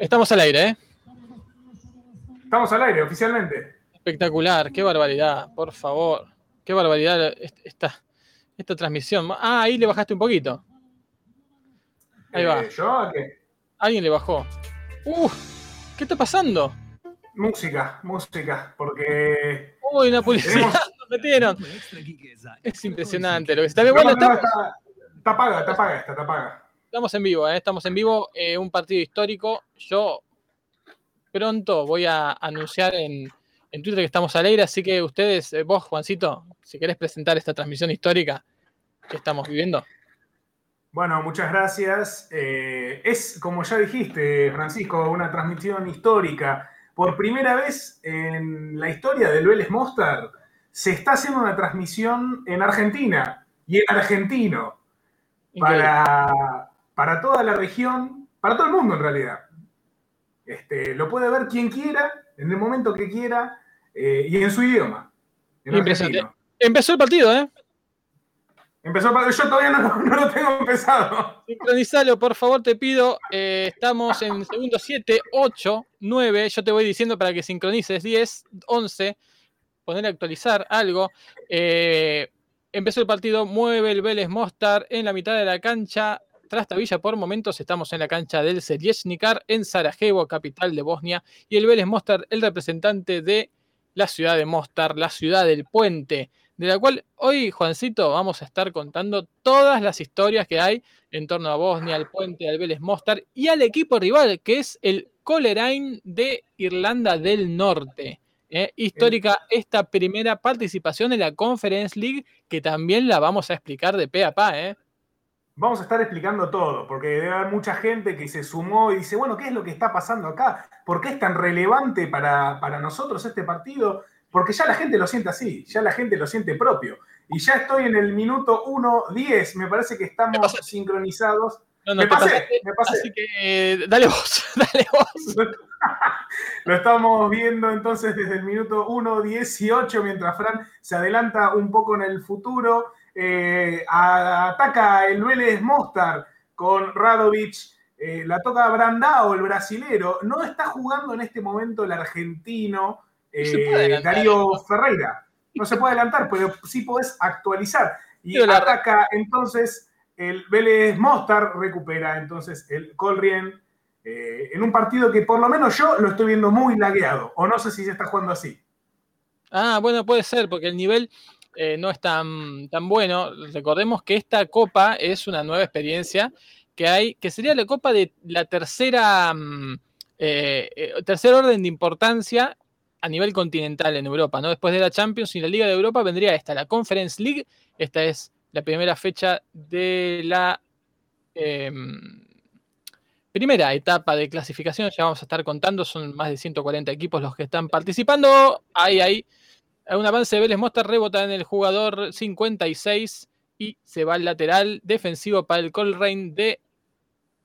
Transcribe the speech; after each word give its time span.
Estamos 0.00 0.32
al 0.32 0.40
aire, 0.40 0.68
¿eh? 0.68 0.76
Estamos 2.42 2.72
al 2.72 2.82
aire, 2.84 3.02
oficialmente. 3.02 3.80
Espectacular, 3.92 4.72
qué 4.72 4.82
barbaridad, 4.82 5.52
por 5.54 5.72
favor. 5.72 6.26
Qué 6.64 6.72
barbaridad 6.72 7.34
esta, 7.62 8.02
esta 8.56 8.74
transmisión. 8.74 9.28
Ah, 9.30 9.60
ahí 9.60 9.76
le 9.76 9.84
bajaste 9.84 10.14
un 10.14 10.18
poquito. 10.18 10.64
Ahí 12.32 12.46
va. 12.46 12.62
Eh, 12.62 12.70
¿Yo 12.74 12.90
a 12.90 13.12
qué? 13.12 13.42
Alguien 13.76 14.02
le 14.02 14.08
bajó. 14.08 14.46
¡Uf! 15.04 15.34
¿Qué 15.98 16.04
está 16.04 16.16
pasando? 16.16 16.74
Música, 17.34 18.00
música, 18.02 18.74
porque. 18.78 19.76
Uy, 19.92 20.08
una 20.08 20.22
publicidad, 20.22 20.72
nos 20.98 21.10
metieron. 21.10 21.58
Es 22.62 22.84
impresionante 22.86 23.54
lo 23.54 23.60
que 23.60 23.66
está 23.66 23.82
Bueno, 23.92 24.12
está, 24.12 24.32
está, 24.32 24.78
está 25.18 25.36
paga, 25.36 25.60
está 25.60 25.76
paga 25.76 25.96
esta, 25.98 26.12
está 26.12 26.26
paga. 26.26 26.69
Estamos 26.90 27.14
en 27.14 27.22
vivo, 27.22 27.48
¿eh? 27.48 27.56
estamos 27.56 27.86
en 27.86 27.94
vivo, 27.94 28.30
eh, 28.34 28.58
un 28.58 28.68
partido 28.68 29.00
histórico. 29.00 29.62
Yo 29.76 30.24
pronto 31.30 31.86
voy 31.86 32.04
a 32.04 32.32
anunciar 32.32 32.96
en, 32.96 33.30
Twitter 33.70 33.94
que 33.94 34.04
estamos 34.06 34.34
al 34.34 34.46
aire, 34.46 34.64
así 34.64 34.82
que 34.82 35.00
ustedes, 35.00 35.52
eh, 35.52 35.62
vos, 35.62 35.84
Juancito, 35.84 36.46
si 36.60 36.80
querés 36.80 36.96
presentar 36.96 37.38
esta 37.38 37.54
transmisión 37.54 37.92
histórica 37.92 38.44
que 39.08 39.18
estamos 39.18 39.46
viviendo. 39.46 39.84
Bueno, 40.90 41.22
muchas 41.22 41.52
gracias. 41.52 42.26
es, 42.32 43.38
como 43.40 43.62
ya 43.62 43.78
dijiste, 43.78 44.50
Francisco, 44.50 45.12
una 45.12 45.30
transmisión 45.30 45.88
histórica. 45.88 46.72
Por 46.92 47.16
primera 47.16 47.54
vez 47.54 48.00
en 48.02 48.80
la 48.80 48.88
historia 48.88 49.30
del 49.30 49.46
Vélez 49.46 49.70
Mostar 49.70 50.32
se 50.72 50.90
está 50.90 51.12
haciendo 51.12 51.38
una 51.38 51.54
transmisión 51.54 52.42
en 52.48 52.60
Argentina 52.60 53.46
y 53.68 53.78
en 53.78 53.84
argentino 53.86 54.80
para, 55.56 56.69
para 57.00 57.18
toda 57.22 57.42
la 57.42 57.54
región, 57.54 58.28
para 58.40 58.58
todo 58.58 58.66
el 58.66 58.74
mundo 58.74 58.94
en 58.94 59.00
realidad. 59.00 59.38
Este, 60.44 60.94
lo 60.94 61.08
puede 61.08 61.30
ver 61.30 61.48
quien 61.48 61.70
quiera, 61.70 62.12
en 62.36 62.50
el 62.50 62.58
momento 62.58 62.92
que 62.92 63.08
quiera 63.08 63.58
eh, 63.94 64.26
y 64.28 64.36
en 64.36 64.50
su 64.50 64.62
idioma. 64.62 65.10
Empezó 65.64 66.92
el 66.92 66.98
partido, 66.98 67.32
¿eh? 67.32 67.48
Empezó 68.82 69.08
el 69.08 69.14
partido, 69.14 69.30
yo 69.34 69.48
todavía 69.48 69.70
no, 69.70 70.14
lo 70.14 70.30
tengo 70.30 70.58
empezado. 70.58 71.42
Sincronizalo, 71.46 72.18
por 72.18 72.34
favor, 72.34 72.62
te 72.62 72.76
pido. 72.76 73.18
Eh, 73.30 73.70
estamos 73.72 74.20
en 74.20 74.44
segundo 74.44 74.78
7, 74.78 75.22
8, 75.32 75.86
9. 76.00 76.48
Yo 76.50 76.62
te 76.62 76.70
voy 76.70 76.84
diciendo 76.84 77.16
para 77.16 77.32
que 77.32 77.42
sincronices 77.42 78.02
10, 78.02 78.44
11. 78.66 79.16
Poner 79.86 80.04
a 80.04 80.08
actualizar 80.10 80.66
algo. 80.68 81.08
Eh, 81.48 82.30
empezó 82.72 83.00
el 83.00 83.06
partido, 83.06 83.46
mueve 83.46 83.90
el 83.90 84.02
Vélez 84.02 84.28
Mostar 84.28 84.86
en 84.90 85.06
la 85.06 85.14
mitad 85.14 85.34
de 85.34 85.46
la 85.46 85.60
cancha. 85.60 86.20
Trastavilla 86.50 86.98
por 86.98 87.14
momentos 87.14 87.60
estamos 87.60 87.92
en 87.92 88.00
la 88.00 88.08
cancha 88.08 88.42
del 88.42 88.60
Serijnikar 88.60 89.44
en 89.46 89.64
Sarajevo, 89.64 90.26
capital 90.26 90.74
de 90.74 90.82
Bosnia, 90.82 91.22
y 91.48 91.56
el 91.56 91.64
Vélez 91.64 91.86
Mostar, 91.86 92.26
el 92.28 92.42
representante 92.42 93.22
de 93.22 93.50
la 93.94 94.08
ciudad 94.08 94.36
de 94.36 94.46
Mostar, 94.46 94.98
la 94.98 95.10
ciudad 95.10 95.46
del 95.46 95.64
puente, 95.64 96.28
de 96.56 96.66
la 96.66 96.76
cual 96.80 97.04
hoy, 97.14 97.52
Juancito, 97.52 98.10
vamos 98.10 98.42
a 98.42 98.46
estar 98.46 98.72
contando 98.72 99.28
todas 99.42 99.80
las 99.80 100.00
historias 100.00 100.48
que 100.48 100.58
hay 100.58 100.82
en 101.12 101.28
torno 101.28 101.50
a 101.50 101.54
Bosnia, 101.54 101.94
al 101.94 102.10
puente, 102.10 102.48
al 102.48 102.58
Vélez 102.58 102.80
Mostar 102.80 103.22
y 103.32 103.46
al 103.46 103.62
equipo 103.62 104.00
rival, 104.00 104.40
que 104.40 104.58
es 104.58 104.76
el 104.82 105.06
Coleraine 105.22 106.00
de 106.02 106.42
Irlanda 106.56 107.16
del 107.16 107.56
Norte. 107.56 108.18
¿eh? 108.48 108.72
histórica 108.74 109.38
esta 109.50 109.84
primera 109.84 110.34
participación 110.34 111.12
en 111.12 111.20
la 111.20 111.32
Conference 111.32 111.96
League, 111.96 112.24
que 112.48 112.60
también 112.60 113.06
la 113.06 113.20
vamos 113.20 113.50
a 113.50 113.54
explicar 113.54 113.96
de 113.96 114.08
pe 114.08 114.24
a 114.24 114.32
pa, 114.32 114.60
¿eh? 114.60 114.76
Vamos 115.60 115.78
a 115.78 115.82
estar 115.82 116.00
explicando 116.00 116.48
todo, 116.48 116.86
porque 116.86 117.08
debe 117.08 117.32
haber 117.32 117.52
mucha 117.52 117.74
gente 117.74 118.16
que 118.16 118.28
se 118.28 118.42
sumó 118.42 118.92
y 118.92 118.96
dice, 118.96 119.14
bueno, 119.14 119.36
¿qué 119.36 119.48
es 119.48 119.52
lo 119.52 119.62
que 119.62 119.70
está 119.70 119.92
pasando 119.92 120.28
acá? 120.28 120.66
¿Por 120.86 121.02
qué 121.02 121.10
es 121.10 121.18
tan 121.18 121.34
relevante 121.34 122.06
para, 122.06 122.80
nosotros 122.80 123.22
este 123.26 123.44
partido? 123.44 124.04
Porque 124.30 124.54
ya 124.54 124.64
la 124.64 124.72
gente 124.72 124.96
lo 124.96 125.06
siente 125.06 125.28
así, 125.28 125.66
ya 125.66 125.82
la 125.82 125.92
gente 125.92 126.16
lo 126.16 126.26
siente 126.26 126.54
propio. 126.54 126.96
Y 127.28 127.38
ya 127.40 127.56
estoy 127.56 127.84
en 127.84 127.94
el 127.94 128.14
minuto 128.14 128.64
1.10, 128.64 129.56
me 129.56 129.66
parece 129.66 129.98
que 129.98 130.04
estamos 130.04 130.50
sincronizados. 130.62 131.60
me, 131.94 132.06
pasé, 132.06 132.48
me 132.64 132.72
pasé. 132.72 132.98
Así 132.98 133.12
que 133.12 133.84
dale 133.86 134.06
vos, 134.06 134.42
dale 134.56 134.86
vos. 134.90 135.36
Lo 136.64 136.74
estamos 136.74 137.28
viendo 137.28 137.70
entonces 137.70 138.16
desde 138.16 138.36
el 138.36 138.44
minuto 138.44 138.88
1.18, 138.88 140.02
mientras 140.02 140.38
Fran 140.38 140.66
se 140.80 140.96
adelanta 140.96 141.54
un 141.54 141.70
poco 141.70 141.96
en 141.96 142.02
el 142.02 142.22
futuro. 142.22 142.94
Eh, 143.14 143.84
ataca 143.88 145.06
el 145.06 145.22
Vélez 145.22 145.60
Mostar 145.60 146.26
con 146.54 146.94
Radovic, 146.94 147.56
eh, 147.96 148.24
la 148.26 148.40
toca 148.40 148.68
Brandao, 148.68 149.34
el 149.34 149.42
brasilero. 149.42 150.18
No 150.22 150.42
está 150.42 150.66
jugando 150.66 151.14
en 151.14 151.22
este 151.22 151.40
momento 151.40 151.84
el 151.84 151.92
argentino 151.92 153.00
eh, 153.32 154.00
Darío 154.02 154.58
Ferreira. 154.66 155.26
No 155.54 155.64
se 155.64 155.76
puede 155.76 155.92
adelantar, 155.92 156.28
pero 156.30 156.54
sí 156.64 156.82
podés 156.82 157.16
actualizar. 157.20 157.96
Y 158.22 158.40
ataca 158.40 159.08
entonces 159.10 159.90
el 160.16 160.44
Vélez 160.50 160.98
Mostar, 160.98 161.56
recupera 161.56 162.18
entonces 162.18 162.66
el 162.70 162.94
Colrien. 162.94 163.60
en 164.04 164.62
un 164.62 164.72
partido 164.72 165.10
que 165.10 165.22
por 165.22 165.40
lo 165.40 165.48
menos 165.48 165.76
yo 165.76 165.98
lo 165.98 166.08
estoy 166.08 166.26
viendo 166.26 166.50
muy 166.50 166.76
lagueado, 166.76 167.32
o 167.36 167.46
no 167.46 167.58
sé 167.58 167.70
si 167.70 167.84
se 167.84 167.90
está 167.90 168.04
jugando 168.06 168.32
así. 168.32 168.60
Ah, 169.50 169.78
bueno, 169.82 170.06
puede 170.06 170.22
ser, 170.22 170.48
porque 170.48 170.68
el 170.68 170.76
nivel 170.76 171.10
eh, 171.54 171.76
no 171.78 171.90
es 171.90 172.00
tan, 172.00 172.68
tan 172.68 172.88
bueno. 172.88 173.30
Recordemos 173.52 174.02
que 174.02 174.16
esta 174.16 174.46
copa 174.46 174.94
es 174.94 175.26
una 175.26 175.42
nueva 175.42 175.62
experiencia 175.62 176.32
que 176.74 176.88
hay, 176.88 177.14
que 177.14 177.30
sería 177.30 177.54
la 177.54 177.66
copa 177.66 177.92
de 177.92 178.14
la 178.24 178.44
tercera, 178.44 179.34
mm, 179.34 179.74
eh, 180.18 180.70
eh, 180.76 181.02
tercer 181.04 181.34
orden 181.34 181.62
de 181.62 181.68
importancia 181.68 182.56
a 183.00 183.08
nivel 183.08 183.32
continental 183.32 183.96
en 183.96 184.06
Europa, 184.06 184.40
¿no? 184.40 184.48
Después 184.48 184.72
de 184.72 184.80
la 184.80 184.90
Champions 184.90 185.34
y 185.36 185.40
la 185.40 185.48
Liga 185.48 185.66
de 185.66 185.72
Europa 185.72 186.02
vendría 186.02 186.34
esta, 186.34 186.54
la 186.54 186.66
Conference 186.66 187.22
League. 187.22 187.46
Esta 187.78 188.04
es 188.04 188.32
la 188.52 188.62
primera 188.62 188.94
fecha 188.96 189.42
de 189.52 190.22
la 190.24 190.60
em, 191.34 192.26
primera 193.32 193.72
etapa 193.74 194.16
de 194.16 194.28
clasificación. 194.28 194.90
Ya 194.96 195.04
vamos 195.04 195.22
a 195.22 195.24
estar 195.24 195.42
contando, 195.44 195.84
son 195.84 196.14
más 196.14 196.30
de 196.30 196.36
140 196.36 196.92
equipos 196.92 197.22
los 197.22 197.34
que 197.34 197.44
están 197.44 197.68
participando. 197.68 198.62
Ahí, 198.74 199.00
ahí 199.00 199.24
un 199.96 200.06
avance 200.06 200.36
de 200.36 200.40
Vélez 200.40 200.58
Mostar 200.58 200.86
rebota 200.86 201.24
en 201.24 201.30
el 201.30 201.42
jugador 201.42 202.12
56 202.12 203.28
y 203.58 203.76
se 203.84 204.04
va 204.04 204.14
al 204.14 204.24
lateral 204.24 204.80
defensivo 204.84 205.46
para 205.46 205.60
el 205.60 205.72
Colrain 205.72 206.34
de 206.34 206.60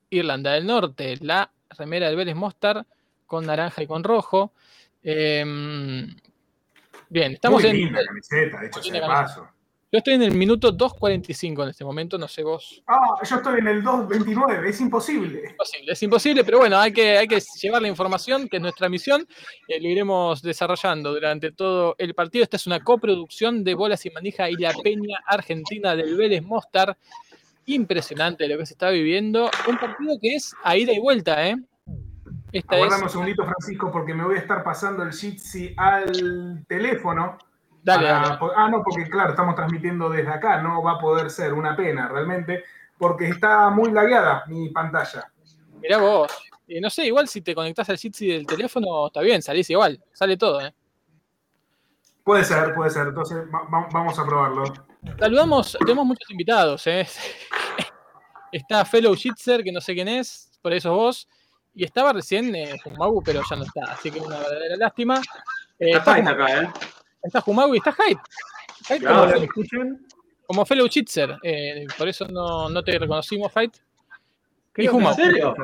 Irlanda 0.09 0.53
del 0.53 0.65
Norte. 0.65 1.17
La 1.21 1.51
remera 1.69 2.07
del 2.07 2.15
Vélez 2.15 2.35
Mostar 2.35 2.85
con 3.25 3.45
naranja 3.45 3.83
y 3.83 3.87
con 3.87 4.03
rojo. 4.03 4.53
Em, 5.03 6.15
bien, 7.09 7.33
estamos 7.33 7.61
Muy 7.61 7.73
linda 7.73 7.99
en. 7.99 8.05
Camiseta, 8.05 8.59
de 8.59 8.67
hecho, 8.67 8.81
se 8.81 8.99
paso. 8.99 9.47
Yo 9.95 9.99
estoy 9.99 10.15
en 10.15 10.23
el 10.23 10.35
minuto 10.35 10.77
2.45 10.77 11.63
en 11.63 11.69
este 11.69 11.85
momento, 11.85 12.17
no 12.17 12.27
sé 12.27 12.43
vos. 12.43 12.83
Ah, 12.85 13.15
yo 13.23 13.37
estoy 13.37 13.59
en 13.59 13.67
el 13.67 13.81
2.29, 13.81 14.65
es 14.65 14.81
imposible. 14.81 15.39
Es 15.45 15.51
imposible, 15.51 15.93
es 15.93 16.03
imposible, 16.03 16.43
pero 16.43 16.57
bueno, 16.57 16.77
hay 16.77 16.91
que, 16.91 17.17
hay 17.17 17.29
que 17.29 17.41
llevar 17.61 17.81
la 17.81 17.87
información, 17.87 18.49
que 18.49 18.57
es 18.57 18.61
nuestra 18.61 18.89
misión. 18.89 19.25
Eh, 19.69 19.79
lo 19.79 19.87
iremos 19.87 20.41
desarrollando 20.41 21.13
durante 21.13 21.53
todo 21.53 21.95
el 21.97 22.13
partido. 22.13 22.43
Esta 22.43 22.57
es 22.57 22.67
una 22.67 22.83
coproducción 22.83 23.63
de 23.63 23.73
Bolas 23.73 24.05
y 24.05 24.09
Manija 24.09 24.49
y 24.49 24.55
la 24.55 24.73
Peña 24.83 25.17
Argentina 25.25 25.95
del 25.95 26.17
Vélez 26.17 26.43
Mostar. 26.43 26.97
Impresionante 27.65 28.49
lo 28.49 28.57
que 28.57 28.65
se 28.65 28.73
está 28.73 28.89
viviendo. 28.89 29.49
Un 29.65 29.77
partido 29.77 30.17
que 30.21 30.35
es 30.35 30.53
a 30.65 30.75
ida 30.75 30.91
y 30.91 30.99
vuelta, 30.99 31.47
¿eh? 31.47 31.55
Esta 32.51 32.75
un 32.75 33.09
segundito, 33.09 33.45
Francisco, 33.45 33.89
porque 33.93 34.13
me 34.13 34.25
voy 34.25 34.35
a 34.35 34.39
estar 34.39 34.61
pasando 34.61 35.03
el 35.03 35.13
Jitsi 35.13 35.73
al 35.77 36.65
teléfono 36.67 37.37
Dale, 37.85 38.09
Ah, 38.09 38.67
no, 38.67 38.81
porque 38.81 39.07
claro, 39.07 39.29
estamos 39.29 39.53
transmitiendo 39.53 40.09
desde 40.09 40.31
acá, 40.31 40.59
no 40.59 40.81
va 40.81 40.93
a 40.93 40.99
poder 40.99 41.29
ser 41.29 41.53
una 41.53 41.75
pena 41.75 42.07
realmente, 42.07 42.63
porque 42.97 43.29
está 43.29 43.69
muy 43.69 43.91
lagueada 43.91 44.43
mi 44.47 44.69
pantalla. 44.69 45.31
Mirá 45.79 45.99
vos, 45.99 46.31
no 46.81 46.89
sé, 46.89 47.05
igual 47.05 47.27
si 47.27 47.41
te 47.41 47.53
conectás 47.53 47.87
al 47.89 47.99
Jitsi 47.99 48.27
del 48.27 48.47
teléfono, 48.47 49.05
está 49.05 49.21
bien, 49.21 49.43
salís 49.43 49.69
igual, 49.69 50.03
sale 50.13 50.35
todo, 50.35 50.61
¿eh? 50.61 50.73
Puede 52.23 52.43
ser, 52.43 52.73
puede 52.73 52.89
ser, 52.89 53.09
entonces 53.09 53.45
vamos 53.69 54.17
a 54.17 54.25
probarlo. 54.25 54.63
Saludamos, 55.19 55.77
tenemos 55.79 56.07
muchos 56.07 56.31
invitados, 56.31 56.87
¿eh? 56.87 57.07
Está 58.51 58.83
Fellow 58.83 59.15
Jitser, 59.15 59.63
que 59.63 59.71
no 59.71 59.79
sé 59.79 59.93
quién 59.93 60.07
es, 60.07 60.49
por 60.59 60.73
eso 60.73 60.91
vos, 60.91 61.27
y 61.75 61.83
estaba 61.83 62.13
recién 62.13 62.55
eh, 62.55 62.79
pero 63.23 63.43
ya 63.47 63.55
no 63.55 63.63
está, 63.63 63.91
así 63.91 64.09
que 64.09 64.19
una 64.19 64.39
verdadera 64.39 64.75
lástima. 64.77 65.21
Eh, 65.77 65.91
está 65.91 66.15
acá, 66.15 66.63
¿eh? 66.63 66.69
Está 67.25 67.43
Humago 67.45 67.73
y 67.73 67.77
está 67.77 67.91
Hype. 67.91 68.21
Hype 68.87 69.05
como, 70.47 70.63
fellow 70.63 70.87
chitzer. 70.87 71.35
Eh, 71.41 71.87
por 71.97 72.07
eso 72.07 72.27
no, 72.27 72.69
no, 72.69 72.83
te 72.83 72.99
reconocimos, 72.99 73.51
Fight. 73.51 73.75
¿Qué 74.73 74.85
¿En 74.85 75.13
serio? 75.15 75.55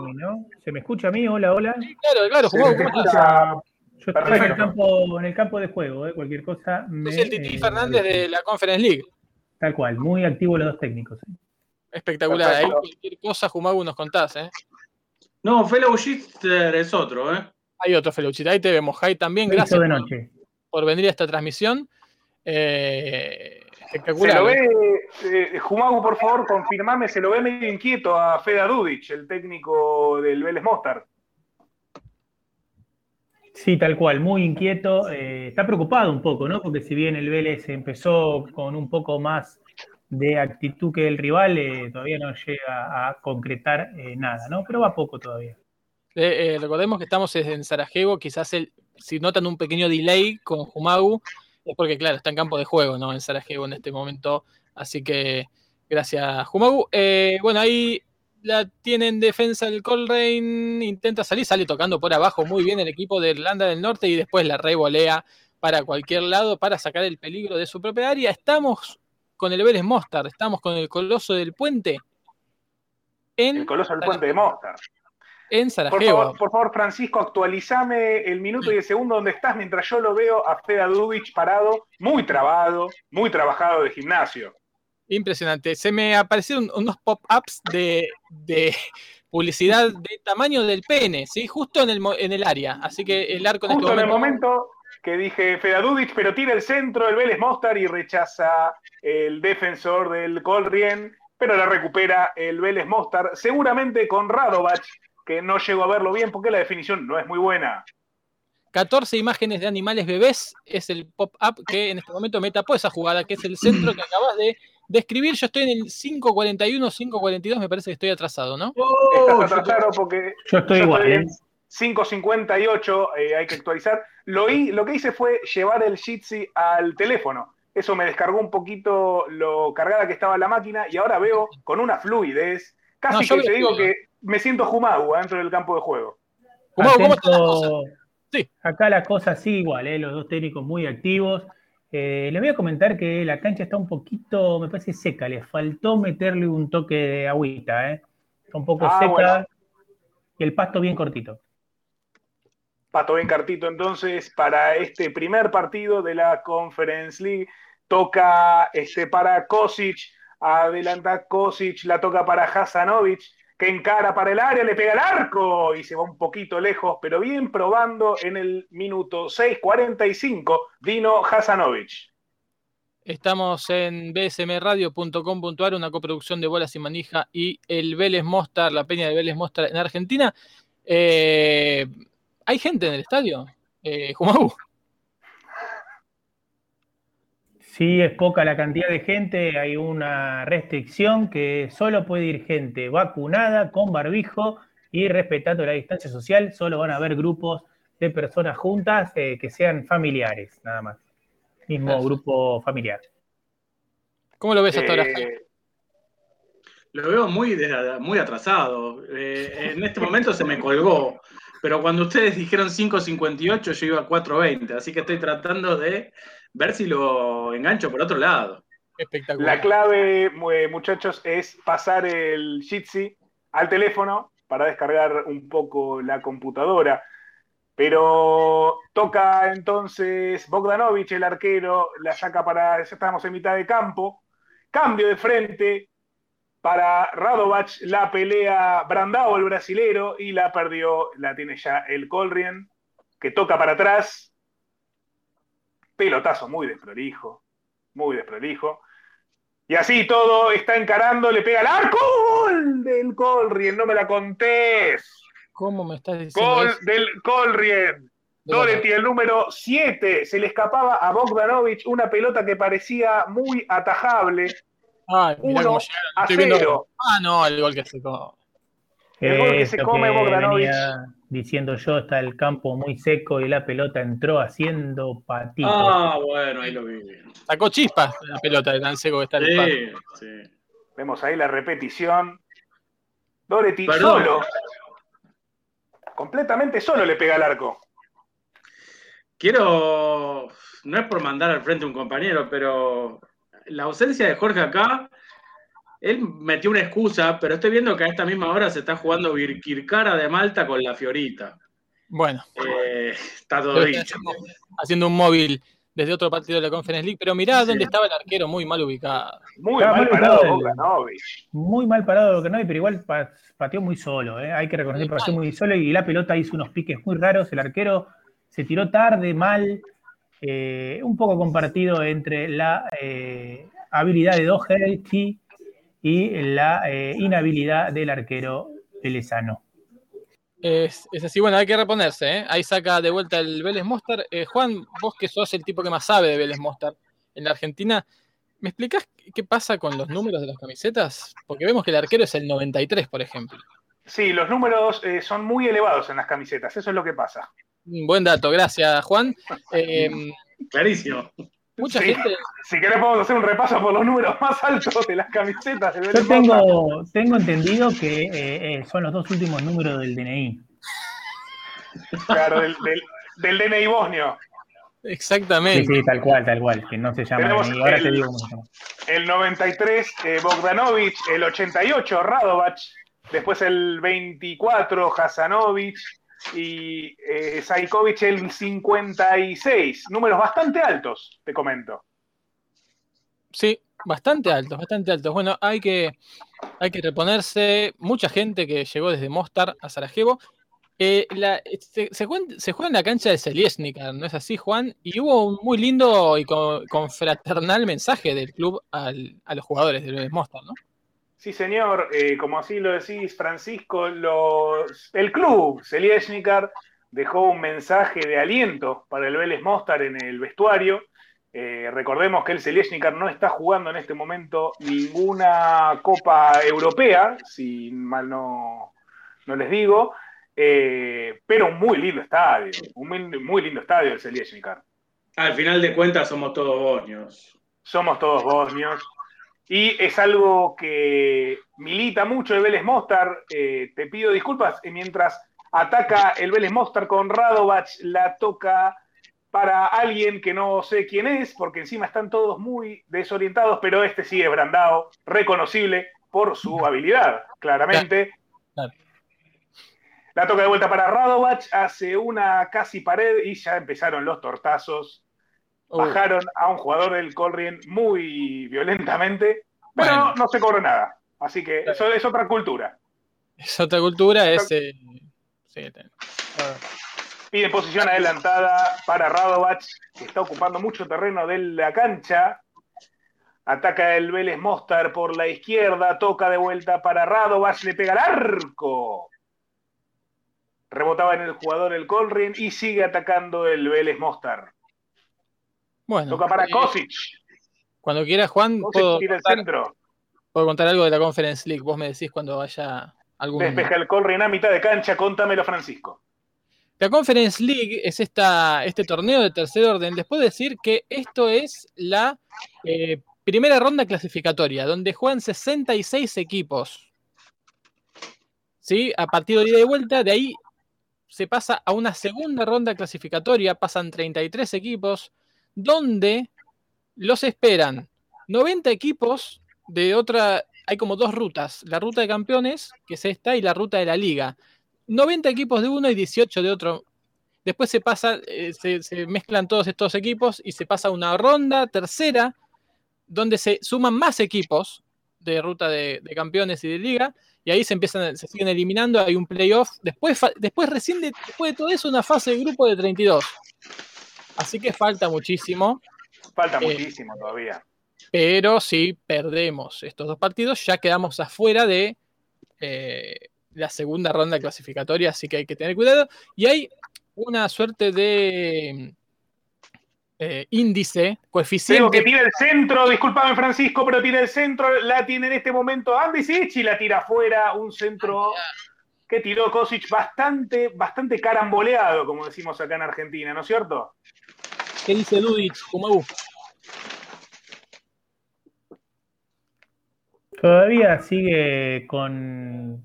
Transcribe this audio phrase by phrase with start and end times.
[0.63, 1.27] ¿Se me escucha a mí?
[1.27, 1.75] Hola, hola.
[1.75, 3.61] claro, claro, Humago.
[3.99, 6.13] Yo estoy en el, campo, en el campo de juego, ¿eh?
[6.13, 6.87] cualquier cosa.
[6.89, 9.03] Me, el Titi eh, Fernández de la Conference League.
[9.59, 11.19] Tal cual, muy activo los dos técnicos.
[11.19, 11.33] ¿eh?
[11.91, 14.37] Espectacular, ahí cualquier cosa, Humago, nos contás.
[14.37, 14.49] ¿eh?
[15.43, 17.45] No, Fellowship es otro, ¿eh?
[17.77, 19.49] Hay otro Fellowship, ahí te vemos, Jai, también.
[19.49, 20.31] Gracias de noche.
[20.71, 21.87] Por, venir a esta transmisión.
[22.43, 24.31] Eh, espectacular.
[24.31, 28.65] Se lo ve, eh, Jumagu, por favor, confirmame, se lo ve medio inquieto a Feda
[28.65, 31.05] Dudic, el técnico del Vélez Mostar.
[33.53, 35.09] Sí, tal cual, muy inquieto.
[35.09, 36.61] Eh, está preocupado un poco, ¿no?
[36.61, 39.59] Porque si bien el Vélez empezó con un poco más
[40.09, 44.63] de actitud que el rival, eh, todavía no llega a concretar eh, nada, ¿no?
[44.65, 45.57] Pero va poco todavía.
[46.15, 51.21] recordemos que estamos en Sarajevo, quizás el, si notan un pequeño delay con Jumagu,
[51.65, 53.13] es porque, claro, está en campo de juego, ¿no?
[53.13, 54.45] En Sarajevo en este momento.
[54.75, 55.47] Así que,
[55.89, 56.87] gracias, Jumagu.
[57.41, 58.01] bueno, ahí
[58.43, 62.87] la tiene en defensa el Colrain, intenta salir, sale tocando por abajo muy bien el
[62.87, 65.23] equipo de Irlanda del Norte y después la revolea
[65.59, 68.31] para cualquier lado para sacar el peligro de su propia área.
[68.31, 68.99] Estamos
[69.37, 71.99] con el Vélez Mostar, estamos con el Coloso del Puente.
[73.37, 74.75] En el Coloso del Puente de Mostar.
[75.51, 76.33] En Sarajevo.
[76.37, 80.47] Por favor, Francisco, actualizame el minuto y el segundo donde estás mientras yo lo veo
[80.47, 84.55] a Feda Dubich parado, muy trabado, muy trabajado de gimnasio.
[85.09, 85.75] Impresionante.
[85.75, 88.07] Se me aparecieron unos pop-ups de,
[89.29, 91.47] publicidad de tamaño del pene, ¿sí?
[91.47, 92.79] Justo en el, en el área.
[92.81, 94.69] Así que el arco en este Justo en el momento
[95.03, 100.41] que dije Fedadudic, pero tira el centro el Vélez Mostar y rechaza el defensor del
[100.41, 104.81] Colrien, pero la recupera el Vélez Mostar, seguramente con Radovac,
[105.31, 107.85] que no llegó a verlo bien porque la definición no es muy buena.
[108.71, 112.89] 14 imágenes de animales bebés es el pop-up que en este momento me tapó esa
[112.89, 114.57] jugada, que es el centro que acabas de
[114.87, 115.35] describir.
[115.35, 118.73] Yo estoy en el 541, 542, me parece que estoy atrasado, ¿no?
[118.75, 120.33] Oh, Estás atrasado porque.
[120.51, 121.25] Yo estoy igual.
[121.67, 123.27] 558, ¿eh?
[123.27, 124.03] eh, hay que actualizar.
[124.25, 127.53] Lo, lo que hice fue llevar el Jitsi al teléfono.
[127.73, 131.79] Eso me descargó un poquito lo cargada que estaba la máquina y ahora veo con
[131.79, 132.75] una fluidez.
[132.99, 136.17] Casi que te digo que me siento Jumagu dentro del campo de juego.
[136.75, 137.83] ¿cómo
[138.31, 138.49] Sí.
[138.63, 139.99] Acá la cosa sí igual, ¿eh?
[139.99, 141.45] los dos técnicos muy activos.
[141.91, 145.43] Eh, les voy a comentar que la cancha está un poquito, me parece seca, le
[145.43, 148.01] faltó meterle un toque de agüita, ¿eh?
[148.45, 149.47] Está un poco ah, seca
[150.37, 151.41] y el pasto bien cortito.
[152.89, 157.49] Pasto bien cortito, entonces, para este primer partido de la Conference League,
[157.89, 159.97] toca este, para Kosic,
[160.39, 163.21] adelanta Kosic, la toca para Hasanovic,
[163.61, 166.97] que encara para el área, le pega el arco y se va un poquito lejos,
[166.99, 171.91] pero bien probando en el minuto 6.45, Dino Hasanovic.
[173.05, 179.07] Estamos en bsmradio.com.ar, una coproducción de Bolas y Manija y el Vélez Mostar, la Peña
[179.07, 180.33] de Vélez Mostar en Argentina.
[180.83, 181.85] Eh,
[182.47, 183.45] ¿Hay gente en el estadio?
[183.83, 184.15] Eh,
[187.81, 192.89] Sí, es poca la cantidad de gente, hay una restricción que solo puede ir gente
[192.89, 194.59] vacunada, con barbijo
[194.91, 197.63] y respetando la distancia social, solo van a haber grupos
[197.99, 200.97] de personas juntas eh, que sean familiares, nada más.
[201.67, 203.01] Mismo grupo familiar.
[204.37, 205.05] ¿Cómo lo ves hasta ahora?
[205.05, 205.47] Eh,
[206.93, 207.57] lo veo muy,
[207.99, 209.03] muy atrasado.
[209.09, 211.19] Eh, en este momento se me colgó,
[211.61, 216.11] pero cuando ustedes dijeron 5.58 yo iba a 4.20, así que estoy tratando de
[216.53, 218.63] ver si lo engancho por otro lado.
[218.97, 219.55] Espectacular.
[219.55, 220.29] La clave,
[220.69, 223.15] muchachos, es pasar el Jitsi
[223.51, 227.03] al teléfono para descargar un poco la computadora.
[227.73, 232.77] Pero toca entonces Bogdanovich, el arquero, la saca para.
[232.77, 234.23] Ya estamos en mitad de campo.
[234.69, 235.90] Cambio de frente
[236.61, 242.69] para Radovac, la pelea Brandao, el brasilero, y la perdió, la tiene ya el Colrien,
[243.19, 244.31] que toca para atrás
[245.95, 247.43] pelotazo muy desprolijo,
[247.93, 248.81] muy desprolijo.
[249.67, 254.07] Y así todo está encarando, le pega el arco ¡Gol del Colrien, no me la
[254.07, 255.23] contés.
[255.51, 256.55] ¿Cómo me estás diciendo?
[256.55, 258.11] Gol del Colrien.
[258.43, 264.47] Doreti, el número 7, se le escapaba a Bogdanovich una pelota que parecía muy atajable.
[265.13, 265.77] Ay, Uno
[266.15, 266.87] a cero.
[266.97, 268.31] Ah, no, el gol que se come.
[269.19, 270.71] El gol que se come Bogdanovich
[271.29, 275.71] diciendo yo, está el campo muy seco y la pelota entró haciendo patitos.
[275.73, 277.01] Ah, bueno, ahí lo vi.
[277.45, 280.27] Sacó chispas la pelota de tan seco que está el sí,
[280.97, 282.39] Vemos ahí la repetición.
[283.47, 284.41] Doretti solo.
[286.15, 287.79] Completamente solo le pega al arco.
[289.37, 290.49] Quiero,
[290.83, 293.21] no es por mandar al frente a un compañero, pero
[293.67, 295.09] la ausencia de Jorge acá
[296.01, 299.33] él metió una excusa, pero estoy viendo que a esta misma hora se está jugando
[299.33, 301.57] Virkirkara de Malta con la Fiorita.
[302.09, 302.43] Bueno.
[302.55, 304.17] Eh, está todo dicho.
[304.79, 305.61] Haciendo un móvil
[305.93, 308.81] desde otro partido de la Conference League, pero mirá dónde estaba el arquero muy mal
[308.81, 309.39] ubicado.
[309.59, 311.47] Muy mal, parado Bogdanovich.
[311.51, 313.05] Muy mal parado Bogdanovich, pero igual
[313.55, 314.51] pateó muy solo, ¿eh?
[314.51, 317.51] hay que reconocer que pateó muy solo y la pelota hizo unos piques muy raros,
[317.51, 318.07] el arquero
[318.49, 319.81] se tiró tarde, mal,
[320.41, 325.39] eh, un poco compartido entre la eh, habilidad de Doherty
[326.01, 326.81] y la
[327.15, 328.71] inhabilidad del arquero
[329.01, 329.63] pelezano.
[330.61, 332.45] Es, así, bueno, hay que reponerse, ¿eh?
[332.47, 334.25] Ahí saca de vuelta el Vélez Mostar.
[334.29, 336.93] Eh, Juan, vos que sos el tipo que más sabe de Vélez Mostar
[337.33, 338.05] en la Argentina,
[338.59, 341.33] ¿me explicás qué pasa con los números de las camisetas?
[341.47, 343.57] Porque vemos que el arquero es el 93, por ejemplo.
[344.05, 347.51] Sí, los números eh, son muy elevados en las camisetas, eso es lo que pasa.
[347.85, 349.35] Buen dato, gracias, Juan.
[349.71, 350.31] Em,
[350.69, 351.31] Clarísimo.
[351.77, 352.35] Mucha gente.
[352.63, 355.95] Si querés, podemos hacer un repaso por los números más altos de las camisetas.
[356.13, 360.59] Yo tengo, tengo entendido que eh, eh, son los dos últimos números del DNI.
[362.27, 362.75] Claro, del,
[363.37, 364.37] del, DNI bosnio.
[365.03, 365.87] Exactamente.
[365.87, 367.79] Sí, sí, tal cual, tal cual, que no se llama DNI.
[367.79, 368.29] Ahora el, te digo
[369.07, 372.77] El 93, eh, Bogdanovich, el 88, Radovac,
[373.31, 375.97] después el 24, Hasanovic,
[376.53, 377.63] y eh,
[378.21, 380.05] el 56.
[380.09, 382.03] Números bastante altos, te comento.
[383.51, 385.33] Sí, bastante altos, bastante altos.
[385.33, 386.11] Bueno, hay que,
[386.79, 387.93] hay que reponerse.
[387.97, 390.39] Mucha gente que llegó desde Mostar a Sarajevo.
[390.99, 391.27] Eh,
[391.79, 394.95] se, juega, en la cancha de Seliesnica, ¿no es así, Juan?
[395.01, 400.63] Y hubo un muy lindo y confraternal mensaje del club a los jugadores de Mostar,
[400.63, 400.73] ¿no?
[401.41, 406.71] Sí, señor, eh, como así lo decís, Francisco, el club Seliesnikar
[407.09, 411.01] dejó un mensaje de aliento para el Vélez Mostar en el vestuario.
[411.51, 417.89] Eh, recordemos que el Seliesnikar no está jugando en este momento ninguna Copa Europea, si
[417.91, 418.93] mal no,
[419.47, 420.13] no les digo,
[420.55, 424.83] eh, pero un muy lindo estadio, un muy, lindo estadio el Seliesnikar.
[425.37, 427.57] Al final de cuentas somos todos bosnios.
[427.81, 429.01] Somos todos bosnios.
[429.73, 433.45] Y es algo que milita mucho el Vélez Mostar.
[433.49, 438.97] Eh, te pido disculpas, eh, mientras ataca el Vélez Mostar con Radovac, la toca
[439.49, 444.25] para alguien que no sé quién es, porque encima están todos muy desorientados, pero este
[444.25, 448.33] sí es Brandao, reconocible por su habilidad, claramente.
[450.35, 455.23] La toca de vuelta para Radovac, hace una casi pared y ya empezaron los tortazos.
[455.91, 461.17] Bajaron a un jugador del Colrien muy violentamente, pero no se cobró nada.
[461.39, 462.97] Así que eso es otra cultura.
[463.57, 464.71] Es otra cultura, es.
[464.71, 464.93] Eh,
[467.49, 469.83] Pide posición adelantada para Radovac,
[470.17, 472.61] que está ocupando mucho terreno de la cancha.
[473.65, 478.19] Ataca el Vélez Mostar por la izquierda, toca de vuelta para Radovac, le pega al
[478.19, 479.29] arco.
[480.89, 484.73] Rebotaba en el jugador el Colrin y sigue atacando el Vélez Mostar.
[486.29, 487.11] Toca para eh, Kosic.
[488.01, 489.19] Cuando quieras, Juan, puedo
[490.65, 491.83] contar, algo de la Conference League.
[491.83, 493.59] Vos me decís cuando vaya algún.
[493.59, 496.21] Despeja el Colrin a mitad de cancha, contámelo, Francisco.
[496.99, 500.15] La Conference League es esta, este torneo de tercer orden.
[500.15, 502.37] Les puedo decir que esto es la
[502.83, 507.11] eh, primera ronda clasificatoria, donde juegan 66 equipos.
[508.79, 509.13] ¿Sí?
[509.17, 510.53] A partir de ida y vuelta, de ahí
[511.27, 515.31] se pasa a una segunda ronda clasificatoria, pasan 33 equipos,
[515.75, 516.49] donde
[517.15, 518.09] los esperan
[518.47, 523.55] 90 equipos de otra, hay como dos rutas, la ruta de campeones, que es esta,
[523.55, 524.57] y la ruta de la liga.
[525.07, 527.05] 90 equipos de uno y 18 de otro.
[527.63, 532.55] Después se pasa, eh, se, mezclan todos estos equipos y se pasa una ronda tercera,
[533.27, 535.03] donde se suman más equipos
[535.39, 539.35] de ruta de, campeones y de liga, y ahí se empiezan, se siguen eliminando, hay
[539.35, 539.91] un playoff.
[540.01, 543.45] Después, después recién después de todo eso, una fase de grupo de 32.
[544.61, 546.01] Así que falta muchísimo.
[546.55, 547.83] Falta eh, muchísimo todavía.
[548.31, 552.15] Pero si perdemos estos dos partidos, ya quedamos afuera de
[552.79, 553.35] eh,
[553.73, 556.29] la segunda ronda clasificatoria, así que hay que tener cuidado.
[556.55, 556.89] Y hay
[557.35, 559.13] una suerte de
[560.37, 561.99] eh, índice, coeficiente.
[561.99, 565.71] Tengo que tira el centro, discúlpame Francisco, pero tira el centro, la tiene en este
[565.71, 568.53] momento Andisic y la tira afuera, un centro
[569.31, 574.15] que tiró Kosic bastante, bastante caramboleado, como decimos acá en Argentina, ¿no es cierto?
[575.11, 575.75] ¿Qué dice Ludic?
[575.91, 576.23] ¿Cómo
[580.61, 583.03] Todavía sigue con,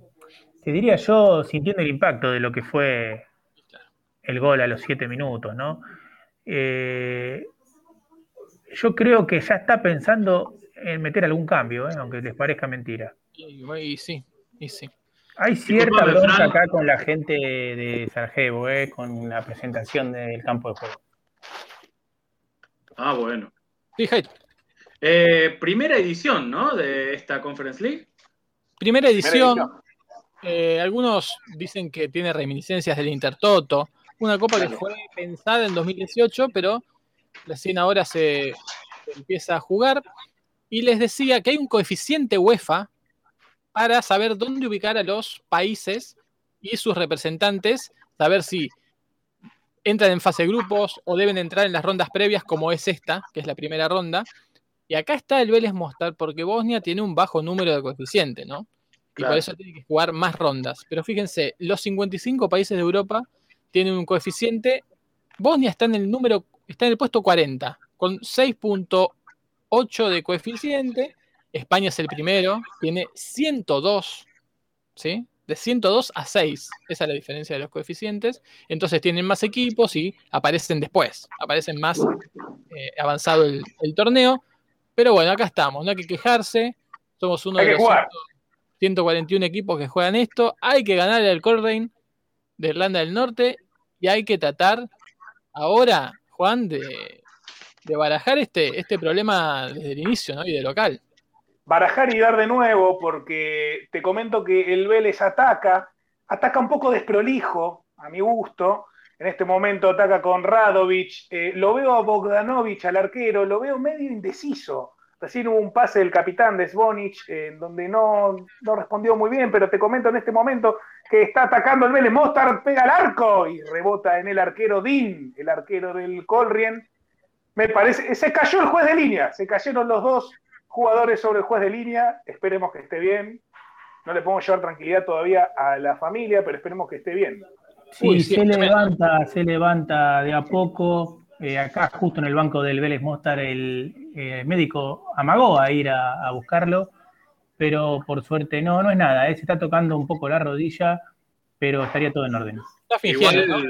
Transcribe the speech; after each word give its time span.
te 0.63 0.71
diría 0.71 0.95
yo, 0.95 1.43
sintiendo 1.43 1.83
el 1.83 1.89
impacto 1.89 2.31
de 2.31 2.39
lo 2.39 2.53
que 2.53 2.63
fue 2.63 3.25
el 4.23 4.39
gol 4.39 4.61
a 4.61 4.69
los 4.69 4.83
siete 4.83 5.09
minutos, 5.09 5.57
¿no? 5.57 5.81
Eh, 6.45 7.45
yo 8.73 8.95
creo 8.95 9.27
que 9.27 9.41
ya 9.41 9.57
está 9.57 9.83
pensando 9.83 10.61
en 10.77 11.03
meter 11.03 11.25
algún 11.25 11.45
cambio, 11.45 11.89
¿eh? 11.89 11.95
aunque 11.99 12.23
les 12.23 12.37
parezca 12.37 12.69
mentira. 12.69 13.17
Y, 13.33 13.97
sí, 13.97 14.25
y 14.61 14.69
sí. 14.69 14.89
Hay 15.39 15.57
cierta 15.57 16.05
bronca 16.05 16.45
acá 16.45 16.69
con 16.69 16.87
la 16.87 16.99
gente 16.99 17.33
de 17.33 18.09
Sarajevo, 18.15 18.69
¿eh? 18.69 18.91
con 18.91 19.29
la 19.29 19.43
presentación 19.43 20.13
del 20.13 20.45
campo 20.45 20.69
de 20.69 20.75
juego. 20.77 21.01
Ah, 22.97 23.15
bueno. 23.15 23.53
Sí, 23.97 24.07
Jairo. 24.07 24.31
Eh, 25.01 25.57
primera 25.61 25.97
edición, 25.97 26.51
¿no? 26.51 26.75
De 26.75 27.15
esta 27.15 27.41
Conference 27.41 27.83
League. 27.83 28.09
Primera 28.79 29.09
edición. 29.09 29.59
edición. 29.59 29.81
eh, 30.43 30.81
algunos 30.81 31.37
dicen 31.57 31.91
que 31.91 32.09
tiene 32.09 32.33
reminiscencias 32.33 32.97
del 32.97 33.09
Intertoto. 33.09 33.89
Una 34.19 34.39
copa 34.39 34.59
que 34.61 34.71
fue 34.71 34.95
pensada 35.15 35.67
en 35.67 35.75
2018, 35.75 36.49
pero 36.49 36.83
recién 37.47 37.77
ahora 37.79 38.05
se, 38.05 38.55
se 39.05 39.13
empieza 39.15 39.57
a 39.57 39.61
jugar. 39.61 40.03
Y 40.71 40.83
les 40.83 40.99
decía 40.99 41.41
que 41.43 41.51
hay 41.51 41.57
un 41.59 41.69
coeficiente 41.69 42.39
UEFA 42.39 42.91
para 43.73 44.01
saber 44.01 44.37
dónde 44.39 44.67
ubicar 44.67 44.97
a 44.97 45.03
los 45.03 45.43
países 45.51 46.17
y 46.63 46.77
sus 46.79 46.97
representantes, 46.97 47.93
saber 48.17 48.43
si 48.43 48.71
entran 49.87 50.11
en 50.11 50.21
fase 50.21 50.43
de 50.43 50.49
grupos 50.49 51.01
o 51.05 51.17
deben 51.17 51.39
entrar 51.39 51.65
en 51.65 51.73
las 51.73 51.85
rondas 51.85 52.11
previas, 52.13 52.43
como 52.43 52.73
es 52.73 52.89
esta, 52.89 53.23
que 53.33 53.39
es 53.39 53.47
la 53.47 53.55
primera 53.55 53.89
ronda. 53.89 54.25
Y 54.89 54.97
acá 54.97 55.15
está 55.15 55.41
el 55.41 55.53
Vélez 55.53 55.73
Mostar, 55.73 56.17
porque 56.17 56.43
Bosnia 56.43 56.81
tiene 56.81 57.03
un 57.03 57.15
bajo 57.15 57.41
número 57.41 57.73
de 57.73 57.81
coeficiente, 57.83 58.45
¿no? 58.45 58.67
Y 59.17 59.23
por 59.23 59.37
eso 59.37 59.55
tiene 59.55 59.73
que 59.73 59.85
jugar 59.85 60.13
más 60.13 60.35
rondas. 60.35 60.85
Pero 60.89 61.05
fíjense, 61.05 61.55
los 61.59 61.81
55 61.81 62.49
países 62.49 62.77
de 62.77 62.83
Europa 62.83 63.23
tienen 63.71 63.95
un 63.95 64.05
coeficiente. 64.05 64.83
Bosnia 65.39 65.71
está 65.71 65.85
en 65.85 65.95
el 65.95 66.11
número, 66.11 66.45
está 66.67 66.87
en 66.87 66.93
el 66.93 66.99
puesto 66.99 67.23
40, 67.23 67.79
con 67.97 68.19
6.8 68.19 70.09
de 70.09 70.23
coeficiente. 70.25 71.15
España 71.53 71.91
es 71.91 71.99
el 72.01 72.09
primero, 72.09 72.61
tiene 72.81 73.07
102, 73.15 74.27
¿sí? 74.97 75.25
De 75.47 75.55
102 75.55 76.13
a 76.15 76.25
6. 76.25 76.71
Esa 76.89 77.05
es 77.05 77.09
la 77.09 77.15
diferencia 77.15 77.55
de 77.55 77.61
los 77.61 77.71
coeficientes. 77.71 78.43
Entonces 78.69 79.01
tienen 79.01 79.25
más 79.25 79.43
equipos 79.43 79.95
y 79.97 80.15
aparecen 80.31 80.81
después. 80.81 81.29
Aparecen 81.41 81.81
más 81.81 82.01
eh, 82.01 82.91
avanzado 82.99 83.45
el, 83.45 83.63
el 83.81 83.95
torneo. 83.95 84.43
Pero 84.95 85.13
bueno, 85.13 85.31
acá 85.31 85.45
estamos, 85.45 85.85
no 85.85 85.91
hay 85.91 85.97
que 85.97 86.07
quejarse. 86.07 86.77
Somos 87.19 87.45
uno 87.47 87.59
Hay 87.59 87.67
de 87.67 87.73
los 87.73 87.81
jugar. 87.81 88.09
141 88.79 89.45
equipos 89.45 89.79
que 89.79 89.89
juegan 89.89 90.17
esto. 90.17 90.57
Hay 90.61 90.85
que 90.85 90.97
ganar 90.97 91.23
el 91.23 91.41
Coleraine 91.41 91.91
de 92.57 92.69
Irlanda 92.69 93.01
del 93.01 93.13
Norte 93.13 93.57
y 94.01 94.09
hay 94.09 94.25
que 94.25 94.39
tratar 94.39 94.89
ahora, 95.53 96.13
Juan, 96.31 96.69
de, 96.69 97.23
de 97.85 97.97
barajar 97.97 98.39
este, 98.39 98.79
este 98.79 98.99
problema 98.99 99.69
desde 99.69 99.93
el 99.93 99.99
inicio, 99.99 100.35
¿no? 100.35 100.45
Y 100.45 100.53
de 100.53 100.63
local. 100.63 101.01
Barajar 101.67 102.15
y 102.15 102.19
dar 102.19 102.37
de 102.37 102.47
nuevo, 102.47 102.99
porque 102.99 103.89
te 103.91 104.01
comento 104.01 104.45
que 104.45 104.73
el 104.73 104.89
Vélez 104.89 105.21
ataca, 105.21 105.91
ataca 106.29 106.61
un 106.61 106.69
poco 106.69 106.91
desprolijo, 106.91 107.85
a 107.99 108.09
mi 108.09 108.21
gusto. 108.21 108.87
En 109.19 109.27
este 109.27 109.45
momento 109.45 109.91
ataca 109.91 110.23
con 110.23 110.45
Radovic. 110.45 111.27
Eh, 111.31 111.53
lo 111.55 111.75
veo 111.75 111.95
a 111.95 112.03
Bogdanovic, 112.03 112.85
al 112.85 112.97
arquero, 112.97 113.45
lo 113.45 113.61
veo 113.61 113.79
medio 113.79 114.11
indeciso. 114.11 114.93
Recién 115.19 115.49
hubo 115.49 115.57
un 115.57 115.73
pase 115.73 116.01
del 116.01 116.11
capitán 116.11 116.59
de 116.59 116.69
Svonic, 116.69 117.17
eh, 117.29 117.47
en 117.49 117.59
donde 117.59 117.89
no, 117.89 118.37
no 118.61 118.77
respondió 118.77 119.17
muy 119.17 119.31
bien, 119.31 119.51
pero 119.51 119.69
te 119.71 119.79
comento 119.79 120.11
en 120.11 120.17
este 120.19 120.31
momento 120.31 120.79
que 121.11 121.23
está 121.23 121.45
atacando 121.45 121.87
el 121.87 121.93
Vélez. 121.93 122.13
Mostar 122.13 122.63
pega 122.63 122.83
al 122.83 122.91
arco 122.91 123.49
y 123.49 123.61
rebota 123.63 124.21
en 124.21 124.29
el 124.29 124.39
arquero 124.39 124.83
Dean, 124.83 125.33
el 125.37 125.49
arquero 125.49 125.95
del 125.95 126.25
Colrien. 126.27 126.87
Me 127.55 127.71
parece, 127.71 128.15
se 128.15 128.31
cayó 128.33 128.61
el 128.61 128.67
juez 128.67 128.87
de 128.87 128.95
línea, 128.95 129.33
se 129.33 129.47
cayeron 129.47 129.89
los 129.89 130.03
dos 130.03 130.35
jugadores 130.77 131.21
sobre 131.21 131.39
el 131.39 131.45
juez 131.47 131.63
de 131.63 131.71
línea, 131.71 132.21
esperemos 132.27 132.71
que 132.71 132.81
esté 132.81 132.99
bien. 133.01 133.41
No 134.05 134.13
le 134.13 134.21
podemos 134.23 134.47
llevar 134.47 134.61
tranquilidad 134.61 135.05
todavía 135.05 135.49
a 135.57 135.79
la 135.79 135.97
familia, 135.97 136.45
pero 136.45 136.59
esperemos 136.59 136.89
que 136.89 136.97
esté 136.97 137.15
bien. 137.15 137.43
Sí, 137.91 138.09
Uy, 138.09 138.21
se 138.21 138.45
levanta, 138.45 139.25
se 139.27 139.43
levanta 139.43 140.23
de 140.23 140.33
a 140.35 140.43
poco. 140.43 141.25
Eh, 141.41 141.59
acá, 141.59 141.89
justo 141.93 142.21
en 142.21 142.27
el 142.27 142.35
banco 142.35 142.63
del 142.63 142.81
Vélez 142.81 143.01
Mostar, 143.03 143.39
el 143.39 144.11
eh, 144.15 144.43
médico 144.45 145.13
amagó 145.17 145.59
a 145.59 145.71
ir 145.71 145.89
a, 145.89 146.27
a 146.27 146.31
buscarlo, 146.33 146.91
pero 147.57 148.01
por 148.07 148.23
suerte 148.23 148.61
no, 148.63 148.83
no 148.83 148.91
es 148.91 148.97
nada. 148.97 149.29
eh, 149.29 149.35
Se 149.35 149.43
está 149.43 149.59
tocando 149.59 149.97
un 149.97 150.07
poco 150.07 150.29
la 150.29 150.39
rodilla, 150.39 151.01
pero 151.59 151.85
estaría 151.85 152.13
todo 152.13 152.27
en 152.27 152.35
orden. 152.35 152.61
Está 152.83 152.99
fingiendo, 152.99 153.59
¿no? 153.59 153.65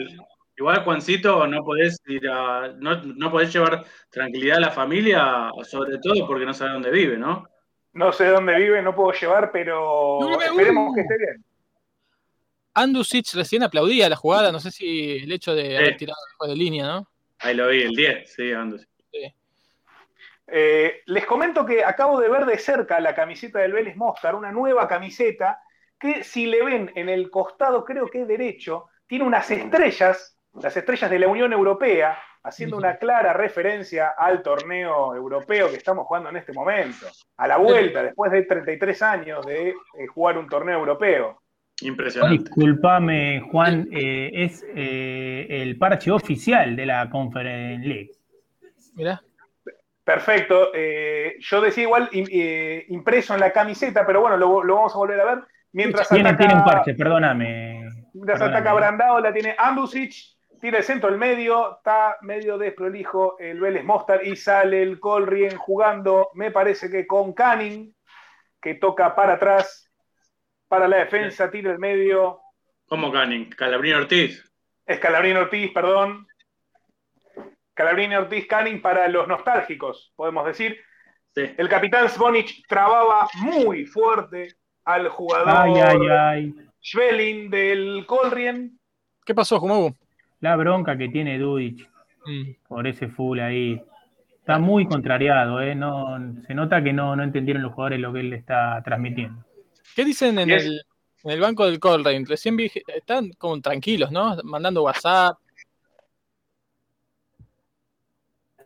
Igual, 0.59 0.85
Juancito, 0.85 1.47
no 1.47 1.63
podés 1.63 2.01
ir 2.07 2.27
a, 2.29 2.69
no, 2.79 3.03
no 3.03 3.31
podés 3.31 3.53
llevar 3.53 3.85
tranquilidad 4.11 4.57
a 4.57 4.61
la 4.61 4.71
familia, 4.71 5.51
sobre 5.65 5.99
todo 5.99 6.27
porque 6.27 6.47
no 6.47 6.55
sabe 6.55 6.73
dónde 6.73 6.91
vive, 6.91 7.19
¿no? 7.19 7.47
No 7.93 8.13
sé 8.13 8.29
dónde 8.29 8.57
vive, 8.57 8.81
no 8.81 8.95
puedo 8.95 9.13
llevar, 9.13 9.51
pero 9.53 10.19
No, 10.21 10.31
no, 10.31 10.41
esperemos 10.41 10.95
que 10.95 11.03
esté 11.03 11.19
bien. 11.19 11.45
Andusic 12.73 13.35
recién 13.35 13.63
aplaudía 13.63 14.09
la 14.09 14.17
jugada, 14.17 14.53
no 14.53 14.61
sé 14.61 14.71
si 14.71 15.17
el 15.19 15.33
hecho 15.33 15.55
de 15.55 15.77
haber 15.77 15.93
Sí. 15.93 15.99
tirado 15.99 16.19
el 16.31 16.37
juego 16.37 16.53
de 16.53 16.59
línea, 16.59 16.87
¿no? 16.87 17.09
Ahí 17.39 17.55
lo 17.55 17.69
vi, 17.69 17.83
el 17.83 17.95
10, 17.95 18.33
sí, 18.35 18.53
Andus. 18.53 18.87
Eh, 20.49 21.03
les 21.07 21.27
comento 21.27 21.67
que 21.67 21.85
acabo 21.85 22.21
de 22.21 22.29
ver 22.29 22.47
de 22.47 22.57
cerca 22.59 23.01
la 23.01 23.15
camiseta 23.15 23.59
del 23.59 23.73
Vélez 23.73 23.97
Mostar, 23.97 24.35
una 24.37 24.53
nueva 24.53 24.87
camiseta 24.87 25.61
que 25.99 26.23
si 26.23 26.47
le 26.47 26.63
ven 26.65 26.93
en 26.95 27.09
el 27.09 27.31
costado, 27.31 27.85
creo 27.85 28.07
que 28.09 28.25
derecho, 28.25 28.87
tiene 29.07 29.25
unas 29.25 29.51
estrellas, 29.51 30.36
las 30.63 30.77
estrellas 30.77 31.11
de 31.11 31.19
la 31.19 31.29
Unión 31.29 31.53
Europea, 31.53 32.19
haciendo 32.43 32.77
una 32.77 32.97
clara 32.97 33.33
referencia 33.33 34.11
al 34.17 34.43
torneo 34.43 35.15
europeo 35.15 35.69
que 35.69 35.77
estamos 35.77 36.07
jugando 36.07 36.31
en 36.31 36.37
este 36.37 36.53
momento, 36.53 37.07
a 37.37 37.47
la 37.49 37.57
vuelta, 37.57 38.03
después 38.03 38.31
de 38.33 38.43
33 38.43 39.03
años 39.03 39.45
de 39.47 39.71
eh, 39.71 39.75
jugar 40.15 40.39
un 40.39 40.49
torneo 40.49 40.79
europeo. 40.79 41.41
Impresionante. 41.83 42.45
Disculpame, 42.45 43.41
Juan, 43.51 43.89
eh, 43.93 44.31
es 44.33 44.65
eh, 44.75 45.47
el 45.51 45.77
parche 45.77 46.11
oficial 46.11 46.75
de 46.77 46.87
la 46.87 47.11
Conference 47.11 47.87
League. 47.87 48.11
Mirá. 48.95 49.21
Perfecto. 50.05 50.71
eh, 50.73 51.35
yo 51.41 51.61
decía 51.61 51.83
igual 51.83 52.09
im- 52.13 52.29
eh, 52.31 52.87
impreso 52.89 53.35
en 53.35 53.41
la 53.41 53.53
camiseta, 53.53 54.07
pero 54.07 54.21
bueno, 54.21 54.37
lo, 54.37 54.63
lo 54.63 54.77
vamos 54.77 54.95
a 54.95 54.99
volver 54.99 55.21
a 55.21 55.25
ver. 55.35 55.45
Mientras 55.73 56.09
Tiene, 56.09 56.29
ataca, 56.31 56.39
tiene 56.39 56.55
un 56.55 56.65
parche, 56.65 56.95
perdóname. 56.95 57.81
mientras 58.15 58.39
perdóname. 58.39 58.57
ataca 58.61 58.73
Brandao, 58.73 59.21
la 59.21 59.33
tiene 59.33 59.55
Andusic, 59.59 60.13
tira 60.67 60.79
el 60.79 60.85
centro 60.85 61.09
al 61.09 61.17
medio, 61.17 61.77
está 61.77 62.17
medio 62.23 62.59
desprolijo 62.59 63.39
el 63.39 63.61
Vélez 63.61 63.85
Mostar 63.85 64.27
y 64.27 64.35
sale 64.35 64.83
el 64.83 64.99
Colrien 64.99 65.57
jugando, 65.57 66.31
me 66.35 66.51
parece 66.51 66.91
que 66.91 67.07
con 67.07 67.35
Canning, 67.35 67.95
que 68.61 68.75
toca 68.75 69.15
para 69.15 69.35
atrás, 69.35 69.89
para 70.67 70.89
la 70.89 70.97
defensa, 70.97 71.53
tira 71.53 71.71
el 71.71 71.79
medio, 71.79 72.41
¿Cómo 72.89 73.13
Canning? 73.13 73.49
Calabrini 73.51 73.95
Ortiz. 73.95 74.45
es 74.85 74.99
Calabrini 74.99 75.39
Ortiz, 75.39 75.71
perdón. 75.73 76.27
Calabrini 77.73 78.17
Ortiz 78.17 78.49
Canning 78.49 78.83
para 78.83 79.07
los 79.07 79.29
nostálgicos, 79.29 80.13
podemos 80.17 80.45
decir. 80.47 80.81
Sí. 81.33 81.49
El 81.57 81.69
capitán 81.69 82.09
Svonic 82.09 82.67
trababa 82.67 83.29
muy 83.37 83.87
fuerte 83.87 84.49
al 84.85 85.11
jugador 85.11 85.49
Ay, 85.49 85.75
ay, 85.81 86.09
ay. 86.11 86.55
Schwerin 86.83 87.51
del 87.51 88.05
Colrien. 88.05 88.81
¿Qué 89.25 89.33
pasó, 89.33 89.61
Jumagu? 89.61 89.95
La 90.41 90.57
bronca 90.57 90.97
que 90.97 91.09
tiene 91.09 91.39
Dudic 91.39 91.89
Mm. 92.27 92.57
por 92.67 92.87
ese 92.89 93.07
full 93.09 93.39
ahí. 93.39 93.81
Está 94.41 94.59
muy 94.59 94.87
contrariado, 94.87 95.61
¿eh? 95.61 95.75
No, 95.77 96.19
se 96.47 96.55
nota 96.55 96.83
que 96.83 96.93
no, 96.93 97.15
no 97.15 97.23
entendieron 97.23 97.63
los 97.63 97.73
jugadores 97.73 98.01
lo 98.01 98.13
que 98.13 98.21
él 98.21 98.33
está 98.33 98.83
transmitiendo. 98.85 99.45
¿Qué 99.95 100.05
dicen 100.05 100.39
en 100.41 100.51
el, 100.51 100.81
en 101.23 101.31
el 101.31 101.41
banco 101.41 101.67
del 101.67 101.79
Coleraine? 101.79 102.27
Recién 102.27 102.57
vi, 102.57 102.71
están 102.89 103.31
como 103.39 103.61
tranquilos, 103.61 104.11
¿no? 104.11 104.37
Mandando 104.43 104.83
WhatsApp. 104.83 105.39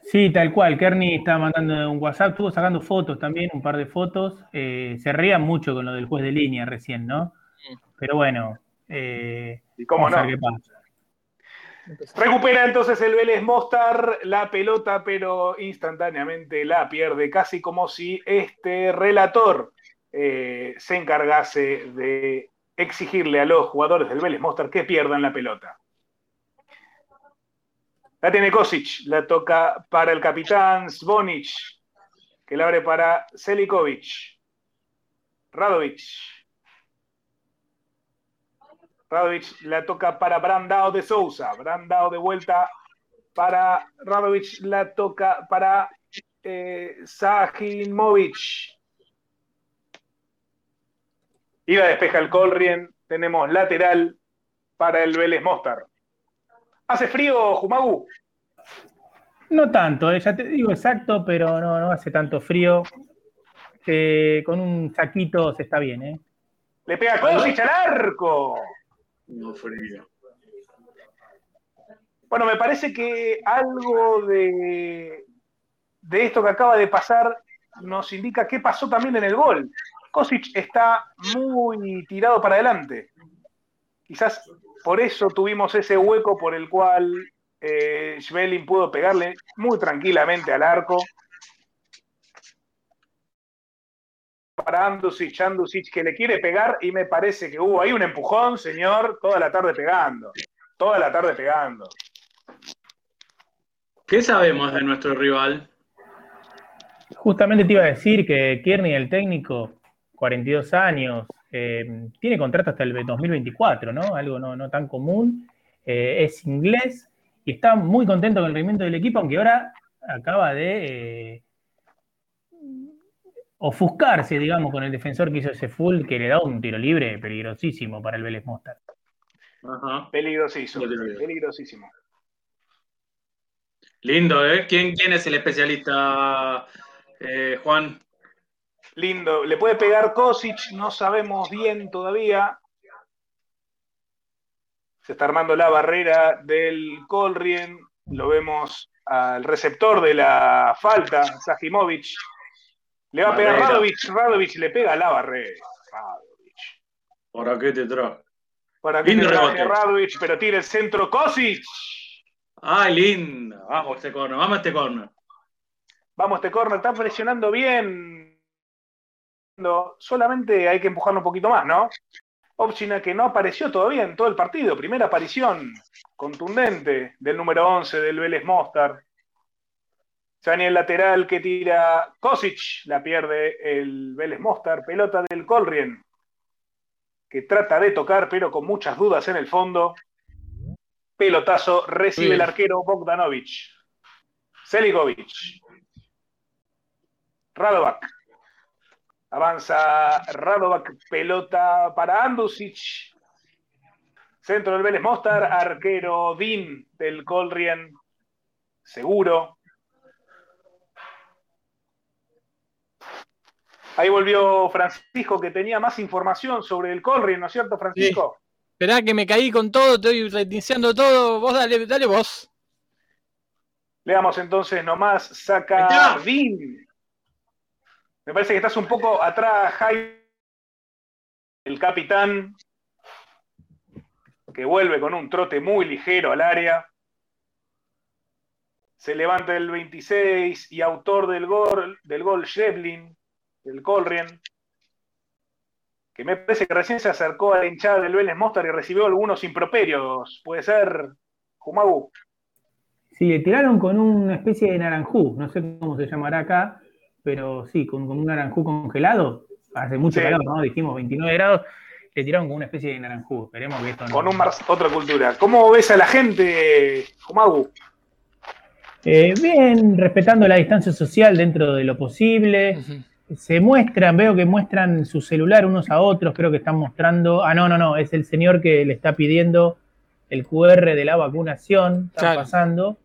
Sí, 0.03 0.31
tal 0.33 0.53
cual. 0.53 0.79
Kearney 0.79 1.17
estaba 1.17 1.39
mandando 1.39 1.91
un 1.91 1.99
WhatsApp, 2.03 2.31
estuvo 2.31 2.51
sacando 2.51 2.81
fotos 2.81 3.19
también, 3.19 3.51
un 3.53 3.63
par 3.63 3.77
de 3.77 3.87
fotos. 3.87 4.35
Eh, 4.53 4.97
se 5.01 5.13
rían 5.13 5.43
mucho 5.43 5.75
con 5.75 5.85
lo 5.85 5.93
del 5.93 6.07
juez 6.07 6.25
de 6.25 6.33
línea 6.33 6.65
recién, 6.65 7.07
¿no? 7.07 7.33
Pero 7.99 8.17
bueno, 8.17 8.59
eh, 8.89 9.61
Y 9.77 9.85
cómo 9.87 10.05
vamos 10.05 10.19
a 10.19 10.23
no. 10.23 10.27
ver 10.29 10.37
qué 10.37 10.41
pasa. 10.41 10.80
Recupera 12.15 12.65
entonces 12.65 13.01
el 13.01 13.15
Vélez 13.15 13.43
Mostar 13.43 14.21
la 14.23 14.51
pelota, 14.51 15.03
pero 15.03 15.59
instantáneamente 15.59 16.65
la 16.65 16.89
pierde, 16.89 17.31
casi 17.31 17.61
como 17.61 17.89
si 17.89 18.21
este 18.25 18.93
relator 18.93 19.73
eh, 20.13 20.75
se 20.79 20.97
encargase 20.97 21.91
de 21.93 22.51
exigirle 22.77 23.41
a 23.41 23.45
los 23.45 23.69
jugadores 23.69 24.09
del 24.09 24.21
Vélez 24.21 24.41
Mostar 24.41 24.71
que 24.71 24.85
pierdan 24.85 25.23
la 25.23 25.33
pelota. 25.33 25.79
La 28.21 28.31
tiene 28.31 28.51
Kosic, 28.51 29.07
la 29.07 29.27
toca 29.27 29.87
para 29.89 30.13
el 30.13 30.21
capitán 30.21 30.91
Zvonic, 30.91 31.49
que 32.47 32.57
la 32.57 32.65
abre 32.65 32.83
para 32.83 33.27
Selikovic. 33.35 34.39
Radovic. 35.53 36.01
Radovic 39.11 39.63
la 39.63 39.85
toca 39.85 40.19
para 40.19 40.39
Brandao 40.39 40.93
de 40.93 41.03
Sousa. 41.03 41.53
Brandao 41.59 42.11
de 42.11 42.19
vuelta 42.19 42.71
para 43.35 43.85
Radovic, 44.05 44.61
la 44.61 44.95
toca 44.95 45.47
para 45.49 45.91
eh, 46.43 46.97
Sajimovic. 47.05 48.37
Y 51.67 51.77
la 51.77 51.89
despeja 51.89 52.19
el 52.19 52.31
Colrien. 52.31 52.89
Tenemos 53.07 53.51
lateral 53.51 54.17
para 54.77 55.03
el 55.03 55.17
Vélez 55.19 55.43
Mostar. 55.43 55.85
¿Hace 56.87 57.09
frío, 57.09 57.57
Jumagu? 57.57 58.07
No 59.51 59.71
tanto, 59.71 60.13
eh, 60.13 60.21
ya 60.21 60.35
te 60.35 60.45
digo 60.45 60.71
exacto, 60.71 61.25
pero 61.25 61.61
no, 61.61 61.81
no 61.81 61.91
hace 61.91 62.13
tanto 62.13 62.41
frío. 62.41 62.85
Eh, 63.87 64.43
con 64.47 64.61
un 64.61 64.95
saquito 64.95 65.53
se 65.55 65.65
está 65.65 65.81
bien, 65.81 66.03
¿eh? 66.03 66.21
Le 66.87 66.97
pega 66.97 67.21
Kosic 67.21 67.59
al 67.59 67.69
arco. 67.69 68.61
No 69.31 69.55
frío. 69.55 70.09
Bueno, 72.29 72.47
me 72.47 72.57
parece 72.57 72.93
que 72.93 73.41
algo 73.45 74.27
de, 74.27 75.25
de 76.01 76.25
esto 76.27 76.43
que 76.43 76.51
acaba 76.51 76.77
de 76.77 76.89
pasar 76.89 77.37
nos 77.83 78.13
indica 78.13 78.47
qué 78.47 78.61
pasó 78.61 78.89
también 78.89 79.17
en 79.17 79.25
el 79.25 79.35
gol. 79.35 79.71
Kosic 80.11 80.55
está 80.55 81.05
muy 81.35 82.05
tirado 82.07 82.41
para 82.41 82.57
adelante. 82.57 83.11
Quizás 84.03 84.43
por 84.83 85.01
eso 85.01 85.29
tuvimos 85.29 85.75
ese 85.75 85.97
hueco 85.97 86.37
por 86.37 86.55
el 86.55 86.69
cual 86.69 87.13
eh, 87.61 88.19
pudo 88.67 88.91
pegarle 88.91 89.35
muy 89.57 89.79
tranquilamente 89.79 90.53
al 90.53 90.63
arco. 90.63 90.97
Para 94.65 94.87
Andusic, 94.87 95.41
Andusic 95.41 95.93
que 95.93 96.03
le 96.03 96.15
quiere 96.15 96.39
pegar 96.39 96.79
y 96.81 96.93
me 96.93 97.07
parece 97.07 97.51
que 97.51 97.59
hubo 97.59 97.81
ahí 97.81 97.93
un 97.93 98.03
empujón, 98.03 98.59
señor, 98.59 99.19
toda 99.21 99.39
la 99.39 99.51
tarde 99.51 99.75
pegando. 99.75 100.33
Toda 100.77 100.99
la 100.99 101.13
tarde 101.13 101.35
pegando. 101.35 101.89
¿Qué 104.07 104.23
sabemos 104.23 104.73
de 104.75 104.83
nuestro 104.83 105.15
rival? 105.15 105.71
Justamente 107.17 107.65
te 107.65 107.73
iba 107.73 107.83
a 107.83 107.87
decir 107.87 108.27
que 108.27 108.61
Kearney, 108.65 108.95
el 108.95 109.09
técnico, 109.09 109.81
42 110.15 110.75
años, 110.75 111.27
eh, 111.53 112.09
tiene 112.21 112.39
contrato 112.39 112.71
hasta 112.71 112.83
el 112.83 113.07
2024, 113.07 113.93
¿no? 113.93 114.15
Algo 114.15 114.39
no, 114.39 114.57
no 114.57 114.71
tan 114.71 114.89
común. 114.89 115.49
Eh, 115.85 116.25
es 116.25 116.45
inglés 116.47 117.09
y 117.45 117.53
está 117.53 117.75
muy 117.75 118.07
contento 118.07 118.41
con 118.41 118.49
el 118.49 118.55
rendimiento 118.55 118.85
del 118.85 118.95
equipo, 118.95 119.19
aunque 119.19 119.39
ahora 119.39 119.73
acaba 120.03 120.55
de 120.55 121.35
eh, 121.35 121.43
ofuscarse, 123.63 124.39
digamos, 124.39 124.73
con 124.73 124.83
el 124.83 124.93
defensor 124.93 125.31
que 125.31 125.39
hizo 125.39 125.51
ese 125.51 125.69
full 125.69 126.07
que 126.07 126.19
le 126.19 126.29
da 126.29 126.41
un 126.41 126.61
tiro 126.61 126.79
libre 126.79 127.19
peligrosísimo 127.19 128.01
para 128.01 128.17
el 128.17 128.23
Vélez 128.23 128.45
Mostar. 128.47 128.79
Ajá. 129.63 130.11
Peligrosísimo. 130.11 130.87
Peligrosísimo. 131.19 131.91
Lindo, 134.03 134.51
¿eh? 134.51 134.67
¿Quién, 134.67 134.95
quién 134.95 135.13
es 135.13 135.27
el 135.27 135.35
especialista, 135.35 136.67
eh, 137.21 137.61
Juan? 137.63 138.01
Lindo. 138.95 139.45
Le 139.45 139.59
puede 139.59 139.75
pegar 139.75 140.15
Kosic, 140.15 140.73
no 140.73 140.91
sabemos 140.91 141.51
bien 141.51 141.91
todavía. 141.91 142.59
Se 145.03 145.13
está 145.13 145.27
armando 145.27 145.55
la 145.55 145.69
barrera 145.69 146.41
del 146.43 147.01
Colrien. 147.07 147.79
Lo 148.07 148.29
vemos 148.29 148.91
al 149.05 149.45
receptor 149.45 150.01
de 150.01 150.15
la 150.15 150.75
falta, 150.81 151.25
Sajimovic. 151.41 152.07
Le 153.13 153.23
va 153.25 153.33
a 153.33 153.37
pegar 153.37 153.53
Barrera. 153.53 153.69
Radovic. 153.71 154.05
Radovic 154.09 154.55
le 154.57 154.71
pega 154.71 154.93
a 154.93 154.97
la 154.97 155.11
barrera. 155.11 155.65
Radovic. 155.93 156.57
¿Para 157.33 157.59
qué 157.59 157.73
te 157.73 157.87
trajo? 157.87 158.23
Para 158.81 159.03
que 159.03 159.11
Lindo 159.11 159.27
te 159.29 159.33
traje 159.33 159.59
rebote. 159.59 159.75
Radovic, 159.75 160.19
pero 160.21 160.39
tira 160.39 160.57
el 160.57 160.65
centro 160.65 161.11
Kosic. 161.11 161.65
Ay, 162.63 162.95
lindo. 162.95 163.67
Vamos 163.69 163.97
este 163.97 164.13
corner, 164.13 164.37
vamos 164.37 164.57
este 164.59 164.73
corner. 164.73 165.09
Vamos, 166.17 166.37
este 166.37 166.51
corner 166.51 166.77
está 166.77 166.93
presionando 166.93 167.51
bien. 167.51 168.39
Solamente 169.99 170.69
hay 170.69 170.79
que 170.79 170.89
empujarlo 170.89 171.21
un 171.21 171.25
poquito 171.25 171.49
más, 171.49 171.65
¿no? 171.65 171.89
Opchina 172.57 173.01
que 173.01 173.15
no 173.15 173.25
apareció 173.25 173.71
todavía 173.71 174.03
en 174.03 174.17
todo 174.17 174.29
el 174.29 174.35
partido. 174.35 174.77
Primera 174.77 175.07
aparición 175.07 175.73
contundente 176.17 177.15
del 177.19 177.39
número 177.39 177.67
11 177.67 178.01
del 178.03 178.21
Vélez 178.21 178.45
Mostar. 178.45 179.03
Sani 180.41 180.65
el 180.65 180.75
lateral 180.75 181.27
que 181.27 181.41
tira 181.41 182.15
Kosic, 182.19 182.87
la 182.87 183.03
pierde 183.03 183.57
el 183.63 184.15
Vélez 184.15 184.41
Mostar. 184.41 184.85
Pelota 184.87 185.23
del 185.29 185.45
Colrien, 185.45 186.03
que 187.29 187.43
trata 187.43 187.79
de 187.79 187.91
tocar, 187.91 188.29
pero 188.29 188.51
con 188.51 188.67
muchas 188.67 188.97
dudas 188.97 189.29
en 189.29 189.37
el 189.37 189.47
fondo. 189.47 189.95
Pelotazo 191.15 191.87
recibe 191.87 192.35
el 192.35 192.41
arquero 192.41 192.83
Bogdanovic. 192.83 193.49
Selikovic. 194.65 195.31
Radovac. 197.55 198.07
Avanza 199.33 200.23
Radovac, 200.33 200.91
pelota 201.11 201.93
para 201.95 202.25
Andusic. 202.25 202.79
Centro 204.41 204.73
del 204.73 204.83
Vélez 204.83 205.03
Mostar, 205.03 205.45
arquero 205.45 206.35
Dean 206.35 206.87
del 206.93 207.25
Colrien. 207.25 207.93
Seguro. 208.83 209.60
Ahí 214.01 214.09
volvió 214.09 214.71
Francisco, 214.71 215.39
que 215.39 215.51
tenía 215.51 215.79
más 215.79 215.99
información 215.99 216.63
sobre 216.63 216.91
el 216.91 217.03
Colrien, 217.03 217.39
¿no 217.39 217.49
es 217.49 217.53
cierto, 217.53 217.77
Francisco? 217.77 218.39
Esperá 218.73 219.03
que 219.03 219.13
me 219.13 219.27
caí 219.27 219.51
con 219.51 219.71
todo, 219.71 219.97
estoy 219.97 220.27
reiniciando 220.31 220.95
todo. 220.95 221.39
Vos 221.39 221.53
dale, 221.53 221.85
dale 221.85 222.07
vos. 222.07 222.51
Leamos 224.05 224.39
entonces 224.39 224.83
nomás, 224.83 225.25
saca. 225.25 226.19
Dean. 226.25 226.57
Me 228.25 228.33
parece 228.33 228.55
que 228.55 228.57
estás 228.57 228.79
un 228.79 228.87
poco 228.87 229.23
atrás, 229.23 229.75
Jaime. 229.75 230.25
El 231.63 231.79
capitán, 231.79 232.57
que 234.55 234.65
vuelve 234.65 234.99
con 234.99 235.13
un 235.13 235.29
trote 235.29 235.61
muy 235.61 235.85
ligero 235.85 236.33
al 236.33 236.41
área. 236.41 236.89
Se 238.97 239.15
levanta 239.15 239.55
el 239.55 239.71
26 239.71 240.73
y 240.73 240.81
autor 240.81 241.27
del 241.27 241.45
gol, 241.45 241.99
del 242.03 242.23
gol 242.23 242.47
Shevlin, 242.47 243.15
del 243.65 243.83
Colrien, 243.83 244.27
que 246.15 246.25
me 246.25 246.37
parece 246.37 246.67
que 246.67 246.75
recién 246.75 247.01
se 247.01 247.09
acercó 247.09 247.55
a 247.55 247.59
la 247.59 247.67
hinchada 247.67 248.01
del 248.01 248.15
Vélez 248.15 248.37
Mostar 248.37 248.67
y 248.67 248.71
recibió 248.71 249.07
algunos 249.07 249.43
improperios. 249.45 250.41
¿Puede 250.45 250.63
ser, 250.63 251.11
Jumagu? 251.59 252.11
Sí, 253.13 253.27
le 253.29 253.41
tiraron 253.41 253.79
con 253.79 253.99
una 253.99 254.35
especie 254.35 254.73
de 254.73 254.79
naranjú, 254.79 255.35
no 255.39 255.49
sé 255.49 255.61
cómo 255.79 255.97
se 255.97 256.07
llamará 256.07 256.41
acá, 256.41 256.81
pero 257.23 257.67
sí, 257.67 257.87
con, 257.87 258.07
con 258.07 258.19
un 258.19 258.27
naranjú 258.27 258.65
congelado. 258.65 259.47
Hace 259.75 259.99
mucho 259.99 260.19
Sí. 260.21 260.25
calor, 260.25 260.45
¿no? 260.45 260.61
Dijimos 260.63 260.95
29 260.97 261.35
grados, 261.35 261.61
le 262.15 262.25
tiraron 262.25 262.49
con 262.49 262.57
una 262.57 262.65
especie 262.65 262.93
de 262.93 262.99
naranjú. 263.01 263.45
Esperemos 263.45 263.81
que 263.83 263.91
esto 263.91 264.07
no. 264.07 264.15
con 264.15 264.27
un 264.29 264.37
mar- 264.37 264.51
otra 264.67 264.89
cultura. 264.89 265.37
¿Cómo 265.39 265.71
ves 265.71 265.91
a 265.91 265.97
la 265.97 266.07
gente, 266.07 267.05
Jumagu? 267.23 267.71
Eh, 269.05 269.33
bien, 269.41 269.97
respetando 269.97 270.47
la 270.49 270.57
distancia 270.57 270.93
social 270.93 271.37
dentro 271.37 271.75
de 271.75 271.85
lo 271.85 271.97
posible. 271.97 272.79
Ujú. 272.79 272.93
Se 273.37 273.61
muestran, 273.61 274.17
veo 274.17 274.35
que 274.35 274.45
muestran 274.45 275.07
su 275.07 275.21
celular 275.21 275.65
unos 275.65 275.89
a 275.91 276.01
otros, 276.01 276.35
creo 276.35 276.51
que 276.51 276.57
están 276.57 276.77
mostrando. 276.77 277.45
Ah, 277.45 277.55
no, 277.55 277.69
no, 277.69 277.79
no, 277.79 277.97
es 277.97 278.13
el 278.13 278.25
señor 278.25 278.61
que 278.61 278.85
le 278.85 278.93
está 278.93 279.15
pidiendo 279.15 279.79
el 280.31 280.45
QR 280.47 280.95
de 280.95 281.05
la 281.05 281.17
vacunación, 281.17 282.11
Claro. 282.17 282.41
pasando. 282.41 282.97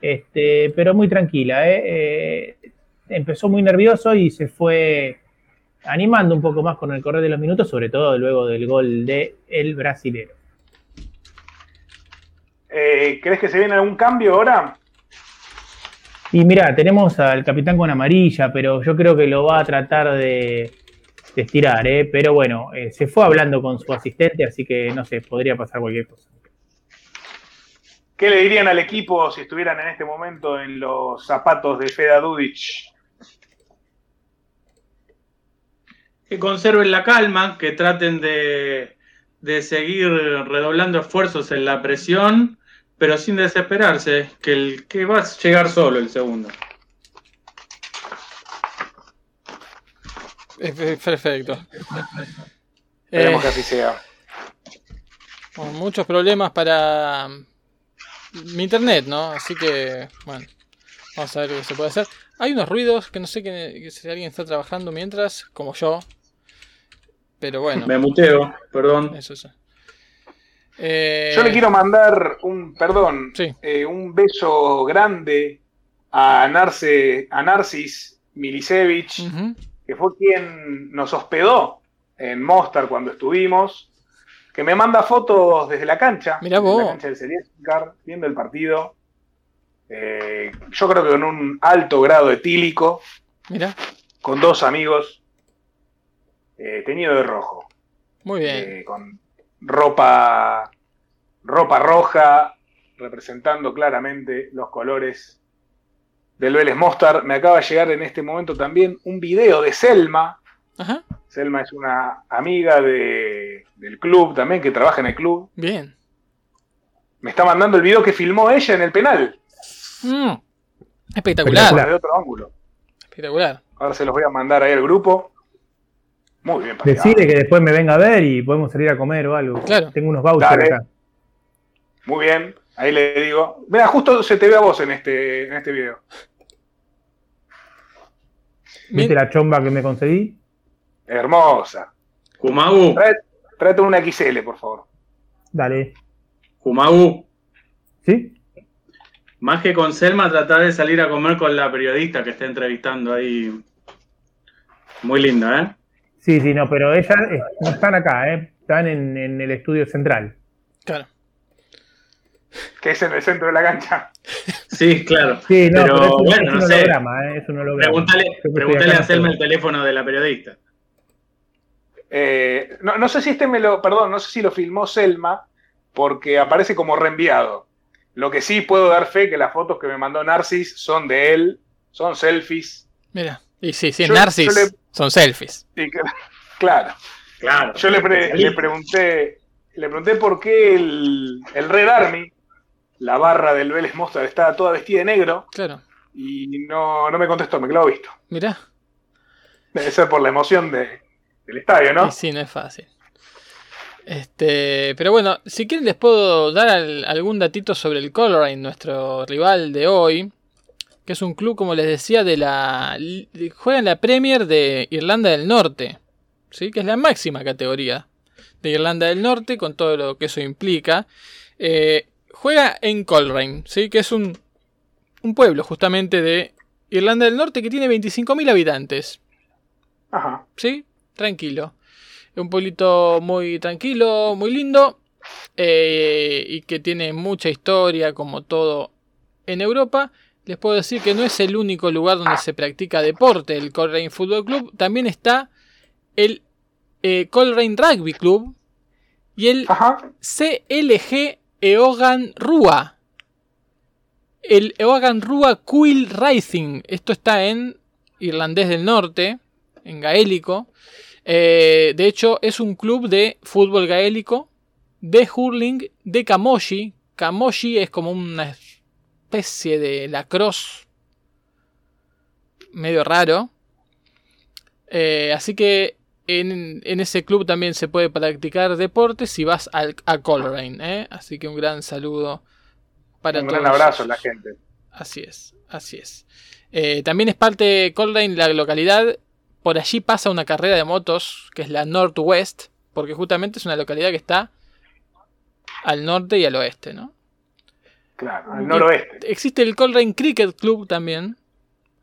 Este, 0.00 0.70
pero 0.74 0.92
muy 0.94 1.08
tranquila, 1.08 1.68
¿eh? 1.70 1.82
Eh, 1.86 2.56
Empezó 3.08 3.48
muy 3.50 3.62
nervioso 3.62 4.14
y 4.14 4.30
se 4.30 4.48
fue 4.48 5.18
animando 5.84 6.34
un 6.34 6.40
poco 6.40 6.62
más 6.62 6.78
con 6.78 6.90
el 6.92 7.02
correr 7.02 7.20
de 7.22 7.28
los 7.28 7.38
minutos, 7.38 7.68
sobre 7.68 7.90
todo 7.90 8.16
luego 8.16 8.46
del 8.46 8.66
gol 8.66 9.04
de 9.04 9.34
el 9.46 9.74
brasilero. 9.74 10.32
Eh, 12.70 13.20
¿Crees 13.22 13.38
que 13.38 13.48
se 13.48 13.58
viene 13.58 13.74
algún 13.74 13.94
cambio 13.94 14.34
ahora? 14.34 14.76
Y 16.32 16.44
mira, 16.44 16.74
tenemos 16.74 17.18
al 17.20 17.44
capitán 17.44 17.76
con 17.76 17.90
amarilla, 17.90 18.52
pero 18.52 18.82
yo 18.82 18.96
creo 18.96 19.16
que 19.16 19.26
lo 19.26 19.44
va 19.44 19.60
a 19.60 19.64
tratar 19.64 20.16
de, 20.16 20.72
de 21.34 21.42
estirar, 21.42 21.86
¿eh? 21.86 22.08
Pero 22.10 22.32
bueno, 22.32 22.72
eh, 22.74 22.90
se 22.90 23.06
fue 23.06 23.24
hablando 23.24 23.62
con 23.62 23.78
su 23.78 23.92
asistente, 23.92 24.44
así 24.44 24.64
que 24.64 24.90
no 24.90 25.04
sé, 25.04 25.20
podría 25.20 25.56
pasar 25.56 25.80
cualquier 25.80 26.06
cosa. 26.06 26.30
¿Qué 28.16 28.30
le 28.30 28.42
dirían 28.42 28.68
al 28.68 28.78
equipo 28.78 29.30
si 29.30 29.42
estuvieran 29.42 29.80
en 29.80 29.88
este 29.88 30.04
momento 30.04 30.60
en 30.60 30.78
los 30.78 31.26
zapatos 31.26 31.78
de 31.78 31.88
Feda 31.88 32.20
Dudic? 32.20 32.58
Que 36.28 36.38
conserven 36.38 36.90
la 36.90 37.02
calma, 37.02 37.58
que 37.58 37.72
traten 37.72 38.20
de, 38.20 38.96
de 39.40 39.62
seguir 39.62 40.08
redoblando 40.08 41.00
esfuerzos 41.00 41.50
en 41.52 41.64
la 41.64 41.82
presión, 41.82 42.58
pero 42.98 43.18
sin 43.18 43.36
desesperarse, 43.36 44.30
que, 44.40 44.52
el, 44.52 44.86
que 44.86 45.04
va 45.04 45.18
a 45.20 45.24
llegar 45.36 45.68
solo 45.70 45.98
el 45.98 46.08
segundo. 46.10 46.48
Perfecto. 50.58 51.58
Esperemos 53.10 53.40
Eh, 53.40 53.42
que 53.42 53.48
así 53.48 53.62
sea. 53.62 54.00
con 55.54 55.72
muchos 55.74 56.06
problemas 56.06 56.50
para 56.52 57.28
mm, 57.28 58.56
mi 58.56 58.64
internet, 58.64 59.04
¿no? 59.06 59.32
Así 59.32 59.54
que, 59.54 60.08
bueno, 60.24 60.46
vamos 61.16 61.36
a 61.36 61.40
ver 61.42 61.50
qué 61.50 61.64
se 61.64 61.74
puede 61.74 61.90
hacer. 61.90 62.06
Hay 62.38 62.52
unos 62.52 62.68
ruidos 62.68 63.10
que 63.10 63.20
no 63.20 63.26
sé 63.26 63.42
que, 63.42 63.80
que 63.82 63.90
si 63.90 64.08
alguien 64.08 64.28
está 64.30 64.44
trabajando 64.44 64.90
mientras, 64.90 65.44
como 65.52 65.74
yo. 65.74 66.00
Pero 67.38 67.60
bueno, 67.60 67.86
Me 67.86 67.98
muteo, 67.98 68.54
perdón. 68.72 69.14
eso 69.16 69.34
es. 69.34 69.46
Eh, 70.78 71.32
Yo 71.36 71.42
le 71.42 71.52
quiero 71.52 71.70
mandar 71.70 72.38
un, 72.42 72.74
perdón, 72.74 73.32
Sí. 73.34 73.54
eh, 73.62 73.84
un 73.86 74.14
beso 74.14 74.84
grande 74.84 75.60
a, 76.10 76.48
Narce, 76.48 77.28
a 77.30 77.42
Narcis 77.42 78.20
Milicevic, 78.34 79.10
Ujú. 79.20 79.54
que 79.86 79.96
fue 79.96 80.16
quien 80.16 80.90
nos 80.92 81.12
hospedó 81.12 81.80
en 82.18 82.42
Mostar 82.42 82.88
cuando 82.88 83.12
estuvimos, 83.12 83.90
que 84.52 84.64
me 84.64 84.74
manda 84.74 85.02
fotos 85.02 85.68
desde 85.68 85.84
la 85.86 85.98
cancha, 85.98 86.38
Mirá 86.42 86.58
desde 86.60 86.72
vos. 86.72 86.82
la 86.84 86.88
cancha 86.90 87.06
del 87.08 87.16
Seriescar, 87.16 87.92
viendo 88.04 88.26
el 88.26 88.34
partido. 88.34 88.94
Eh, 89.88 90.50
yo 90.70 90.88
creo 90.88 91.04
que 91.04 91.10
con 91.10 91.22
un 91.24 91.58
alto 91.60 92.00
grado 92.00 92.30
etílico, 92.32 93.00
Mira, 93.50 93.74
con 94.22 94.40
dos 94.40 94.62
amigos, 94.62 95.22
eh, 96.56 96.82
teñido 96.86 97.14
de 97.14 97.22
rojo, 97.22 97.66
muy 98.22 98.40
bien. 98.40 98.54
eh, 98.56 98.84
con 98.84 99.18
ropa, 99.66 100.70
ropa 101.42 101.78
roja, 101.78 102.54
representando 102.98 103.72
claramente 103.74 104.50
los 104.52 104.70
colores 104.70 105.40
del 106.38 106.54
Vélez 106.54 106.76
Mostar. 106.76 107.24
Me 107.24 107.34
acaba 107.34 107.56
de 107.56 107.62
llegar 107.62 107.90
en 107.90 108.02
este 108.02 108.22
momento 108.22 108.56
también 108.56 108.98
un 109.04 109.20
video 109.20 109.62
de 109.62 109.72
Selma. 109.72 110.40
Ajá, 110.78 111.02
Selma 111.28 111.60
es 111.62 111.72
una 111.72 112.24
amiga 112.28 112.80
de- 112.80 113.64
del 113.76 113.98
club 113.98 114.34
también, 114.34 114.60
que 114.60 114.70
trabaja 114.70 115.00
en 115.00 115.08
el 115.08 115.14
club. 115.14 115.50
bien. 115.54 115.96
Me 117.20 117.30
está 117.30 117.44
mandando 117.44 117.78
el 117.78 117.82
video 117.82 118.02
que 118.02 118.12
filmó 118.12 118.50
ella 118.50 118.74
en 118.74 118.82
el 118.82 118.92
penal, 118.92 119.40
Mm, 120.02 120.34
Espectacular, 121.16 121.54
Espectacular. 121.64 121.88
de 121.88 121.94
otro 121.94 122.14
ángulo. 122.14 122.50
espectacular. 123.02 123.62
Ahora 123.76 123.94
se 123.94 124.04
los 124.04 124.12
voy 124.12 124.22
a 124.24 124.28
mandar 124.28 124.62
ahí 124.62 124.72
al 124.72 124.82
grupo. 124.82 125.32
Muy 126.44 126.64
bien, 126.64 126.76
paseado. 126.76 127.02
Decide 127.02 127.26
que 127.26 127.34
después 127.34 127.60
me 127.62 127.72
venga 127.72 127.94
a 127.94 127.98
ver 127.98 128.22
y 128.22 128.42
podemos 128.42 128.70
salir 128.70 128.90
a 128.90 128.96
comer 128.96 129.26
o 129.26 129.34
algo. 129.36 129.60
Claro. 129.62 129.90
Tengo 129.90 130.10
unos 130.10 130.22
vouchers 130.22 130.50
Dale. 130.50 130.64
acá. 130.66 130.84
Muy 132.06 132.26
bien, 132.26 132.54
ahí 132.76 132.92
le 132.92 133.20
digo. 133.24 133.64
Mira, 133.68 133.86
justo 133.88 134.22
se 134.22 134.36
te 134.36 134.46
ve 134.48 134.56
a 134.56 134.60
vos 134.60 134.78
en 134.80 134.90
este, 134.90 135.46
en 135.46 135.54
este 135.54 135.72
video. 135.72 135.98
¿Viste 138.90 139.08
Bien. 139.08 139.14
la 139.14 139.30
chomba 139.30 139.62
que 139.62 139.70
me 139.70 139.82
conseguí? 139.82 140.36
Hermosa. 141.06 141.92
Kumagu, 142.38 142.94
Tráete 143.58 143.80
una 143.80 143.98
XL, 144.04 144.40
por 144.44 144.58
favor. 144.58 144.84
Dale. 145.50 145.94
Kumagu, 146.58 147.26
¿Sí? 148.04 148.34
más 149.40 149.62
que 149.62 149.72
con 149.72 149.92
Selma, 149.94 150.30
tratar 150.30 150.60
de 150.62 150.72
salir 150.72 151.00
a 151.00 151.08
comer 151.08 151.36
con 151.38 151.54
la 151.56 151.70
periodista 151.72 152.22
que 152.22 152.30
está 152.30 152.44
entrevistando 152.44 153.14
ahí. 153.14 153.62
Muy 155.02 155.22
linda, 155.22 155.60
¿eh? 155.62 155.74
Sí, 156.24 156.40
sí, 156.40 156.54
no, 156.54 156.68
pero 156.70 156.94
ellas 156.94 157.10
eh, 157.30 157.38
no 157.60 157.68
están 157.70 157.94
acá, 157.94 158.32
¿eh? 158.32 158.50
Están 158.62 158.86
en, 158.88 159.14
en 159.18 159.40
el 159.42 159.50
estudio 159.50 159.84
central. 159.84 160.34
Claro. 160.84 161.06
Que 162.80 162.92
es 162.92 163.02
en 163.02 163.12
el 163.12 163.20
centro 163.20 163.48
de 163.48 163.52
la 163.52 163.62
cancha. 163.62 164.10
Sí, 164.68 165.04
claro. 165.04 165.40
Sí, 165.46 165.68
no, 165.70 165.82
Pero, 165.82 165.94
pero, 165.96 166.06
es, 166.06 166.12
bueno, 166.24 166.34
es 166.34 166.52
no 166.54 166.64
un 166.66 166.72
holograma, 166.72 167.26
¿eh? 167.26 167.38
Es 167.38 167.48
un 167.50 167.58
holograma. 167.58 167.82
Pregúntale, 167.92 168.24
pregúntale 168.54 168.94
a 168.94 169.02
Selma 169.02 169.28
el 169.30 169.38
teléfono 169.38 169.84
de 169.84 169.92
la 169.92 170.02
periodista. 170.04 170.56
Eh, 172.10 172.78
no, 172.80 172.96
no 172.96 173.08
sé 173.08 173.20
si 173.20 173.30
este 173.30 173.46
me 173.46 173.58
lo, 173.60 173.82
perdón, 173.82 174.10
no 174.10 174.18
sé 174.18 174.30
si 174.30 174.40
lo 174.40 174.50
filmó 174.50 174.86
Selma, 174.86 175.46
porque 175.92 176.38
aparece 176.38 176.74
como 176.74 176.96
reenviado. 176.96 177.66
Lo 178.14 178.30
que 178.30 178.40
sí 178.40 178.62
puedo 178.62 178.88
dar 178.88 179.06
fe 179.06 179.28
que 179.28 179.36
las 179.36 179.52
fotos 179.52 179.78
que 179.78 179.88
me 179.88 179.98
mandó 179.98 180.22
Narcis 180.24 180.78
son 180.78 181.06
de 181.08 181.34
él, 181.34 181.60
son 181.90 182.16
selfies. 182.16 182.88
Mira. 183.12 183.40
Y 183.60 183.72
sí, 183.72 183.92
sí, 183.92 184.04
es 184.04 184.08
Yo- 184.08 184.14
Narcis. 184.14 184.46
yo 184.46 184.52
le- 184.52 184.83
Son 184.94 185.10
selfies. 185.10 185.66
Claro, 186.58 186.94
Claro. 187.40 187.74
yo 187.74 187.90
le, 187.90 188.00
pre- 188.00 188.34
le 188.36 188.52
pregunté, 188.52 189.38
le 189.74 189.88
pregunté 189.88 190.14
por 190.16 190.38
qué 190.40 190.74
el, 190.76 191.40
el 191.54 191.68
Red 191.68 191.88
Army, 191.88 192.32
la 193.00 193.18
barra 193.18 193.52
del 193.54 193.72
Vélez 193.72 193.94
Mostar, 193.94 194.24
estaba 194.24 194.54
toda 194.56 194.70
vestida 194.72 195.00
de 195.00 195.04
negro 195.06 195.46
Claro. 195.50 195.80
y 196.14 196.60
no, 196.68 197.10
no 197.10 197.18
me 197.18 197.26
contestó, 197.26 197.60
me 197.60 197.68
quedó 197.68 197.86
visto. 197.86 198.08
Mirá. 198.28 198.56
Debe 199.72 199.90
ser 199.90 200.08
por 200.08 200.22
la 200.22 200.28
emoción 200.28 200.70
de- 200.70 201.00
del 201.46 201.58
estadio, 201.58 201.92
¿no? 201.92 202.06
Y 202.06 202.12
sí, 202.12 202.30
no 202.32 202.40
es 202.40 202.50
fácil. 202.50 202.86
Este, 204.06 204.94
pero 204.96 205.12
bueno, 205.12 205.38
si 205.46 205.66
quieren 205.66 205.86
les 205.86 205.94
puedo 205.94 206.52
dar 206.52 206.68
al- 206.68 207.04
algún 207.06 207.38
datito 207.38 207.74
sobre 207.74 207.98
el 207.98 208.12
Coleraine, 208.12 208.62
nuestro 208.62 209.24
rival 209.26 209.72
de 209.72 209.86
hoy, 209.88 210.30
que 211.04 211.12
es 211.12 211.22
un 211.22 211.34
club, 211.34 211.56
como 211.56 211.74
les 211.74 211.86
decía, 211.86 212.24
de 212.24 212.36
la 212.36 212.98
juega 213.56 213.78
en 213.78 213.84
la 213.84 214.00
Premier 214.00 214.46
de 214.46 214.88
Irlanda 214.90 215.30
del 215.30 215.46
Norte, 215.46 215.98
¿sí? 216.50 216.70
que 216.70 216.80
es 216.80 216.86
la 216.86 216.96
máxima 216.96 217.44
categoría 217.44 218.06
de 218.62 218.70
Irlanda 218.70 219.06
del 219.06 219.20
Norte, 219.22 219.58
con 219.58 219.74
todo 219.74 219.96
lo 219.96 220.16
que 220.18 220.26
eso 220.26 220.40
implica. 220.40 221.06
Eh, 221.58 222.06
juega 222.32 222.76
en 222.80 223.04
Coleraine, 223.04 223.62
¿sí? 223.66 223.90
que 223.90 223.98
es 223.98 224.12
un, 224.12 224.38
un 225.22 225.34
pueblo 225.34 225.62
justamente 225.64 226.22
de 226.22 226.54
Irlanda 226.90 227.26
del 227.26 227.36
Norte 227.36 227.62
que 227.62 227.70
tiene 227.70 227.88
25.000 227.88 228.50
habitantes. 228.50 229.20
Ajá. 230.10 230.46
¿sí? 230.56 230.84
Tranquilo. 231.14 231.74
Un 232.36 232.48
pueblito 232.50 233.20
muy 233.20 233.58
tranquilo, 233.58 234.34
muy 234.36 234.50
lindo. 234.52 234.98
eh, 235.56 236.44
y 236.48 236.62
que 236.62 236.80
tiene 236.80 237.12
mucha 237.12 237.48
historia, 237.48 238.12
como 238.12 238.42
todo 238.42 238.90
en 239.46 239.60
Europa. 239.60 240.12
Les 240.46 240.58
puedo 240.58 240.76
decir 240.76 241.00
que 241.00 241.14
no 241.14 241.22
es 241.22 241.40
el 241.40 241.56
único 241.56 241.90
lugar 241.90 242.18
donde 242.18 242.36
se 242.36 242.52
practica 242.52 243.00
deporte 243.00 243.56
el 243.56 243.72
Coleraine 243.72 244.10
Football 244.10 244.44
Club. 244.44 244.72
También 244.76 245.06
está 245.06 245.50
el 246.16 246.42
eh, 247.02 247.28
Coleraine 247.30 247.76
Rugby 247.76 248.12
Club 248.12 248.54
y 249.36 249.48
el 249.48 249.66
Ajá. 249.68 250.12
CLG 250.20 251.38
Eogan 251.62 252.34
Rua. 252.36 252.98
El 254.42 254.74
Eogan 254.76 255.22
Rua 255.22 255.62
Quill 255.64 256.10
Racing. 256.10 256.82
Esto 256.86 257.12
está 257.12 257.46
en 257.46 257.78
irlandés 258.18 258.68
del 258.68 258.84
norte, 258.84 259.38
en 259.84 260.00
gaélico. 260.00 260.68
Eh, 261.24 261.94
de 261.96 262.06
hecho, 262.06 262.38
es 262.42 262.60
un 262.60 262.74
club 262.74 263.08
de 263.08 263.38
fútbol 263.42 263.86
gaélico, 263.86 264.50
de 265.00 265.26
hurling, 265.34 265.90
de 266.04 266.24
camoshi. 266.26 266.92
Camoshi 267.16 267.78
es 267.78 267.88
como 267.88 268.10
una 268.10 268.54
especie 269.36 269.78
de 269.78 270.08
lacrosse 270.08 270.86
medio 272.72 273.04
raro. 273.04 273.50
Eh, 274.88 275.32
así 275.34 275.54
que 275.54 275.96
en, 276.26 276.80
en 276.84 277.00
ese 277.00 277.24
club 277.24 277.44
también 277.46 277.74
se 277.74 277.88
puede 277.88 278.10
practicar 278.10 278.76
deportes 278.76 279.30
si 279.30 279.44
vas 279.44 279.68
al, 279.72 279.96
a 280.06 280.18
Coleraine. 280.18 280.78
¿eh? 280.80 281.06
Así 281.10 281.38
que 281.38 281.48
un 281.48 281.56
gran 281.56 281.82
saludo 281.82 282.42
para 283.22 283.40
Un 283.40 283.48
todos. 283.48 283.60
gran 283.60 283.72
abrazo 283.72 284.02
a 284.02 284.06
la 284.06 284.16
gente. 284.16 284.50
Así 284.90 285.20
es, 285.20 285.54
así 285.68 285.96
es. 285.96 286.26
Eh, 286.72 287.02
también 287.02 287.28
es 287.28 287.34
parte 287.34 287.64
de 287.64 287.94
Coleraine 287.94 288.36
la 288.36 288.48
localidad. 288.48 289.18
Por 289.62 289.78
allí 289.78 290.00
pasa 290.00 290.30
una 290.30 290.44
carrera 290.44 290.76
de 290.76 290.84
motos 290.84 291.50
que 291.54 291.62
es 291.62 291.70
la 291.70 291.84
Northwest, 291.84 292.64
porque 292.92 293.14
justamente 293.14 293.58
es 293.58 293.64
una 293.66 293.76
localidad 293.76 294.10
que 294.10 294.16
está 294.16 294.50
al 295.84 296.04
norte 296.04 296.38
y 296.38 296.44
al 296.44 296.54
oeste, 296.56 296.92
¿no? 296.94 297.13
Claro, 298.16 298.52
al 298.52 298.66
noroeste. 298.68 299.30
Existe 299.30 299.62
el 299.62 299.74
Coleraine 299.74 300.14
Cricket 300.14 300.56
Club 300.56 300.86
también. 300.86 301.36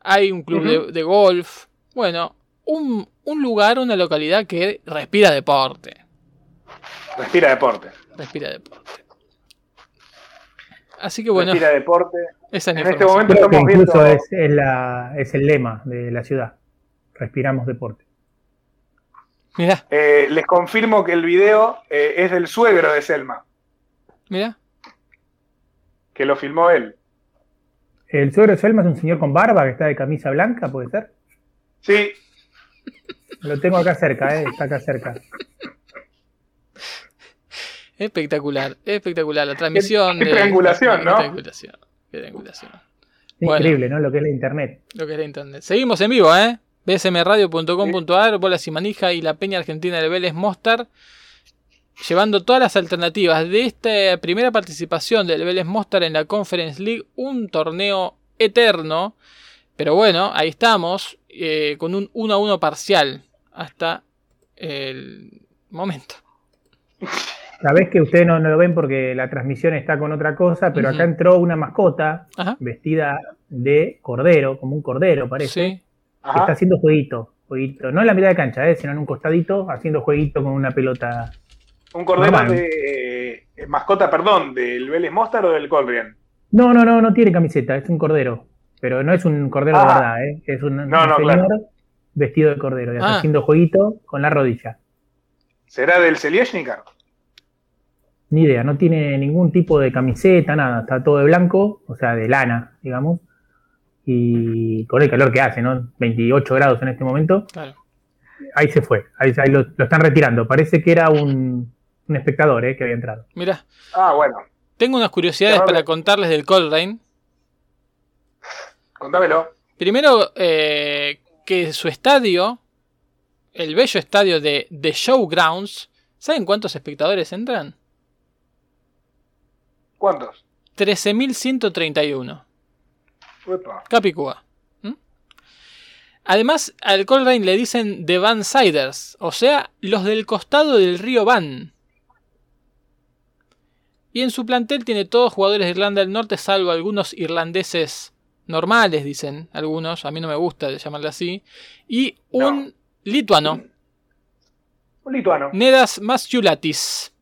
Hay 0.00 0.30
un 0.32 0.42
club 0.42 0.92
de- 0.92 1.02
golf. 1.02 1.66
Bueno, 1.94 2.34
un, 2.64 3.08
un 3.24 3.42
lugar, 3.42 3.78
una 3.78 3.96
localidad 3.96 4.46
que 4.46 4.80
respira 4.84 5.30
deporte. 5.30 5.94
Respira 7.16 7.50
deporte. 7.50 7.88
Respira 8.16 8.50
deporte. 8.50 9.02
Así 11.00 11.24
que 11.24 11.30
bueno, 11.30 11.52
Respira 11.52 11.72
deporte. 11.72 12.18
esa 12.52 12.70
es 12.70 12.76
En 12.78 12.86
este 12.86 13.04
momento 13.04 13.34
Creo 13.34 13.48
que 13.50 13.56
estamos 13.56 13.72
incluso 13.72 13.98
viendo. 14.04 14.06
es, 14.22 14.32
es 14.32 14.50
la, 14.50 15.14
es 15.18 15.34
el 15.34 15.46
lema 15.46 15.82
de 15.84 16.10
la 16.10 16.22
ciudad. 16.22 16.54
Respiramos 17.14 17.66
deporte. 17.66 18.04
Mirá, 19.58 19.84
eh, 19.90 20.28
les 20.30 20.46
confirmo 20.46 21.04
que 21.04 21.12
el 21.12 21.24
video 21.26 21.78
eh, 21.90 22.14
es 22.18 22.30
del 22.30 22.46
suegro 22.46 22.92
de 22.92 23.02
Selma, 23.02 23.44
mirá. 24.30 24.56
Que 26.22 26.26
lo 26.26 26.36
filmó 26.36 26.70
él. 26.70 26.94
El 28.06 28.32
suegro 28.32 28.52
de 28.52 28.58
Selma 28.58 28.82
es 28.82 28.86
un 28.86 28.96
señor 28.96 29.18
con 29.18 29.32
barba 29.32 29.64
que 29.64 29.70
está 29.70 29.86
de 29.86 29.96
camisa 29.96 30.30
blanca, 30.30 30.70
¿puede 30.70 30.88
ser? 30.88 31.10
Sí, 31.80 32.12
Lo 33.40 33.58
tengo 33.58 33.78
acá 33.78 33.96
cerca, 33.96 34.40
¿eh? 34.40 34.44
está 34.48 34.64
acá 34.64 34.78
cerca. 34.78 35.14
Espectacular, 37.98 38.76
espectacular. 38.84 39.48
La 39.48 39.56
transmisión. 39.56 40.20
qué 40.20 40.26
triangulación, 40.26 41.04
¿no? 41.04 41.10
Qué 41.10 41.22
triangulación, 41.22 41.76
qué 42.12 42.18
triangulación. 42.18 42.70
Bueno. 43.40 43.56
Increíble, 43.56 43.88
¿no? 43.88 43.98
Lo 43.98 44.12
que 44.12 44.18
es 44.18 44.22
la 44.22 44.28
internet. 44.28 44.80
Lo 44.94 45.06
que 45.08 45.14
es 45.14 45.18
la 45.18 45.24
internet. 45.24 45.62
Seguimos 45.62 46.00
en 46.02 46.10
vivo, 46.10 46.36
¿eh? 46.36 46.56
bsmradio.com.ar, 46.86 48.38
Bola 48.38 48.58
y 48.64 48.70
Manija 48.70 49.12
y 49.12 49.22
la 49.22 49.34
Peña 49.34 49.58
Argentina 49.58 50.00
de 50.00 50.08
Vélez 50.08 50.34
Mostar. 50.34 50.86
Llevando 52.08 52.42
todas 52.44 52.60
las 52.60 52.76
alternativas 52.76 53.48
de 53.48 53.64
esta 53.64 54.16
primera 54.20 54.50
participación 54.50 55.26
del 55.26 55.44
Vélez 55.44 55.64
Mostar 55.66 56.02
en 56.02 56.14
la 56.14 56.24
Conference 56.24 56.82
League. 56.82 57.04
Un 57.16 57.48
torneo 57.48 58.14
eterno. 58.38 59.14
Pero 59.76 59.94
bueno, 59.94 60.30
ahí 60.34 60.48
estamos. 60.48 61.18
eh, 61.34 61.76
con 61.78 61.94
un 61.94 62.10
1 62.12 62.34
a 62.34 62.38
1 62.38 62.60
parcial. 62.60 63.22
Hasta 63.52 64.02
el 64.56 65.42
momento. 65.70 66.16
Sabés 67.62 67.88
que 67.90 68.00
ustedes 68.00 68.26
no, 68.26 68.38
no 68.38 68.48
lo 68.50 68.58
ven 68.58 68.74
porque 68.74 69.14
la 69.14 69.30
transmisión 69.30 69.74
está 69.74 69.98
con 69.98 70.12
otra 70.12 70.34
cosa, 70.34 70.72
pero 70.72 70.88
acá 70.88 71.04
entró 71.04 71.38
una 71.38 71.54
mascota 71.56 72.26
Ajá. 72.36 72.56
vestida 72.60 73.18
de 73.48 73.98
cordero, 74.02 74.58
como 74.58 74.74
un 74.76 74.82
cordero 74.82 75.28
parece, 75.28 75.52
Sí. 75.70 75.82
que 76.24 76.38
está 76.40 76.52
haciendo 76.52 76.78
jueguito, 76.78 77.34
jueguito, 77.48 77.92
no 77.92 78.00
en 78.00 78.06
la 78.08 78.14
mitad 78.14 78.28
de 78.28 78.34
cancha, 78.36 78.68
eh, 78.68 78.74
sino 78.76 78.92
en 78.92 78.98
un 78.98 79.06
costadito, 79.06 79.70
haciendo 79.70 80.00
jueguito 80.00 80.42
con 80.42 80.52
una 80.52 80.70
pelota. 80.72 81.30
Un 81.94 82.04
cordero 82.04 82.30
Normal. 82.32 82.48
de 82.52 83.46
eh, 83.56 83.66
mascota, 83.66 84.10
perdón, 84.10 84.54
del 84.54 84.88
Vélez 84.90 85.12
Mostar 85.12 85.44
o 85.46 85.52
del 85.52 85.68
Colrian. 85.68 86.16
No, 86.52 86.72
no, 86.72 86.84
no, 86.84 87.00
no 87.02 87.12
tiene 87.12 87.32
camiseta, 87.32 87.76
es 87.76 87.88
un 87.88 87.98
cordero, 87.98 88.46
pero 88.80 89.02
no 89.02 89.12
es 89.12 89.24
un 89.24 89.48
cordero 89.50 89.78
de 89.78 89.84
Ah. 89.84 89.86
verdad, 89.94 90.24
eh, 90.24 90.42
es 90.46 90.62
un, 90.62 90.80
un 90.80 90.88
no, 90.90 91.02
señor 91.02 91.22
claro. 91.22 91.46
vestido 92.14 92.50
de 92.50 92.58
cordero 92.58 92.94
y 92.94 92.98
Ah. 93.00 93.18
haciendo 93.18 93.42
jueguito 93.42 93.96
con 94.06 94.22
la 94.22 94.30
rodilla. 94.30 94.78
¿Será 95.66 95.98
del 96.00 96.16
Selieshnikar? 96.16 96.82
Ni 98.30 98.42
idea, 98.44 98.64
no 98.64 98.76
tiene 98.78 99.16
ningún 99.18 99.52
tipo 99.52 99.78
de 99.78 99.92
camiseta, 99.92 100.56
nada, 100.56 100.80
está 100.80 101.02
todo 101.04 101.18
de 101.18 101.24
blanco, 101.24 101.82
o 101.86 101.96
sea, 101.96 102.14
de 102.14 102.28
lana, 102.28 102.78
digamos. 102.82 103.20
Y 104.04 104.86
con 104.86 105.02
el 105.02 105.10
calor 105.10 105.32
que 105.32 105.40
hace, 105.40 105.62
¿no? 105.62 105.90
28 105.98 106.54
grados 106.54 106.82
en 106.82 106.88
este 106.88 107.04
momento. 107.04 107.46
Claro. 107.52 107.74
Ahí 108.54 108.68
se 108.68 108.82
fue, 108.82 109.04
ahí, 109.18 109.32
ahí 109.36 109.50
lo, 109.50 109.66
lo 109.76 109.84
están 109.84 110.00
retirando. 110.00 110.48
Parece 110.48 110.82
que 110.82 110.90
era 110.92 111.08
un, 111.10 111.72
un 112.08 112.16
espectador 112.16 112.64
¿eh? 112.64 112.76
que 112.76 112.84
había 112.84 112.94
entrado. 112.96 113.26
Mira, 113.34 113.64
Ah, 113.94 114.12
bueno, 114.14 114.38
tengo 114.76 114.96
unas 114.96 115.10
curiosidades 115.10 115.60
para 115.62 115.84
contarles 115.84 116.28
del 116.30 116.44
Colrain. 116.44 117.00
contámelo. 118.98 119.54
Primero, 119.76 120.32
eh, 120.36 121.20
que 121.44 121.72
su 121.72 121.88
estadio, 121.88 122.60
el 123.52 123.74
bello 123.74 123.98
estadio 123.98 124.40
de 124.40 124.68
The 124.70 124.92
Showgrounds, 124.92 125.90
¿saben 126.18 126.44
cuántos 126.44 126.74
espectadores 126.76 127.32
entran? 127.32 127.74
¿Cuántos? 129.98 130.44
13.131. 130.76 132.44
Uepa. 133.46 133.84
Capicúa. 133.88 134.42
¿Mm? 134.82 134.92
Además, 136.24 136.74
al 136.80 137.04
Colrain 137.06 137.44
le 137.44 137.56
dicen 137.56 138.06
The 138.06 138.18
Van 138.18 138.44
Siders, 138.44 139.16
o 139.20 139.32
sea, 139.32 139.70
los 139.80 140.04
del 140.04 140.26
costado 140.26 140.78
del 140.78 140.98
río 140.98 141.24
Van. 141.24 141.71
Y 144.12 144.22
en 144.22 144.30
su 144.30 144.44
plantel 144.44 144.84
tiene 144.84 145.04
todos 145.04 145.32
jugadores 145.32 145.66
de 145.66 145.70
Irlanda 145.70 146.00
del 146.00 146.12
Norte, 146.12 146.36
salvo 146.36 146.70
algunos 146.70 147.14
irlandeses 147.14 148.12
normales, 148.46 149.04
dicen 149.04 149.48
algunos. 149.52 150.04
A 150.04 150.10
mí 150.10 150.20
no 150.20 150.28
me 150.28 150.36
gusta 150.36 150.70
llamarle 150.70 151.08
así. 151.08 151.42
Y 151.88 152.16
un 152.30 152.74
lituano, 153.04 153.62
Un 155.04 155.12
lituano. 155.12 155.50
Nedas 155.52 156.00
Masciulatis. 156.00 157.12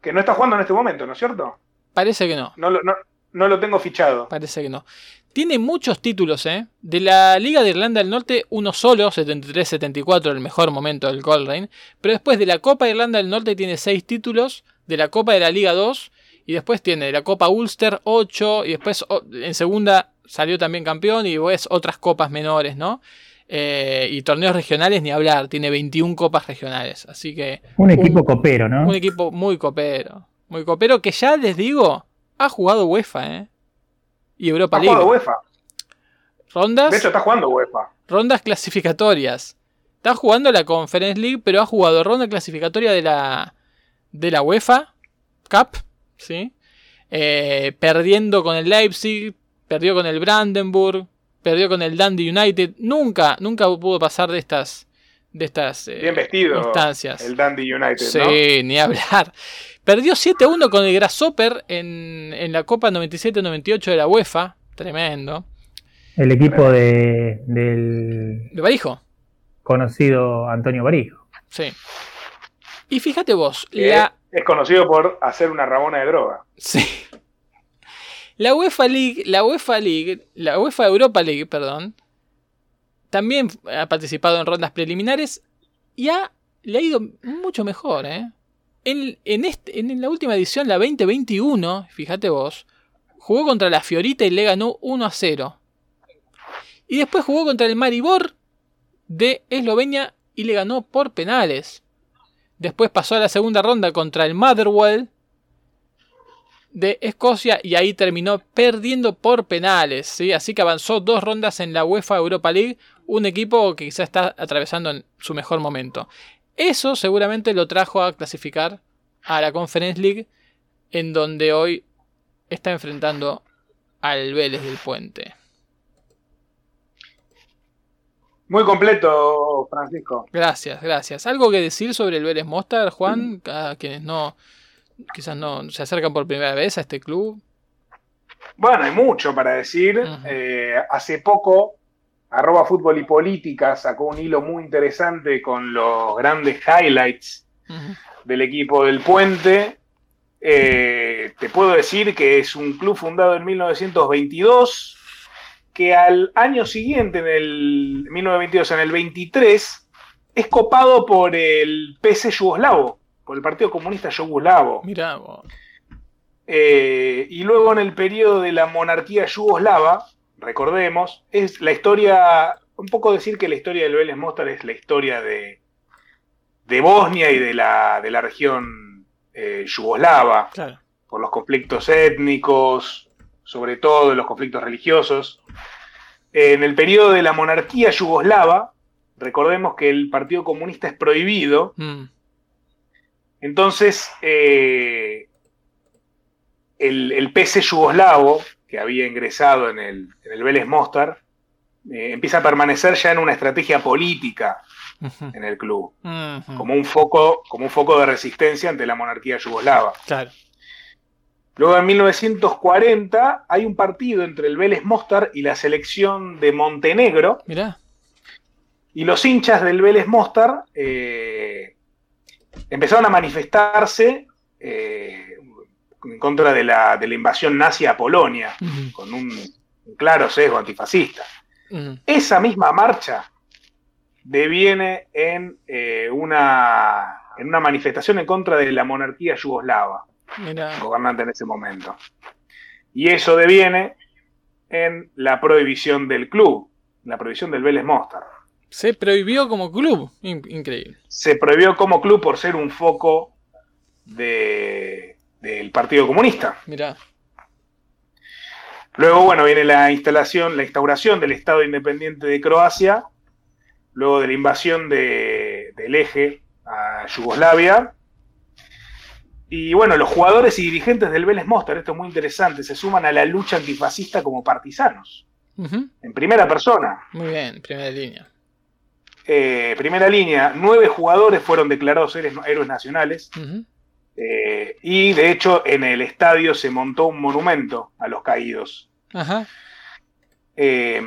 Que 0.00 0.12
no 0.12 0.20
está 0.20 0.34
jugando 0.34 0.56
en 0.56 0.62
este 0.62 0.74
momento, 0.74 1.06
¿no 1.06 1.12
es 1.12 1.18
cierto? 1.18 1.58
Parece 1.94 2.28
que 2.28 2.36
no. 2.36 2.52
No 2.56 2.70
no, 2.70 2.94
no 3.32 3.48
lo 3.48 3.60
tengo 3.60 3.78
fichado. 3.78 4.28
Parece 4.28 4.62
que 4.62 4.68
no. 4.68 4.84
Tiene 5.34 5.58
muchos 5.58 6.00
títulos, 6.00 6.46
¿eh? 6.46 6.68
De 6.80 7.00
la 7.00 7.40
Liga 7.40 7.64
de 7.64 7.70
Irlanda 7.70 8.00
del 8.00 8.08
Norte, 8.08 8.44
uno 8.50 8.72
solo, 8.72 9.10
73-74, 9.10 10.30
el 10.30 10.38
mejor 10.38 10.70
momento 10.70 11.08
del 11.08 11.22
Coleraine. 11.22 11.68
Pero 12.00 12.12
después 12.12 12.38
de 12.38 12.46
la 12.46 12.60
Copa 12.60 12.84
de 12.84 12.92
Irlanda 12.92 13.18
del 13.18 13.28
Norte 13.28 13.56
tiene 13.56 13.76
6 13.76 14.04
títulos, 14.04 14.62
de 14.86 14.96
la 14.96 15.08
Copa 15.08 15.34
de 15.34 15.40
la 15.40 15.50
Liga 15.50 15.72
2, 15.72 16.12
y 16.46 16.52
después 16.52 16.82
tiene 16.82 17.06
de 17.06 17.12
la 17.12 17.22
Copa 17.22 17.48
Ulster 17.48 18.00
8, 18.04 18.64
y 18.64 18.70
después 18.70 19.04
en 19.32 19.54
segunda 19.54 20.12
salió 20.24 20.56
también 20.56 20.84
campeón, 20.84 21.26
y 21.26 21.32
después 21.32 21.66
otras 21.68 21.98
copas 21.98 22.30
menores, 22.30 22.76
¿no? 22.76 23.00
Eh, 23.48 24.06
y 24.12 24.22
torneos 24.22 24.54
regionales 24.54 25.02
ni 25.02 25.10
hablar, 25.10 25.48
tiene 25.48 25.68
21 25.68 26.14
copas 26.14 26.46
regionales. 26.46 27.06
Así 27.06 27.34
que 27.34 27.60
Un 27.76 27.90
equipo 27.90 28.24
copero, 28.24 28.68
¿no? 28.68 28.86
un 28.86 28.94
equipo 28.94 29.32
muy 29.32 29.58
copero. 29.58 30.28
Muy 30.46 30.64
copero 30.64 31.02
que 31.02 31.10
ya 31.10 31.36
les 31.36 31.56
digo, 31.56 32.06
ha 32.38 32.48
jugado 32.48 32.86
UEFA, 32.86 33.36
¿eh? 33.36 33.48
Y 34.36 34.48
Europa 34.50 34.78
League. 34.78 34.98
UEFA. 35.02 35.34
Rondas, 36.52 36.90
De 36.92 36.98
hecho, 36.98 37.08
está 37.08 37.20
jugando 37.20 37.48
UEFA. 37.48 37.90
rondas 38.08 38.42
clasificatorias. 38.42 39.56
Está 39.96 40.14
jugando 40.14 40.52
la 40.52 40.64
Conference 40.64 41.20
League, 41.20 41.40
pero 41.42 41.62
ha 41.62 41.66
jugado 41.66 42.04
ronda 42.04 42.28
clasificatoria 42.28 42.92
de 42.92 43.02
la, 43.02 43.54
de 44.12 44.30
la 44.30 44.42
UEFA 44.42 44.94
Cup, 45.50 45.78
¿sí? 46.16 46.52
Eh, 47.10 47.72
perdiendo 47.78 48.42
con 48.42 48.56
el 48.56 48.68
Leipzig, 48.68 49.34
perdió 49.66 49.94
con 49.94 50.06
el 50.06 50.20
Brandenburg, 50.20 51.06
perdió 51.42 51.68
con 51.68 51.80
el 51.82 51.96
Dundee 51.96 52.30
United. 52.30 52.74
Nunca, 52.78 53.36
nunca 53.40 53.64
pudo 53.76 53.98
pasar 53.98 54.30
de 54.30 54.38
estas, 54.38 54.86
de 55.32 55.44
estas 55.46 55.88
eh, 55.88 55.98
Bien 56.02 56.14
vestido. 56.14 56.58
instancias. 56.62 57.20
El 57.22 57.36
Dundee 57.36 57.74
United, 57.74 57.96
Sí, 57.98 58.18
¿no? 58.18 58.68
ni 58.68 58.78
hablar. 58.78 59.32
Perdió 59.84 60.14
7-1 60.14 60.70
con 60.70 60.84
el 60.84 60.94
Grasshopper 60.94 61.64
en, 61.68 62.32
en 62.32 62.52
la 62.52 62.64
Copa 62.64 62.90
97-98 62.90 63.84
de 63.84 63.96
la 63.96 64.06
UEFA. 64.06 64.56
Tremendo. 64.74 65.44
El 66.16 66.32
equipo 66.32 66.70
de, 66.70 67.42
del 67.46 68.48
De 68.52 68.60
Barijo. 68.62 69.00
conocido 69.62 70.48
Antonio 70.48 70.84
Barijo. 70.84 71.26
Sí. 71.50 71.72
Y 72.88 73.00
fíjate 73.00 73.34
vos, 73.34 73.66
la, 73.72 74.14
Es 74.32 74.44
conocido 74.44 74.86
por 74.86 75.18
hacer 75.22 75.50
una 75.50 75.66
rabona 75.66 75.98
de 76.00 76.06
droga. 76.06 76.44
sí. 76.56 76.84
la 78.36 78.54
UEFA 78.54 78.88
League, 78.88 79.22
la 79.26 79.44
UEFA 79.44 79.80
League, 79.80 80.28
la 80.34 80.58
UEFA 80.58 80.86
Europa 80.86 81.22
League, 81.22 81.46
perdón, 81.46 81.94
también 83.10 83.48
ha 83.72 83.86
participado 83.88 84.40
en 84.40 84.46
rondas 84.46 84.70
preliminares 84.72 85.42
y 85.94 86.08
ha, 86.08 86.32
le 86.62 86.78
ha 86.78 86.80
ido 86.80 87.00
mucho 87.22 87.64
mejor, 87.64 88.06
¿eh? 88.06 88.30
Este, 88.84 89.80
en 89.80 90.00
la 90.00 90.10
última 90.10 90.36
edición, 90.36 90.68
la 90.68 90.76
2021, 90.76 91.88
fíjate 91.90 92.28
vos, 92.28 92.66
jugó 93.18 93.46
contra 93.46 93.70
la 93.70 93.80
Fiorita 93.80 94.26
y 94.26 94.30
le 94.30 94.44
ganó 94.44 94.76
1 94.82 95.04
a 95.06 95.10
0. 95.10 95.58
Y 96.86 96.98
después 96.98 97.24
jugó 97.24 97.46
contra 97.46 97.66
el 97.66 97.76
Maribor 97.76 98.34
de 99.08 99.42
Eslovenia 99.48 100.14
y 100.34 100.44
le 100.44 100.52
ganó 100.52 100.82
por 100.82 101.12
penales. 101.12 101.82
Después 102.58 102.90
pasó 102.90 103.14
a 103.14 103.20
la 103.20 103.28
segunda 103.28 103.62
ronda 103.62 103.92
contra 103.92 104.26
el 104.26 104.34
Motherwell 104.34 105.08
de 106.70 106.98
Escocia 107.00 107.60
y 107.62 107.76
ahí 107.76 107.94
terminó 107.94 108.40
perdiendo 108.52 109.14
por 109.14 109.46
penales. 109.46 110.06
¿sí? 110.06 110.32
Así 110.32 110.54
que 110.54 110.62
avanzó 110.62 111.00
dos 111.00 111.22
rondas 111.22 111.60
en 111.60 111.72
la 111.72 111.84
UEFA 111.84 112.16
Europa 112.16 112.52
League, 112.52 112.78
un 113.06 113.24
equipo 113.26 113.74
que 113.76 113.86
quizá 113.86 114.02
está 114.02 114.34
atravesando 114.36 114.90
en 114.90 115.04
su 115.18 115.32
mejor 115.32 115.60
momento. 115.60 116.08
Eso 116.56 116.96
seguramente 116.96 117.52
lo 117.52 117.66
trajo 117.66 118.02
a 118.02 118.12
clasificar 118.12 118.80
a 119.22 119.40
la 119.40 119.52
Conference 119.52 120.00
League, 120.00 120.28
en 120.90 121.12
donde 121.12 121.52
hoy 121.52 121.84
está 122.48 122.70
enfrentando 122.70 123.42
al 124.00 124.34
Vélez 124.34 124.62
del 124.62 124.76
Puente. 124.76 125.34
Muy 128.48 128.64
completo, 128.64 129.66
Francisco. 129.70 130.26
Gracias, 130.32 130.80
gracias. 130.82 131.26
¿Algo 131.26 131.50
que 131.50 131.60
decir 131.60 131.94
sobre 131.94 132.18
el 132.18 132.24
Vélez 132.24 132.44
Mostar, 132.44 132.90
Juan? 132.90 133.40
A 133.46 133.74
quienes 133.78 134.02
no, 134.02 134.36
quizás 135.14 135.36
no 135.36 135.68
se 135.70 135.82
acercan 135.82 136.12
por 136.12 136.26
primera 136.26 136.54
vez 136.54 136.76
a 136.78 136.82
este 136.82 137.00
club. 137.00 137.40
Bueno, 138.56 138.84
hay 138.84 138.92
mucho 138.92 139.34
para 139.34 139.54
decir. 139.54 140.00
Eh, 140.26 140.76
hace 140.90 141.18
poco, 141.18 141.76
arroba 142.34 142.64
fútbol 142.64 142.98
y 142.98 143.04
política 143.04 143.76
sacó 143.76 144.06
un 144.06 144.18
hilo 144.18 144.42
muy 144.42 144.64
interesante 144.64 145.40
con 145.40 145.72
los 145.72 146.16
grandes 146.16 146.60
highlights 146.66 147.46
del 148.24 148.42
equipo 148.42 148.84
del 148.84 149.00
Puente. 149.00 149.78
Eh, 150.40 151.32
te 151.38 151.48
puedo 151.48 151.70
decir 151.72 152.14
que 152.14 152.38
es 152.38 152.56
un 152.56 152.76
club 152.76 152.96
fundado 152.96 153.36
en 153.36 153.44
1922, 153.44 154.98
que 155.72 155.94
al 155.94 156.32
año 156.34 156.66
siguiente, 156.66 157.20
en 157.20 157.26
el 157.26 158.06
1922, 158.10 158.70
en 158.72 158.80
el 158.80 158.92
23, 158.92 159.88
es 160.34 160.46
copado 160.48 161.06
por 161.06 161.34
el 161.36 161.96
PC 162.00 162.30
yugoslavo, 162.30 162.98
por 163.24 163.36
el 163.36 163.42
Partido 163.42 163.70
Comunista 163.70 164.10
Yugoslavo. 164.10 164.82
Mirá 164.84 165.16
vos. 165.16 165.46
Eh, 166.46 167.26
y 167.30 167.42
luego 167.42 167.72
en 167.72 167.78
el 167.78 167.94
periodo 167.94 168.40
de 168.40 168.52
la 168.52 168.66
monarquía 168.66 169.24
yugoslava, 169.24 170.04
recordemos, 170.44 171.24
es 171.30 171.60
la 171.60 171.72
historia, 171.72 172.54
un 172.76 172.86
poco 172.86 173.12
decir 173.12 173.38
que 173.38 173.48
la 173.48 173.54
historia 173.56 173.84
del 173.84 173.94
Vélez 173.94 174.16
Mostar 174.16 174.48
es 174.48 174.62
la 174.64 174.72
historia 174.72 175.20
de, 175.22 175.60
de 176.66 176.80
Bosnia 176.80 177.30
y 177.30 177.38
de 177.38 177.54
la, 177.54 178.00
de 178.02 178.10
la 178.10 178.20
región 178.20 179.06
eh, 179.32 179.64
yugoslava, 179.66 180.50
Claro. 180.52 180.78
por 181.08 181.20
los 181.20 181.30
conflictos 181.30 181.88
étnicos, 181.88 183.10
sobre 183.42 183.76
todo 183.76 184.14
los 184.14 184.26
conflictos 184.26 184.62
religiosos. 184.62 185.40
En 186.32 186.62
el 186.62 186.74
periodo 186.74 187.12
de 187.12 187.22
la 187.22 187.32
monarquía 187.32 187.90
yugoslava, 187.90 188.72
recordemos 189.16 189.74
que 189.76 189.88
el 189.90 190.10
Partido 190.10 190.44
Comunista 190.44 190.88
es 190.88 190.94
prohibido, 190.94 191.74
Mm. 191.76 192.04
entonces, 193.40 194.10
eh, 194.22 195.28
el, 196.78 197.12
el 197.12 197.32
PC 197.32 197.60
yugoslavo, 197.60 198.40
que 198.74 198.80
había 198.80 199.06
ingresado 199.06 199.70
en 199.70 199.78
el, 199.78 200.08
en 200.24 200.32
el 200.32 200.42
Vélez 200.42 200.66
Mostar, 200.66 201.20
eh, 201.92 202.10
empieza 202.10 202.38
a 202.38 202.42
permanecer 202.42 202.94
ya 202.96 203.12
en 203.12 203.18
una 203.18 203.32
estrategia 203.32 203.78
política 203.78 204.62
en 205.32 205.44
el 205.44 205.56
club, 205.56 205.92
como 206.56 206.74
un 206.74 206.84
foco, 206.84 207.44
como 207.48 207.66
un 207.66 207.70
foco 207.70 208.00
de 208.00 208.06
resistencia 208.06 208.70
ante 208.70 208.84
la 208.84 208.96
monarquía 208.96 209.38
yugoslava. 209.38 209.92
Claro. 210.04 210.32
Luego 211.54 211.78
en 211.78 211.86
1940 211.86 213.44
hay 213.48 213.64
un 213.64 213.76
partido 213.76 214.24
entre 214.24 214.48
el 214.48 214.56
Vélez 214.56 214.82
Mostar 214.82 215.30
y 215.34 215.42
la 215.42 215.54
selección 215.54 216.40
de 216.40 216.50
Montenegro. 216.50 217.38
Mirá. 217.46 217.78
Y 218.92 219.04
los 219.04 219.24
hinchas 219.24 219.62
del 219.62 219.80
Vélez 219.82 220.08
Mostar 220.08 220.64
eh, 220.74 221.76
empezaron 222.70 223.06
a 223.06 223.08
manifestarse 223.08 224.26
eh, 224.58 225.23
en 226.04 226.18
contra 226.18 226.52
de 226.52 226.64
la, 226.64 226.96
de 226.96 227.06
la 227.08 227.14
invasión 227.14 227.56
nazi 227.56 227.86
a 227.86 227.96
Polonia, 227.96 228.54
con 228.92 229.12
un, 229.12 229.30
un 229.84 229.96
claro 229.96 230.28
sesgo 230.28 230.58
antifascista. 230.58 231.22
Esa 232.06 232.38
misma 232.40 232.72
marcha 232.72 233.30
deviene 234.22 235.08
en, 235.12 235.58
eh, 235.66 236.08
una, 236.12 237.20
en 237.36 237.48
una 237.48 237.60
manifestación 237.60 238.18
en 238.18 238.26
contra 238.26 238.56
de 238.56 238.70
la 238.72 238.84
monarquía 238.84 239.34
yugoslava, 239.36 240.04
Mirá. 240.38 240.78
gobernante 240.78 241.22
en 241.24 241.30
ese 241.30 241.44
momento. 241.44 241.96
Y 242.94 243.08
eso 243.10 243.36
deviene 243.36 243.94
en 244.70 245.10
la 245.16 245.40
prohibición 245.40 246.06
del 246.08 246.28
club, 246.28 246.70
la 247.04 247.18
prohibición 247.18 247.50
del 247.50 247.62
Vélez 247.62 247.84
Mostar. 247.84 248.22
Se 248.70 248.94
prohibió 248.94 249.48
como 249.48 249.70
club. 249.70 250.10
In- 250.22 250.42
increíble. 250.48 250.96
Se 251.08 251.36
prohibió 251.36 251.76
como 251.76 252.00
club 252.00 252.20
por 252.20 252.38
ser 252.38 252.56
un 252.56 252.70
foco 252.70 253.34
de- 254.04 255.13
del 255.44 255.70
Partido 255.70 256.06
Comunista. 256.06 256.58
Mirá. 256.66 256.96
Luego, 258.96 259.24
bueno, 259.24 259.44
viene 259.44 259.64
la 259.64 259.90
instalación, 259.92 260.56
la 260.56 260.62
instauración 260.62 261.20
del 261.20 261.32
Estado 261.32 261.62
Independiente 261.62 262.26
de 262.26 262.40
Croacia, 262.40 263.04
luego 263.92 264.20
de 264.20 264.28
la 264.28 264.32
invasión 264.32 264.88
de- 264.88 265.72
del 265.76 265.94
eje 265.96 266.42
a 266.64 267.06
Yugoslavia. 267.08 267.92
Y 269.48 269.74
bueno, 269.74 269.96
los 269.96 270.08
jugadores 270.08 270.58
y 270.58 270.62
dirigentes 270.62 271.10
del 271.10 271.26
Vélez 271.26 271.46
Mostar, 271.46 271.76
esto 271.78 271.92
es 271.92 271.98
muy 271.98 272.08
interesante, 272.08 272.62
se 272.62 272.74
suman 272.74 273.04
a 273.04 273.12
la 273.12 273.24
lucha 273.24 273.56
antifascista 273.56 274.22
como 274.22 274.42
partisanos, 274.42 275.26
en 275.56 276.12
primera 276.14 276.48
persona. 276.48 277.00
Muy 277.12 277.28
bien, 277.28 277.60
primera 277.60 277.90
línea. 277.90 278.28
Eh, 279.26 279.74
primera 279.78 280.08
línea, 280.08 280.52
nueve 280.54 280.86
jugadores 280.88 281.40
fueron 281.42 281.68
declarados 281.68 282.14
héroes, 282.16 282.34
héroes 282.46 282.68
nacionales. 282.68 283.30
Eh, 284.16 284.76
y 284.82 285.12
de 285.12 285.30
hecho 285.30 285.62
en 285.66 285.84
el 285.84 286.00
estadio 286.02 286.54
se 286.54 286.70
montó 286.70 287.06
un 287.06 287.20
monumento 287.20 287.92
a 287.98 288.08
los 288.08 288.22
caídos. 288.22 288.90
Ajá. 289.12 289.46
Eh, 290.56 291.02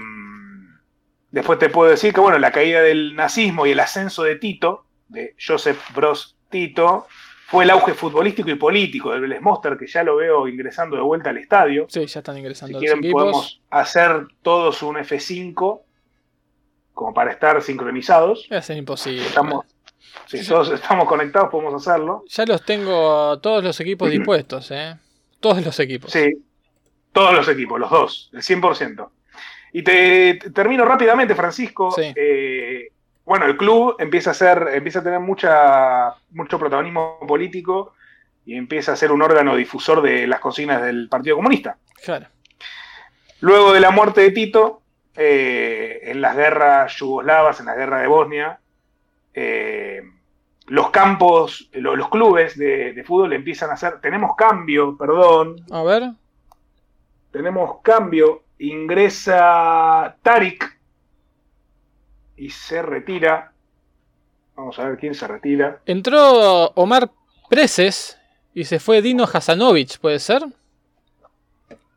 después 1.32 1.60
te 1.60 1.70
puedo 1.70 1.89
decir 1.89 2.14
que, 2.14 2.20
bueno, 2.20 2.38
la 2.39 2.51
caída 2.51 2.82
del 2.82 3.16
nazismo 3.16 3.66
y 3.66 3.72
el 3.72 3.80
ascenso 3.80 4.24
de 4.24 4.36
Tito, 4.36 4.86
de 5.08 5.36
Joseph 5.39 5.80
Broz 5.93 6.38
Tito, 6.49 7.08
fue 7.47 7.64
el 7.64 7.70
auge 7.70 7.93
futbolístico 7.93 8.49
y 8.49 8.55
político 8.55 9.12
del 9.12 9.22
Vélez 9.22 9.39
que 9.80 9.88
ya 9.88 10.03
lo 10.03 10.18
veo 10.18 10.49
ingresando 10.49 10.97
de 10.97 11.01
vuelta 11.01 11.30
al 11.30 11.38
estadio. 11.38 11.86
Sí, 11.88 12.05
ya 12.05 12.20
están 12.20 12.36
Si 12.36 12.39
ingresando 12.41 12.74
los 12.74 12.82
quieren, 12.82 12.99
equipos. 12.99 13.22
podemos 13.24 13.62
hacer 13.70 14.28
todos 14.41 14.84
un 14.84 14.97
F5 14.97 15.82
como 16.93 17.14
para 17.14 17.32
estar 17.32 17.62
sincronizados. 17.62 18.49
Va 18.51 18.58
a 18.58 18.62
ser 18.62 18.76
imposible. 18.76 19.26
Estamos, 19.26 19.66
si 20.28 20.45
todos 20.45 20.71
estamos 20.71 21.07
conectados, 21.07 21.49
podemos 21.49 21.88
hacerlo. 21.88 22.23
Ya 22.28 22.45
los 22.45 22.63
tengo 22.63 23.39
todos 23.39 23.63
los 23.63 23.80
equipos 23.80 24.09
dispuestos, 24.11 24.71
¿eh? 24.71 24.95
Todos 25.39 25.63
los 25.63 25.80
equipos. 25.80 26.11
Sí, 26.11 26.43
todos 27.11 27.34
los 27.34 27.47
equipos, 27.47 27.80
los 27.80 27.89
dos, 27.89 28.30
el 28.34 28.41
100%. 28.41 29.09
Y 29.73 29.84
te, 29.84 30.36
te 30.36 30.49
termino 30.51 30.86
rápidamente, 30.86 31.36
Francisco. 31.36 31.91
Sí. 31.91 32.13
Eh, 32.15 32.91
bueno, 33.25 33.45
el 33.45 33.57
club 33.57 33.95
empieza 33.99 34.32
a 34.32 34.34
ser, 34.34 34.69
empieza 34.73 34.99
a 34.99 35.03
tener 35.03 35.19
mucha, 35.19 36.15
mucho 36.32 36.57
protagonismo 36.57 37.19
político 37.28 37.93
y 38.45 38.55
empieza 38.55 38.93
a 38.93 38.95
ser 38.95 39.11
un 39.11 39.21
órgano 39.21 39.55
difusor 39.55 40.01
de 40.01 40.25
las 40.25 40.39
consignas 40.39 40.82
del 40.82 41.09
Partido 41.09 41.36
Comunista. 41.36 41.78
Claro. 42.03 42.28
Luego 43.41 43.73
de 43.73 43.82
la 43.82 43.91
muerte 43.91 44.21
de 44.21 44.32
Tito, 44.32 44.82
eh, 45.15 45.99
en 46.03 46.21
las 46.21 46.36
guerras 46.36 46.95
yugoslavas, 46.95 47.59
en 47.59 47.65
la 47.65 47.75
guerra 47.75 47.99
de 47.99 48.07
Bosnia, 48.07 48.59
eh, 49.34 50.01
los 50.68 50.89
campos, 50.91 51.70
lo- 51.74 51.95
los, 51.95 52.09
clubes 52.09 52.57
de, 52.57 52.93
de 52.93 53.03
fútbol 53.03 53.34
empiezan 53.34 53.70
a 53.70 53.74
hacer, 53.74 53.99
tenemos 54.01 54.36
cambio, 54.36 54.95
perdón, 54.97 55.55
A 55.72 55.84
ver. 55.84 56.11
tenemos 57.32 57.80
cambio, 57.82 58.43
ingresa 58.59 60.15
Tarik 60.22 60.78
y 62.36 62.49
se 62.49 62.82
retira. 62.82 63.53
Vamos 64.55 64.78
a 64.80 64.89
ver 64.89 64.97
quién 64.97 65.13
se 65.13 65.28
retira. 65.28 65.82
Entró 65.86 66.70
Omar 66.76 67.11
Preses 67.49 68.20
y 68.53 68.63
se 68.65 68.80
fue 68.80 69.01
Dino 69.01 69.24
Hasanovic, 69.32 69.99
¿puede 69.99 70.20
ser? 70.20 70.41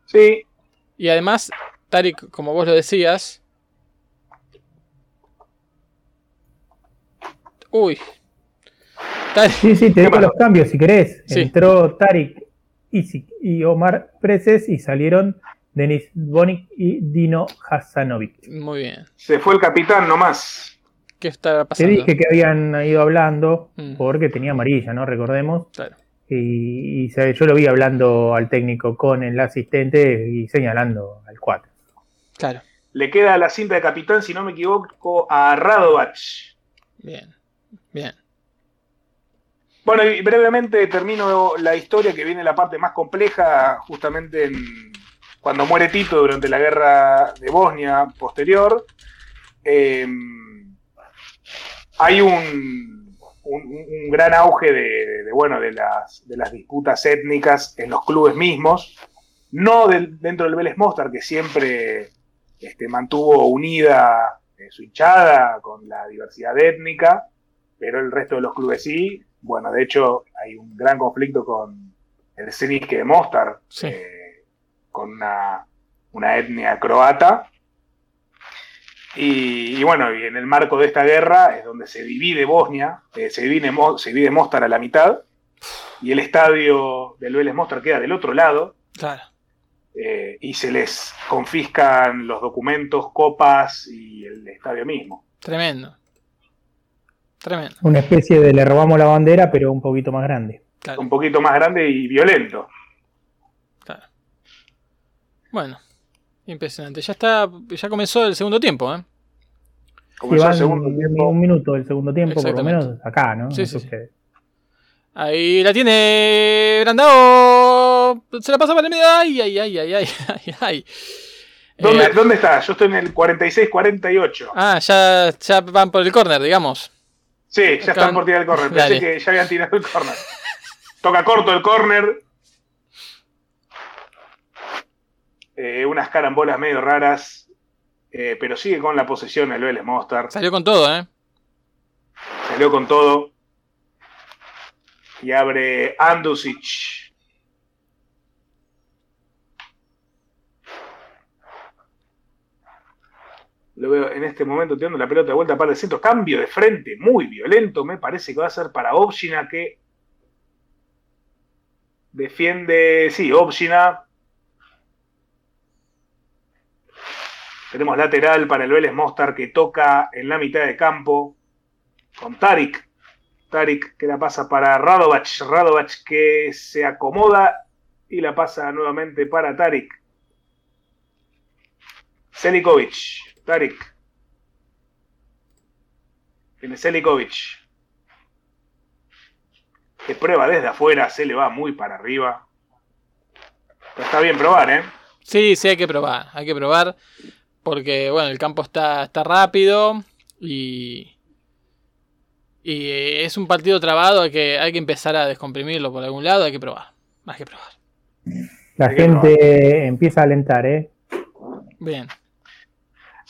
Sí, 0.05 0.43
Y 0.97 1.09
además, 1.09 1.49
Tarik, 1.89 2.29
como 2.29 2.53
vos 2.53 2.67
lo 2.67 2.73
decías. 2.73 3.41
Uy. 7.71 7.97
Sí, 9.61 9.75
sí, 9.75 9.87
te 9.89 9.93
¿Qué 9.93 10.01
digo 10.07 10.19
los 10.19 10.31
cambios 10.37 10.69
si 10.69 10.77
querés. 10.77 11.23
Sí. 11.25 11.41
Entró 11.41 11.95
Tarik 11.95 12.43
Isic 12.91 13.27
y 13.41 13.63
Omar 13.63 14.11
Preces 14.19 14.67
y 14.67 14.77
salieron 14.79 15.39
Denis 15.73 16.09
Bonic 16.13 16.67
y 16.75 16.99
Dino 17.01 17.45
Hasanovic. 17.69 18.47
muy 18.49 18.79
bien. 18.79 19.05
se 19.15 19.39
fue 19.39 19.53
el 19.53 19.59
capitán 19.61 20.07
nomás. 20.07 20.77
¿Qué 21.19 21.27
está 21.29 21.59
Te 21.63 21.65
pasando? 21.69 21.91
dije 21.93 22.17
que 22.17 22.25
habían 22.29 22.75
ido 22.85 23.01
hablando 23.01 23.71
Mm. 23.77 23.93
porque 23.95 24.27
tenía 24.29 24.51
amarilla, 24.51 24.91
¿no? 24.93 25.05
Recordemos. 25.05 25.67
Claro. 25.73 25.95
Y, 26.27 27.03
y 27.05 27.09
se- 27.11 27.33
yo 27.33 27.45
lo 27.45 27.53
vi 27.55 27.67
hablando 27.67 28.35
al 28.35 28.49
técnico 28.49 28.97
con 28.97 29.21
el 29.23 29.39
asistente 29.39 30.27
y 30.29 30.47
señalando 30.47 31.21
al 31.27 31.39
4. 31.39 31.71
Claro. 32.37 32.61
Le 32.93 33.09
queda 33.09 33.37
la 33.37 33.49
cinta 33.49 33.75
de 33.75 33.81
capitán, 33.81 34.21
si 34.23 34.33
no 34.33 34.43
me 34.43 34.51
equivoco, 34.53 35.27
a 35.29 35.55
Radovac. 35.55 36.15
Bien. 36.97 37.29
Bien. 37.93 38.11
Bueno, 39.83 40.03
y 40.03 40.21
brevemente 40.21 40.85
termino 40.87 41.53
la 41.57 41.75
historia 41.75 42.13
que 42.13 42.23
viene 42.23 42.43
la 42.43 42.55
parte 42.55 42.77
más 42.77 42.91
compleja, 42.91 43.79
justamente 43.87 44.45
en, 44.45 44.91
cuando 45.39 45.65
muere 45.65 45.87
Tito 45.89 46.17
durante 46.19 46.47
la 46.47 46.59
guerra 46.59 47.33
de 47.39 47.49
Bosnia 47.49 48.07
posterior. 48.17 48.85
Eh, 49.63 50.07
hay 51.99 52.21
un, 52.21 53.17
un- 53.43 54.09
gran 54.09 54.33
auge 54.33 54.71
de, 54.71 55.23
de, 55.23 55.31
bueno, 55.33 55.59
de, 55.59 55.71
las, 55.73 56.23
de 56.27 56.37
las 56.37 56.51
disputas 56.51 57.05
étnicas 57.05 57.75
en 57.77 57.89
los 57.89 58.03
clubes 58.05 58.35
mismos, 58.35 58.97
no 59.51 59.87
del- 59.87 60.19
dentro 60.19 60.45
del 60.45 60.55
Vélez 60.55 60.77
Mostar, 60.77 61.11
que 61.11 61.21
siempre 61.21 62.09
este, 62.59 62.87
mantuvo 62.87 63.47
unida 63.47 64.39
eh, 64.57 64.67
su 64.69 64.83
hinchada 64.83 65.59
con 65.61 65.87
la 65.87 66.07
diversidad 66.07 66.57
étnica, 66.57 67.27
pero 67.77 67.99
el 67.99 68.11
resto 68.11 68.35
de 68.35 68.41
los 68.41 68.53
clubes 68.53 68.83
sí. 68.83 69.23
Bueno, 69.41 69.71
de 69.71 69.83
hecho, 69.83 70.23
hay 70.43 70.55
un 70.55 70.75
gran 70.77 70.97
conflicto 70.97 71.43
con 71.45 71.93
el 72.37 72.51
Zenit 72.53 72.89
de 72.89 73.03
Mostar, 73.03 73.59
Sí. 73.67 73.87
eh, 73.87 74.43
con 74.91 75.11
una, 75.13 75.65
una 76.11 76.37
etnia 76.37 76.79
croata. 76.79 77.49
Y, 79.15 79.75
y 79.77 79.83
bueno, 79.83 80.13
y 80.15 80.23
en 80.23 80.37
el 80.37 80.45
marco 80.45 80.77
de 80.77 80.87
esta 80.87 81.03
guerra 81.03 81.57
es 81.57 81.65
donde 81.65 81.85
se 81.85 82.03
divide 82.03 82.45
Bosnia, 82.45 83.01
eh, 83.15 83.29
se, 83.29 83.41
divide, 83.41 83.71
Mo- 83.71 83.97
se 83.97 84.11
divide 84.13 84.31
Mostar 84.31 84.63
a 84.63 84.69
la 84.69 84.79
mitad, 84.79 85.19
y 86.01 86.11
el 86.13 86.19
estadio 86.19 87.17
del 87.19 87.35
Vélez 87.35 87.53
Mostar 87.53 87.81
queda 87.81 87.99
del 87.99 88.13
otro 88.13 88.33
lado, 88.33 88.75
Claro. 88.93 89.21
eh, 89.95 90.37
y 90.39 90.53
se 90.53 90.71
les 90.71 91.13
confiscan 91.27 92.25
los 92.25 92.39
documentos, 92.41 93.11
copas 93.11 93.85
y 93.87 94.25
el 94.25 94.47
estadio 94.47 94.85
mismo. 94.85 95.25
Tremendo. 95.39 95.97
Tremendo. 97.41 97.75
Una 97.81 97.99
especie 97.99 98.39
de 98.39 98.53
le 98.53 98.63
robamos 98.65 98.99
la 98.99 99.05
bandera, 99.05 99.49
pero 99.51 99.71
un 99.71 99.81
poquito 99.81 100.11
más 100.11 100.23
grande. 100.23 100.63
Claro. 100.79 101.01
Un 101.01 101.09
poquito 101.09 101.41
más 101.41 101.53
grande 101.55 101.87
y 101.89 102.07
violento. 102.07 102.67
claro. 103.83 104.03
Bueno. 105.51 105.79
Impresionante. 106.45 107.01
Ya 107.01 107.13
está. 107.13 107.49
Ya 107.69 107.89
comenzó 107.89 108.25
el 108.25 108.35
segundo 108.35 108.59
tiempo, 108.59 108.93
¿eh? 108.93 109.03
Como 110.19 110.37
Sí, 110.37 110.45
el 110.45 110.53
segundo 110.53 110.87
un, 110.87 110.97
tiempo. 110.97 111.27
un 111.29 111.39
minuto 111.39 111.73
del 111.73 111.85
segundo 111.85 112.13
tiempo, 112.13 112.41
por 112.41 112.55
lo 112.55 112.63
menos 112.63 112.89
acá, 113.03 113.35
¿no? 113.35 113.49
Sí, 113.51 113.61
No 113.61 113.67
sí. 113.79 113.87
Ahí 115.13 115.63
la 115.63 115.73
tiene 115.73 116.79
Brandao. 116.83 118.23
Se 118.39 118.51
la 118.51 118.57
pasa 118.57 118.73
para 118.73 118.87
el 118.87 118.91
medio. 118.91 119.03
Ay, 119.07 119.41
ay, 119.41 119.59
ay, 119.59 119.77
ay, 119.77 119.93
ay, 119.93 120.05
ay, 120.27 120.55
ay. 120.61 120.85
¿Dónde, 121.77 122.05
Eh, 122.05 122.09
¿Dónde 122.13 122.35
está? 122.35 122.59
Yo 122.61 122.73
estoy 122.73 122.87
en 122.87 122.93
el 122.95 123.13
46-48. 123.13 124.49
ah, 124.55 124.79
ya, 124.79 125.31
ya 125.39 125.61
van 125.61 125.89
por 125.91 126.01
el 126.01 126.11
córner, 126.11 126.41
digamos. 126.41 126.91
Sí, 127.51 127.79
ya 127.79 127.91
están 127.91 128.13
por 128.13 128.23
tirar 128.23 128.41
el 128.41 128.47
córner. 128.47 128.71
Dale. 128.71 128.95
Pensé 128.95 129.13
que 129.13 129.19
ya 129.19 129.31
habían 129.31 129.47
tirado 129.49 129.75
el 129.75 129.83
córner. 129.85 130.15
Toca 131.01 131.25
corto 131.25 131.51
el 131.51 131.61
córner. 131.61 132.23
Eh, 135.57 135.85
unas 135.85 136.07
carambolas 136.09 136.57
medio 136.57 136.79
raras. 136.79 137.49
eh, 138.13 138.37
pero 138.39 138.55
sigue 138.55 138.79
con 138.79 138.95
la 138.95 139.05
posesión 139.05 139.51
el 139.51 139.61
Vélez 139.61 139.83
Mostar. 139.83 140.31
Salió 140.31 140.49
con 140.49 140.63
todo, 140.63 140.93
¿eh? 140.95 141.05
Salió 142.47 142.71
con 142.71 142.87
todo. 142.87 143.31
Y 145.21 145.33
abre 145.33 145.97
Andusic. 145.99 147.00
Lo 153.81 153.89
veo 153.89 154.11
en 154.11 154.23
este 154.23 154.45
momento 154.45 154.77
tirando 154.77 154.99
la 154.99 155.07
pelota 155.07 155.29
de 155.29 155.33
vuelta 155.33 155.57
para 155.57 155.71
el 155.71 155.75
centro. 155.75 155.99
Cambio 155.99 156.39
de 156.39 156.45
frente 156.45 156.97
muy 156.99 157.25
violento. 157.25 157.83
Me 157.83 157.97
parece 157.97 158.31
que 158.31 158.39
va 158.39 158.45
a 158.45 158.51
ser 158.51 158.71
para 158.71 158.93
Obshina 158.93 159.49
que 159.49 159.79
defiende. 162.11 163.09
Sí, 163.09 163.31
Obshina. 163.31 164.03
Tenemos 167.71 167.97
lateral 167.97 168.45
para 168.45 168.65
el 168.65 168.71
Vélez 168.71 168.93
Mostar 168.93 169.33
que 169.33 169.47
toca 169.47 170.09
en 170.13 170.29
la 170.29 170.37
mitad 170.37 170.63
de 170.63 170.77
campo 170.77 171.35
con 172.19 172.35
Tarik. 172.35 172.87
Tarik 173.49 173.97
que 173.97 174.05
la 174.05 174.19
pasa 174.19 174.47
para 174.47 174.77
Radovac. 174.77 175.25
Radovac 175.39 176.03
que 176.05 176.53
se 176.53 176.85
acomoda 176.85 177.65
y 178.07 178.21
la 178.21 178.35
pasa 178.35 178.71
nuevamente 178.71 179.25
para 179.25 179.55
Tarik. 179.55 179.91
Selikovic. 182.29 183.30
Tarik. 183.45 183.95
Tiene 186.59 186.77
Selikovic. 186.77 187.33
Que 190.05 190.15
prueba 190.15 190.47
desde 190.47 190.67
afuera, 190.67 191.09
se 191.09 191.25
le 191.25 191.33
va 191.33 191.49
muy 191.49 191.73
para 191.73 191.95
arriba. 191.95 192.47
Pero 193.95 194.05
está 194.05 194.19
bien 194.19 194.37
probar, 194.37 194.69
¿eh? 194.69 194.83
Sí, 195.21 195.55
sí, 195.55 195.69
hay 195.69 195.77
que 195.77 195.87
probar. 195.87 196.27
Hay 196.33 196.45
que 196.45 196.55
probar. 196.55 196.95
Porque, 197.63 198.09
bueno, 198.09 198.29
el 198.29 198.37
campo 198.37 198.61
está, 198.61 199.03
está 199.03 199.23
rápido. 199.23 200.03
Y. 200.39 201.15
Y 202.63 202.89
es 203.21 203.37
un 203.37 203.47
partido 203.47 203.79
trabado. 203.79 204.21
Hay 204.21 204.31
que, 204.31 204.59
hay 204.59 204.71
que 204.71 204.77
empezar 204.77 205.15
a 205.15 205.25
descomprimirlo 205.25 205.91
por 205.91 206.03
algún 206.03 206.23
lado. 206.23 206.45
Hay 206.45 206.51
que 206.51 206.59
probar. 206.59 206.93
Hay 207.25 207.37
que 207.37 207.45
probar. 207.45 207.73
La 208.77 208.89
gente 208.89 209.85
empieza 209.85 210.21
a 210.21 210.23
alentar, 210.23 210.65
¿eh? 210.65 210.91
Bien. 211.79 212.07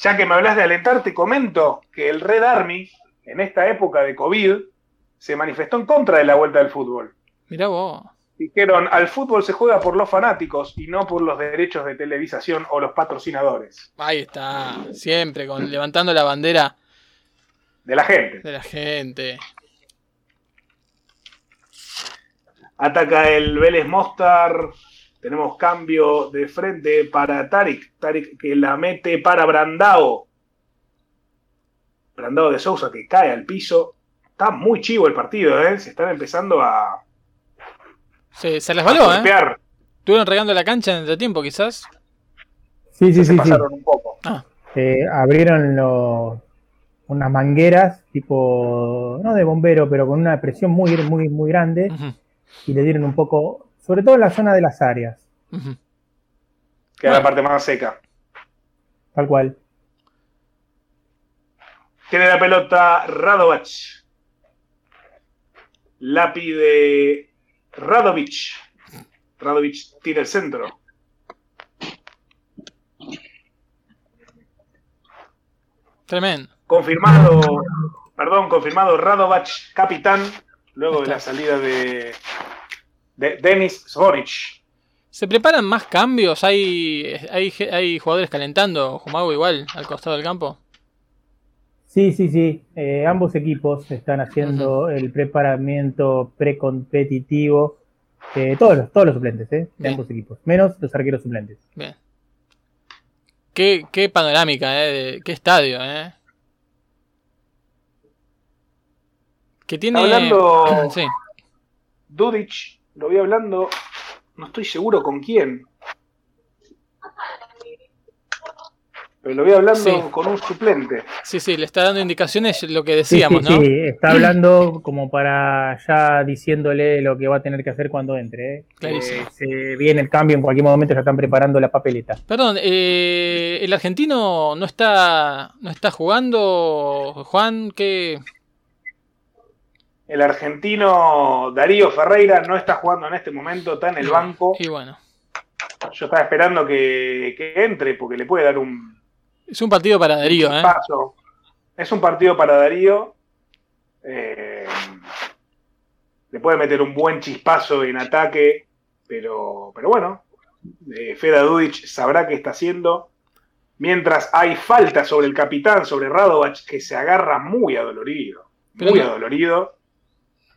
Ya 0.02 0.18
que 0.18 0.26
me 0.26 0.34
hablas 0.34 0.56
de 0.56 0.64
alentar, 0.64 1.04
te 1.04 1.14
comento 1.14 1.82
que 1.94 2.10
el 2.10 2.22
Red 2.22 2.44
Army, 2.44 2.90
en 3.24 3.40
esta 3.40 3.70
época 3.70 4.02
de 4.02 4.16
COVID, 4.16 4.56
se 5.20 5.36
manifestó 5.36 5.78
en 5.78 5.86
contra 5.86 6.18
de 6.18 6.24
la 6.24 6.34
vuelta 6.34 6.58
del 6.58 6.72
fútbol. 6.72 7.14
Mirá 7.50 7.68
vos. 7.68 8.02
Dijeron, 8.36 8.88
al 8.92 9.08
fútbol 9.08 9.44
se 9.44 9.54
juega 9.54 9.80
por 9.80 9.96
los 9.96 10.10
fanáticos 10.10 10.74
y 10.76 10.88
no 10.88 11.06
por 11.06 11.22
los 11.22 11.38
derechos 11.38 11.86
de 11.86 11.94
televisación 11.94 12.66
o 12.72 12.80
los 12.80 12.94
patrocinadores. 12.94 13.94
Ahí 13.98 14.22
está. 14.22 14.78
Siempre 14.94 15.46
con, 15.46 15.70
levantando 15.70 16.12
la 16.12 16.24
bandera 16.24 16.76
De 17.84 17.96
la 17.96 18.04
gente. 18.04 18.40
de 18.40 18.52
la 18.52 18.64
gente. 18.64 19.38
Ataca 22.78 23.30
el 23.30 23.60
Vélez 23.60 23.86
Mostar. 23.86 24.72
Tenemos 25.22 25.56
cambio 25.58 26.30
de 26.32 26.48
frente 26.48 27.06
para 27.06 27.48
Tarik. 27.50 27.94
Tarik 28.00 28.40
que 28.40 28.56
la 28.56 28.76
mete 28.76 29.20
para 29.20 29.46
Brandao. 29.46 30.28
Brandao 32.16 32.52
de 32.52 32.60
Sousa 32.60 32.92
que 32.92 33.08
cae 33.08 33.32
al 33.32 33.46
piso. 33.46 33.96
Está 34.26 34.50
muy 34.52 34.82
chivo 34.82 35.08
el 35.08 35.14
partido, 35.14 35.62
¿eh? 35.62 35.78
Se 35.80 35.92
están 35.92 36.10
empezando 36.10 36.62
a, 36.62 37.04
Se, 38.32 38.60
se 38.60 38.72
a 38.72 38.76
resbaló, 38.76 39.12
¿eh? 39.12 39.16
golpear. 39.18 39.60
Estuvieron 40.00 40.26
regando 40.26 40.54
la 40.54 40.64
cancha 40.64 40.92
en 40.94 40.98
entretiempo, 41.00 41.44
quizás. 41.44 41.84
Sí, 42.92 43.14
sí, 43.14 43.24
Se 43.24 43.26
sí. 43.26 43.32
sí. 43.34 43.38
pasaron 43.38 43.74
un 43.74 43.84
poco. 43.84 44.18
Ah, 44.26 44.44
Eh, 44.76 45.06
abrieron 45.12 45.76
los- 45.76 46.40
unas 47.08 47.30
mangueras, 47.30 48.04
tipo, 48.14 49.20
no 49.22 49.34
de 49.34 49.44
bombero, 49.44 49.90
pero 49.90 50.08
con 50.08 50.20
una 50.22 50.40
presión 50.40 50.72
muy, 50.72 50.96
muy, 50.98 51.28
muy 51.28 51.50
grande, 51.52 51.92
y 52.66 52.74
le 52.74 52.82
dieron 52.84 53.04
un 53.04 53.14
poco, 53.14 53.68
sobre 53.82 54.04
todo 54.04 54.16
en 54.16 54.22
la 54.22 54.30
zona 54.30 54.54
de 54.54 54.62
las 54.62 54.82
áreas, 54.82 55.28
ujú. 55.52 55.76
Que 56.98 57.08
es 57.08 57.14
la 57.14 57.24
parte 57.24 57.42
más 57.42 57.64
seca. 57.64 58.00
tal 59.16 59.28
cual. 59.28 59.58
Tiene 62.12 62.28
la 62.28 62.38
pelota 62.38 63.08
Radovac. 63.08 63.66
La 66.00 66.32
pide 66.32 67.34
Radovic. 67.72 68.34
Radovic 69.40 70.00
tira 70.04 70.22
el 70.22 70.28
centro. 70.28 70.80
Tremendo. 76.06 76.54
Confirmado, 76.68 77.64
perdón, 78.16 78.50
confirmado 78.50 78.98
Radovac, 78.98 79.48
capitán, 79.74 80.22
luego 80.74 81.02
de 81.02 81.08
la 81.08 81.20
salida 81.20 81.58
de, 81.58 82.14
de 83.22 83.38
Denis 83.38 83.86
Zvonic. 83.88 84.28
¿Se 85.12 85.28
preparan 85.28 85.64
más 85.64 85.84
cambios? 85.86 86.44
¿Hay, 86.44 87.14
hay, 87.30 88.00
jugadores 88.00 88.30
calentando, 88.30 88.98
Jumago 89.00 89.32
igual, 89.32 89.68
al 89.76 89.86
costado 89.86 90.16
del 90.16 90.26
campo? 90.26 90.58
Sí, 91.86 92.14
sí, 92.14 92.30
sí. 92.30 92.64
eh, 92.76 93.06
ambos 93.06 93.36
equipos 93.36 93.90
están 93.92 94.22
haciendo 94.22 94.90
el 94.90 95.12
preparamiento 95.12 96.32
precompetitivo. 96.38 97.78
eh, 98.36 98.56
todos, 98.58 98.78
los, 98.78 98.92
todos 98.92 99.06
los 99.08 99.16
suplentes, 99.16 99.52
eh, 99.52 99.68
de 99.78 99.90
ambos 99.90 100.10
equipos, 100.10 100.40
menos 100.46 100.76
los 100.80 100.94
arqueros 100.96 101.22
suplentes. 101.22 101.58
Bien. 101.76 101.94
Qué, 103.54 103.86
qué 103.92 104.08
panorámica, 104.10 104.86
¿eh? 104.86 104.92
de- 104.94 105.22
qué 105.22 105.34
estadio, 105.34 105.80
¿eh? 105.84 106.14
Que 109.68 109.78
tiene... 109.78 110.00
Hablando- 110.00 110.90
Sí. 110.94 111.04
Dudic, 112.08 112.80
lo 113.02 113.10
vi 113.10 113.18
hablando, 113.18 113.68
no 114.38 114.46
estoy 114.46 114.64
seguro 114.64 115.02
con 115.04 115.20
quién. 115.20 115.64
Pero 119.24 119.36
lo 119.36 119.44
vi 119.44 119.52
hablando 119.52 119.80
Sí. 119.80 119.92
con 120.10 120.26
un 120.28 120.38
suplente. 120.40 121.04
Sí, 121.24 121.40
sí, 121.40 121.56
le 121.56 121.66
está 121.66 121.84
dando 121.84 122.00
indicaciones 122.00 122.64
lo 122.64 122.84
que 122.84 122.94
Sí, 123.04 123.18
decíamos, 123.18 123.46
sí, 123.46 123.54
¿no? 123.54 123.62
sí, 123.62 123.72
está 123.90 124.12
hablando 124.12 124.82
como 124.84 125.12
para 125.12 125.78
ya 125.88 126.24
diciéndole 126.24 127.02
lo 127.02 127.16
que 127.20 127.28
va 127.28 127.36
a 127.38 127.42
tener 127.44 127.64
que 127.64 127.70
hacer 127.70 127.90
cuando 127.90 128.18
entre. 128.18 128.56
eh. 128.58 128.66
Clarísimo. 128.80 129.22
Eh, 129.22 129.26
se 129.32 129.76
viene 129.76 130.02
el 130.02 130.10
cambio, 130.10 130.36
en 130.36 130.42
cualquier 130.42 130.64
momento 130.66 130.96
ya 130.96 131.02
están 131.02 131.18
preparando 131.18 131.60
la 131.60 131.70
papeleta. 131.70 132.16
Perdón, 132.28 132.58
eh, 132.60 133.60
el 133.62 133.72
argentino 133.74 134.56
no 134.56 134.66
está, 134.66 135.52
no 135.62 135.70
está 135.70 135.92
jugando, 135.92 137.24
Juan, 137.28 137.70
que 137.76 138.18
El 140.12 140.22
argentino 140.22 141.52
Darío 141.56 141.90
Ferreira 141.90 142.42
no 142.42 142.58
está 142.58 142.76
jugando 142.76 143.08
en 143.08 143.14
este 143.14 143.32
momento, 143.32 143.76
está 143.76 143.90
en 143.90 143.98
el 143.98 144.10
banco. 144.10 144.56
y 144.60 144.68
bueno, 144.68 144.98
Yo 145.94 146.06
estaba 146.06 146.24
esperando 146.24 146.66
que, 146.66 147.34
que 147.38 147.64
entre 147.64 147.94
porque 147.94 148.18
le 148.18 148.26
puede 148.26 148.44
dar 148.44 148.58
un 148.58 149.00
es 149.48 149.62
un 149.62 149.70
partido 149.70 149.98
para 150.00 150.18
Darío, 150.18 150.52
¿eh? 150.54 150.62
Es 151.78 151.92
un 151.92 152.02
partido 152.02 152.36
para 152.38 152.58
Darío. 152.58 153.16
Eh, 154.04 154.66
le 156.32 156.40
puede 156.40 156.58
meter 156.58 156.82
un 156.82 156.94
buen 156.94 157.20
chispazo 157.20 157.84
en 157.84 157.98
ataque, 157.98 158.68
pero, 159.08 159.72
pero 159.76 159.90
bueno, 159.90 160.24
eh, 160.96 161.16
Feda 161.16 161.42
Dudic 161.42 161.86
sabrá 161.86 162.28
qué 162.28 162.34
está 162.36 162.52
haciendo. 162.52 163.10
Mientras 163.78 164.30
hay 164.34 164.56
falta 164.56 165.04
sobre 165.06 165.28
el 165.28 165.34
capitán, 165.34 165.86
sobre 165.86 166.08
Radovac, 166.10 166.66
que 166.66 166.80
se 166.82 166.96
agarra 166.96 167.40
muy 167.40 167.76
adolorido. 167.78 168.46
Pero 168.78 168.92
Muy 168.92 169.00
no- 169.00 169.06
adolorido. 169.08 169.78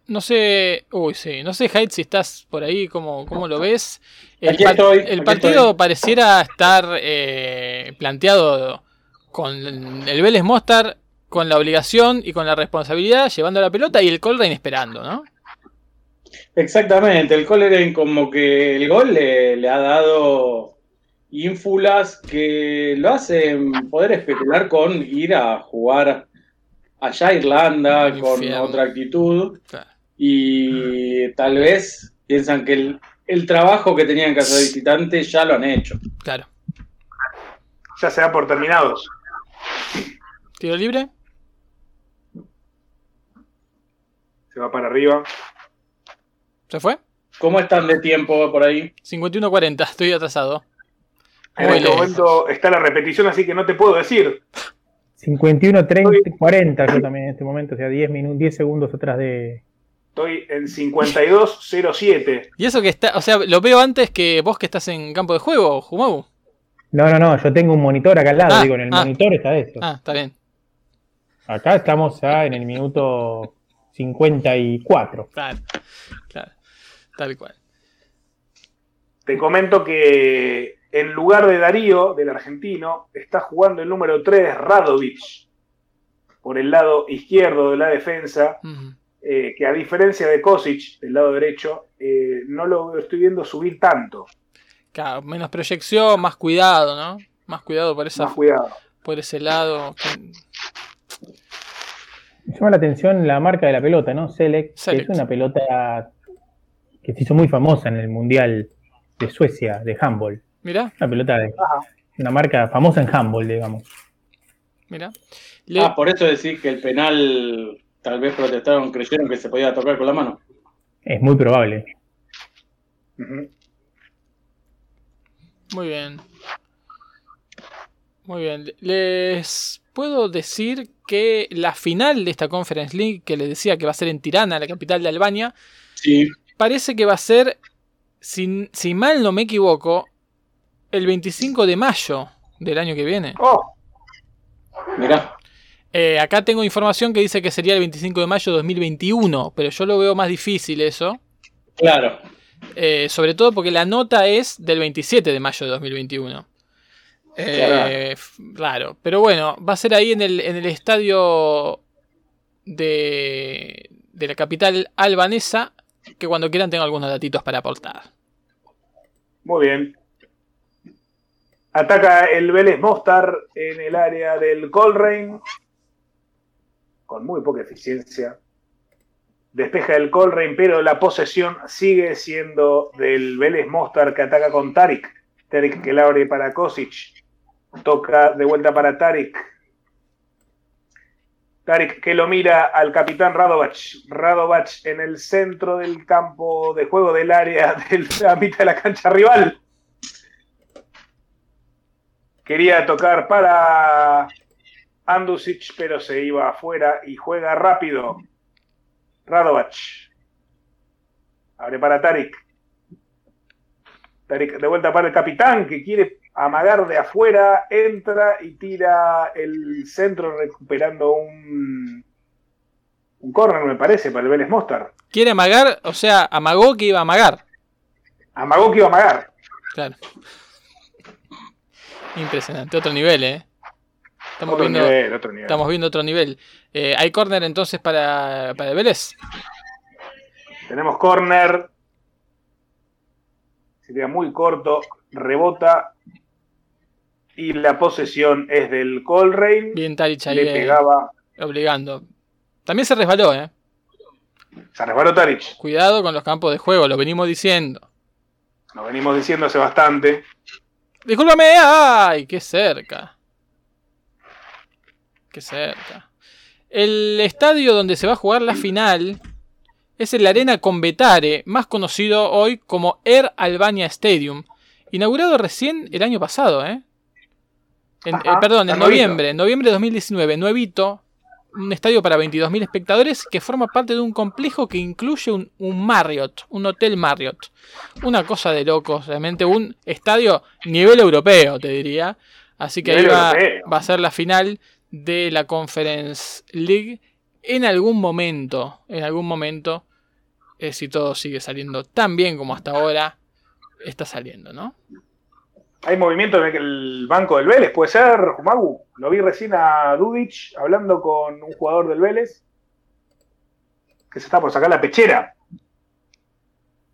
No 0.06 0.20
sé, 0.20 0.84
uy, 0.92 1.14
sí, 1.14 1.42
no 1.42 1.54
sé, 1.54 1.68
Hyde, 1.68 1.90
si 1.90 2.02
estás 2.02 2.46
por 2.50 2.62
ahí, 2.62 2.88
¿cómo, 2.88 3.24
cómo 3.24 3.48
lo 3.48 3.58
ves? 3.58 4.02
El, 4.40 4.60
estoy, 4.62 5.02
el 5.06 5.24
partido 5.24 5.52
estoy. 5.52 5.74
pareciera 5.74 6.42
estar 6.42 6.98
eh, 7.00 7.94
planteado 7.98 8.82
con 9.30 10.06
el 10.06 10.22
Vélez 10.22 10.42
Mostar 10.42 10.98
con 11.28 11.48
la 11.48 11.58
obligación 11.58 12.20
y 12.24 12.32
con 12.32 12.46
la 12.46 12.54
responsabilidad, 12.54 13.28
llevando 13.28 13.60
la 13.60 13.70
pelota 13.70 14.00
y 14.02 14.08
el 14.08 14.20
Colrain 14.20 14.52
esperando, 14.52 15.02
¿no? 15.02 15.24
Exactamente, 16.54 17.34
el 17.34 17.44
Coleren 17.44 17.92
como 17.92 18.30
que 18.30 18.76
el 18.76 18.88
gol 18.88 19.12
le, 19.12 19.56
le 19.56 19.68
ha 19.68 19.78
dado 19.78 20.78
ínfulas 21.30 22.18
que 22.18 22.94
lo 22.96 23.10
hacen 23.10 23.72
poder 23.90 24.12
especular 24.12 24.68
con 24.68 25.02
ir 25.02 25.34
a 25.34 25.58
jugar 25.60 26.28
allá 27.00 27.28
a 27.28 27.34
Irlanda 27.34 28.18
con 28.18 28.52
otra 28.52 28.84
actitud 28.84 29.58
Claro. 29.66 29.90
Y 30.16 31.32
tal 31.32 31.56
vez 31.58 32.12
piensan 32.26 32.64
que 32.64 32.72
el, 32.72 33.00
el 33.26 33.46
trabajo 33.46 33.94
que 33.94 34.04
tenían 34.04 34.34
que 34.34 34.40
hacer 34.40 34.60
visitantes 34.60 35.30
ya 35.30 35.44
lo 35.44 35.54
han 35.54 35.64
hecho. 35.64 35.98
Claro. 36.22 36.46
Ya 38.00 38.10
se 38.10 38.20
da 38.20 38.32
por 38.32 38.46
terminados. 38.46 39.08
¿Tiro 40.58 40.76
libre? 40.76 41.08
Se 44.52 44.60
va 44.60 44.70
para 44.70 44.86
arriba. 44.86 45.24
¿Se 46.68 46.80
fue? 46.80 46.98
¿Cómo 47.38 47.58
están 47.58 47.86
de 47.86 47.98
tiempo 47.98 48.50
por 48.52 48.62
ahí? 48.62 48.94
51-40, 49.02 49.82
estoy 49.82 50.12
atrasado. 50.12 50.62
En 51.56 51.70
este 51.70 51.88
momento 51.88 52.48
está 52.48 52.70
la 52.70 52.80
repetición, 52.80 53.26
así 53.26 53.46
que 53.46 53.54
no 53.54 53.64
te 53.64 53.74
puedo 53.74 53.94
decir. 53.94 54.42
51, 55.16 55.86
30, 55.86 56.30
40 56.38 56.86
yo 56.86 57.00
también 57.00 57.26
en 57.26 57.30
este 57.30 57.44
momento, 57.44 57.74
o 57.74 57.78
sea, 57.78 57.88
10, 57.88 58.10
minutos, 58.10 58.38
10 58.38 58.56
segundos 58.56 58.94
atrás 58.94 59.18
de... 59.18 59.62
Estoy 60.14 60.46
en 60.48 60.68
52.07. 60.68 62.50
Y 62.56 62.66
eso 62.66 62.80
que 62.80 62.88
está, 62.88 63.16
o 63.16 63.20
sea, 63.20 63.38
lo 63.38 63.60
veo 63.60 63.80
antes 63.80 64.10
que 64.10 64.42
vos 64.42 64.56
que 64.56 64.66
estás 64.66 64.86
en 64.86 65.12
campo 65.12 65.32
de 65.32 65.40
juego, 65.40 65.80
Jumau. 65.80 66.24
No, 66.92 67.10
no, 67.10 67.18
no, 67.18 67.42
yo 67.42 67.52
tengo 67.52 67.72
un 67.72 67.82
monitor 67.82 68.16
acá 68.16 68.30
al 68.30 68.38
lado, 68.38 68.54
Ah, 68.54 68.62
digo, 68.62 68.76
en 68.76 68.82
el 68.82 68.90
ah. 68.92 68.98
monitor 68.98 69.34
está 69.34 69.56
esto. 69.56 69.80
Ah, 69.82 69.94
está 69.96 70.12
bien. 70.12 70.32
Acá 71.48 71.74
estamos 71.74 72.20
ya 72.20 72.46
en 72.46 72.54
el 72.54 72.64
minuto 72.64 73.56
54. 73.90 75.30
Claro, 75.32 75.58
claro. 76.28 76.52
Tal 77.16 77.36
cual. 77.36 77.56
Te 79.24 79.36
comento 79.36 79.82
que 79.82 80.76
en 80.92 81.12
lugar 81.12 81.48
de 81.48 81.58
Darío, 81.58 82.14
del 82.14 82.28
argentino, 82.28 83.08
está 83.12 83.40
jugando 83.40 83.82
el 83.82 83.88
número 83.88 84.22
3, 84.22 84.56
Radovic, 84.58 85.18
por 86.40 86.56
el 86.56 86.70
lado 86.70 87.06
izquierdo 87.08 87.72
de 87.72 87.78
la 87.78 87.88
defensa, 87.88 88.60
Ujú. 88.62 88.94
Eh, 89.26 89.54
que 89.56 89.66
a 89.66 89.72
diferencia 89.72 90.26
de 90.28 90.40
Kosic, 90.40 91.00
del 91.00 91.12
lado 91.14 91.32
derecho, 91.32 91.88
eh, 91.98 92.42
no 92.48 92.66
lo 92.66 92.98
estoy 92.98 93.20
viendo 93.20 93.44
subir 93.44 93.78
tanto. 93.80 94.26
Claro, 94.92 95.22
menos 95.22 95.48
proyección, 95.50 96.20
más 96.20 96.36
cuidado, 96.36 96.94
¿no? 96.96 97.18
Más 97.46 97.62
cuidado 97.62 97.94
por, 97.96 98.06
esa, 98.06 98.24
Más 98.26 98.34
cuidado. 98.34 98.68
por 99.02 99.18
ese 99.18 99.40
lado. 99.40 99.94
Me 102.46 102.54
llama 102.54 102.70
la 102.70 102.76
atención 102.76 103.26
la 103.26 103.40
marca 103.40 103.66
de 103.66 103.72
la 103.72 103.80
pelota, 103.80 104.12
¿no? 104.14 104.28
Select, 104.28 104.76
Select. 104.76 105.06
que 105.06 105.12
es 105.12 105.18
una 105.18 105.26
pelota 105.28 106.10
que 107.02 107.12
se 107.14 107.22
hizo 107.22 107.34
muy 107.34 107.48
famosa 107.48 107.88
en 107.88 107.96
el 107.96 108.08
Mundial 108.08 108.68
de 109.18 109.30
Suecia 109.30 109.80
de 109.84 109.96
handball. 110.00 110.42
Mirá, 110.62 110.92
Una 111.00 111.10
pelota 111.10 111.38
de 111.38 111.52
una 112.18 112.30
marca 112.30 112.68
famosa 112.68 113.02
en 113.02 113.14
handball, 113.14 113.46
digamos. 113.48 113.82
mirá. 114.88 115.10
Le- 115.66 115.80
Ah, 115.80 115.94
por 115.94 116.08
eso 116.08 116.24
decís 116.26 116.60
que 116.60 116.68
el 116.68 116.80
penal 116.80 117.78
tal 118.04 118.20
vez 118.20 118.34
protestaron, 118.34 118.92
creyeron 118.92 119.28
que 119.28 119.36
se 119.36 119.48
podía 119.48 119.74
tocar 119.74 119.96
con 119.98 120.06
la 120.06 120.12
mano. 120.12 120.38
Es 121.02 121.20
muy 121.20 121.34
probable. 121.36 121.96
Muy 125.74 125.88
bien. 125.88 126.20
Muy 128.26 128.42
bien. 128.42 128.72
Les 128.80 129.82
puedo 129.92 130.28
decir 130.28 130.90
que 131.06 131.48
la 131.50 131.74
final 131.74 132.24
de 132.24 132.30
esta 132.30 132.48
Conference 132.48 132.96
League, 132.96 133.22
que 133.24 133.36
les 133.36 133.48
decía 133.48 133.76
que 133.76 133.84
va 133.84 133.90
a 133.90 133.94
ser 133.94 134.08
en 134.08 134.20
Tirana, 134.20 134.58
la 134.58 134.66
capital 134.66 135.02
de 135.02 135.08
Albania, 135.08 135.54
Sí. 135.94 136.28
parece 136.56 136.94
que 136.96 137.04
va 137.06 137.14
a 137.14 137.18
ser, 137.18 137.58
si, 138.20 138.68
si 138.72 138.94
mal 138.94 139.22
no 139.22 139.32
me 139.32 139.42
equivoco, 139.42 140.06
el 140.90 141.06
25 141.06 141.66
de 141.66 141.76
mayo 141.76 142.28
del 142.60 142.78
año 142.78 142.94
que 142.94 143.04
viene. 143.04 143.34
Oh, 143.38 143.74
Mirá. 144.98 145.36
Eh, 145.96 146.18
acá 146.18 146.44
tengo 146.44 146.64
información 146.64 147.12
que 147.12 147.20
dice 147.20 147.40
que 147.40 147.52
sería 147.52 147.74
el 147.74 147.78
25 147.80 148.20
de 148.20 148.26
mayo 148.26 148.50
de 148.50 148.56
2021, 148.58 149.52
pero 149.54 149.70
yo 149.70 149.86
lo 149.86 149.96
veo 149.96 150.14
más 150.16 150.26
difícil 150.28 150.80
eso. 150.80 151.20
Claro. 151.76 152.18
Eh, 152.74 153.06
sobre 153.08 153.34
todo 153.34 153.52
porque 153.52 153.70
la 153.70 153.84
nota 153.84 154.26
es 154.26 154.56
del 154.58 154.80
27 154.80 155.32
de 155.32 155.38
mayo 155.38 155.66
de 155.66 155.70
2021. 155.72 156.46
Eh, 157.36 158.10
f- 158.12 158.42
Claro, 158.56 158.96
pero 159.02 159.20
bueno, 159.20 159.56
va 159.56 159.74
a 159.74 159.76
ser 159.76 159.94
ahí 159.94 160.10
en 160.12 160.20
el, 160.22 160.40
en 160.40 160.56
el 160.56 160.66
estadio 160.66 161.80
de, 162.64 163.88
de 164.12 164.26
la 164.26 164.34
capital 164.34 164.90
albanesa, 164.96 165.74
que 166.18 166.26
cuando 166.26 166.50
quieran 166.50 166.70
tengo 166.70 166.82
algunos 166.84 167.08
datitos 167.10 167.42
para 167.44 167.58
aportar. 167.58 168.02
muy 169.44 169.66
bien. 169.66 169.96
Ataca 171.72 172.24
el 172.26 172.52
Vélez 172.52 172.78
Mostar 172.78 173.34
en 173.54 173.80
el 173.80 173.96
área 173.96 174.38
del 174.38 174.70
Colrain. 174.70 175.40
Con 177.06 177.26
muy 177.26 177.42
poca 177.42 177.62
eficiencia. 177.62 178.38
Despeja 179.52 179.94
el 179.94 180.10
Colrain, 180.10 180.56
pero 180.56 180.82
la 180.82 180.98
posesión 180.98 181.56
sigue 181.68 182.16
siendo 182.16 182.90
del 182.98 183.38
Vélez 183.38 183.68
Mostar 183.68 184.12
que 184.12 184.22
ataca 184.22 184.50
con 184.50 184.74
Tarik. 184.74 185.08
Tarik 185.48 185.80
que 185.80 185.92
la 185.92 186.06
abre 186.06 186.26
para 186.26 186.52
Kosic. 186.52 187.22
Toca 187.84 188.32
de 188.32 188.44
vuelta 188.44 188.74
para 188.74 188.98
Tarik. 188.98 189.36
Tarik 191.64 192.00
que 192.02 192.14
lo 192.14 192.26
mira 192.26 192.64
al 192.64 192.92
capitán 192.92 193.32
Radovac. 193.32 193.76
Radovac 194.08 194.84
en 194.84 195.00
el 195.00 195.18
centro 195.18 195.78
del 195.78 196.04
campo 196.04 196.74
de 196.74 196.86
juego 196.86 197.12
del 197.12 197.30
área 197.30 197.74
de 197.90 198.06
la 198.20 198.36
mitad 198.36 198.58
de 198.58 198.64
la 198.64 198.82
cancha 198.82 199.08
rival. 199.08 199.60
Quería 202.44 202.84
tocar 202.84 203.28
para 203.28 204.28
Andusic, 205.06 205.74
pero 205.76 206.00
se 206.00 206.22
iba 206.22 206.48
afuera 206.48 207.00
y 207.06 207.16
juega 207.16 207.54
rápido. 207.54 208.18
Radovac. 209.26 209.74
Abre 211.58 211.78
para 211.78 212.00
Tarik. 212.00 212.36
Tarik 214.26 214.58
de 214.58 214.66
vuelta 214.66 214.92
para 214.92 215.08
el 215.08 215.14
capitán 215.14 215.66
que 215.66 215.84
quiere 215.84 216.18
amagar 216.34 216.88
de 216.88 216.98
afuera, 216.98 217.66
entra 217.70 218.38
y 218.40 218.52
tira 218.54 219.32
el 219.34 219.86
centro 219.86 220.36
recuperando 220.36 221.12
un, 221.12 222.04
un 223.20 223.32
corner, 223.32 223.64
me 223.64 223.76
parece, 223.76 224.10
para 224.10 224.24
el 224.24 224.30
Vélez 224.30 224.48
Mostar. 224.48 224.92
¿Quiere 225.10 225.30
amagar? 225.30 225.80
O 225.84 225.92
sea, 225.92 226.28
amagó 226.30 226.76
que 226.76 226.86
iba 226.86 226.98
a 226.98 227.02
amagar. 227.02 227.44
Amagó 228.34 228.72
que 228.72 228.78
iba 228.78 228.86
a 228.86 228.90
amagar. 228.90 229.32
Claro. 229.74 229.94
Impresionante, 232.16 232.76
otro 232.76 232.92
nivel, 232.92 233.24
¿eh? 233.24 233.46
Estamos 234.44 234.54
Otro 234.54 234.64
viendo, 234.70 234.88
nivel, 234.88 235.12
otro 235.14 235.30
nivel. 235.32 235.44
estamos 235.44 235.68
viendo 235.68 235.86
otro 235.86 236.02
nivel. 236.02 236.38
Eh, 236.72 236.94
¿Hay 236.98 237.10
córner 237.10 237.42
entonces 237.44 237.80
para, 237.80 238.54
para 238.56 238.70
el 238.70 238.76
Vélez? 238.76 239.12
Tenemos 240.68 240.98
corner. 240.98 241.68
Sería 243.86 244.06
muy 244.06 244.32
corto. 244.32 244.80
Rebota. 245.12 245.92
Y 247.36 247.52
la 247.52 247.78
posesión 247.78 248.46
es 248.50 248.70
del 248.70 249.02
Colrain. 249.02 249.74
Bien 249.74 249.96
Tarich 249.96 250.26
ahí 250.26 250.36
Le 250.36 250.50
eh, 250.50 250.54
pegaba. 250.60 251.10
obligando. 251.40 252.02
También 252.64 252.86
se 252.86 252.94
resbaló, 252.94 253.34
¿eh? 253.34 253.50
Se 254.72 254.86
resbaló 254.86 255.12
Tarich. 255.12 255.56
Cuidado 255.56 256.02
con 256.02 256.14
los 256.14 256.22
campos 256.22 256.52
de 256.52 256.58
juego, 256.58 256.86
lo 256.86 256.96
venimos 256.96 257.26
diciendo. 257.26 257.80
Lo 258.74 258.84
venimos 258.84 259.16
diciendo 259.16 259.46
hace 259.46 259.58
bastante. 259.58 260.24
Discúlpame, 261.04 261.44
¡ay! 261.60 262.26
¡Qué 262.26 262.40
cerca! 262.40 263.13
¡Qué 265.34 265.40
cerca! 265.40 266.10
El 266.70 267.18
estadio 267.20 267.74
donde 267.74 267.96
se 267.96 268.06
va 268.06 268.12
a 268.12 268.16
jugar 268.16 268.40
la 268.40 268.54
final 268.54 269.20
es 269.98 270.14
el 270.14 270.24
Arena 270.28 270.58
Convetare, 270.58 271.42
más 271.44 271.66
conocido 271.66 272.30
hoy 272.30 272.58
como 272.58 273.00
Air 273.04 273.32
Albania 273.36 273.86
Stadium, 273.86 274.44
inaugurado 274.92 275.36
recién 275.36 275.88
el 275.90 276.04
año 276.04 276.20
pasado, 276.20 276.64
¿eh? 276.64 276.82
En- 278.04 278.14
Ajá, 278.14 278.34
eh, 278.34 278.36
perdón, 278.40 278.70
en 278.70 278.78
noviembre, 278.78 279.30
en 279.30 279.36
noviembre 279.36 279.66
de 279.70 279.72
2019, 279.72 280.36
nuevito, 280.36 281.02
un 281.54 281.72
estadio 281.72 282.00
para 282.00 282.16
22.000 282.16 282.62
espectadores 282.62 283.24
que 283.28 283.40
forma 283.40 283.66
parte 283.66 283.94
de 283.94 284.00
un 284.00 284.12
complejo 284.12 284.68
que 284.68 284.78
incluye 284.78 285.32
un, 285.32 285.50
un 285.58 285.84
Marriott, 285.84 286.42
un 286.48 286.64
hotel 286.66 286.96
Marriott. 286.96 287.50
Una 288.04 288.24
cosa 288.24 288.52
de 288.52 288.64
locos, 288.64 289.06
realmente 289.06 289.44
un 289.44 289.74
estadio 289.84 290.44
nivel 290.64 291.00
europeo, 291.00 291.58
te 291.58 291.68
diría. 291.68 292.16
Así 292.56 292.84
que 292.84 292.92
ahí 292.92 293.04
va 293.72 293.76
a 293.78 293.82
ser 293.82 293.98
la 294.00 294.10
final 294.12 294.60
de 295.02 295.30
la 295.32 295.44
Conference 295.44 296.44
League 296.52 297.00
en 297.42 297.64
algún 297.64 298.00
momento, 298.00 298.80
en 298.88 299.02
algún 299.02 299.26
momento, 299.26 299.84
eh, 300.58 300.72
si 300.72 300.88
todo 300.88 301.14
sigue 301.14 301.40
saliendo 301.40 301.82
tan 301.82 302.14
bien 302.16 302.38
como 302.38 302.54
hasta 302.54 302.70
ahora, 302.70 303.18
está 303.84 304.04
saliendo, 304.04 304.52
¿no? 304.52 304.74
Hay 305.82 305.96
movimiento 305.98 306.42
en 306.42 306.56
el 306.56 307.06
banco 307.08 307.36
del 307.36 307.46
Vélez. 307.46 307.72
Puede 307.72 307.90
ser, 307.90 308.20
Jumagu. 308.36 308.82
Lo 308.96 309.10
vi 309.10 309.20
recién 309.20 309.52
a 309.52 309.94
Dudic 309.96 310.56
hablando 310.56 311.02
con 311.02 311.42
un 311.42 311.52
jugador 311.52 311.88
del 311.88 312.00
Vélez. 312.00 312.42
Que 314.10 314.20
se 314.20 314.26
está 314.26 314.40
por 314.40 314.52
sacar 314.52 314.70
la 314.70 314.80
pechera. 314.80 315.34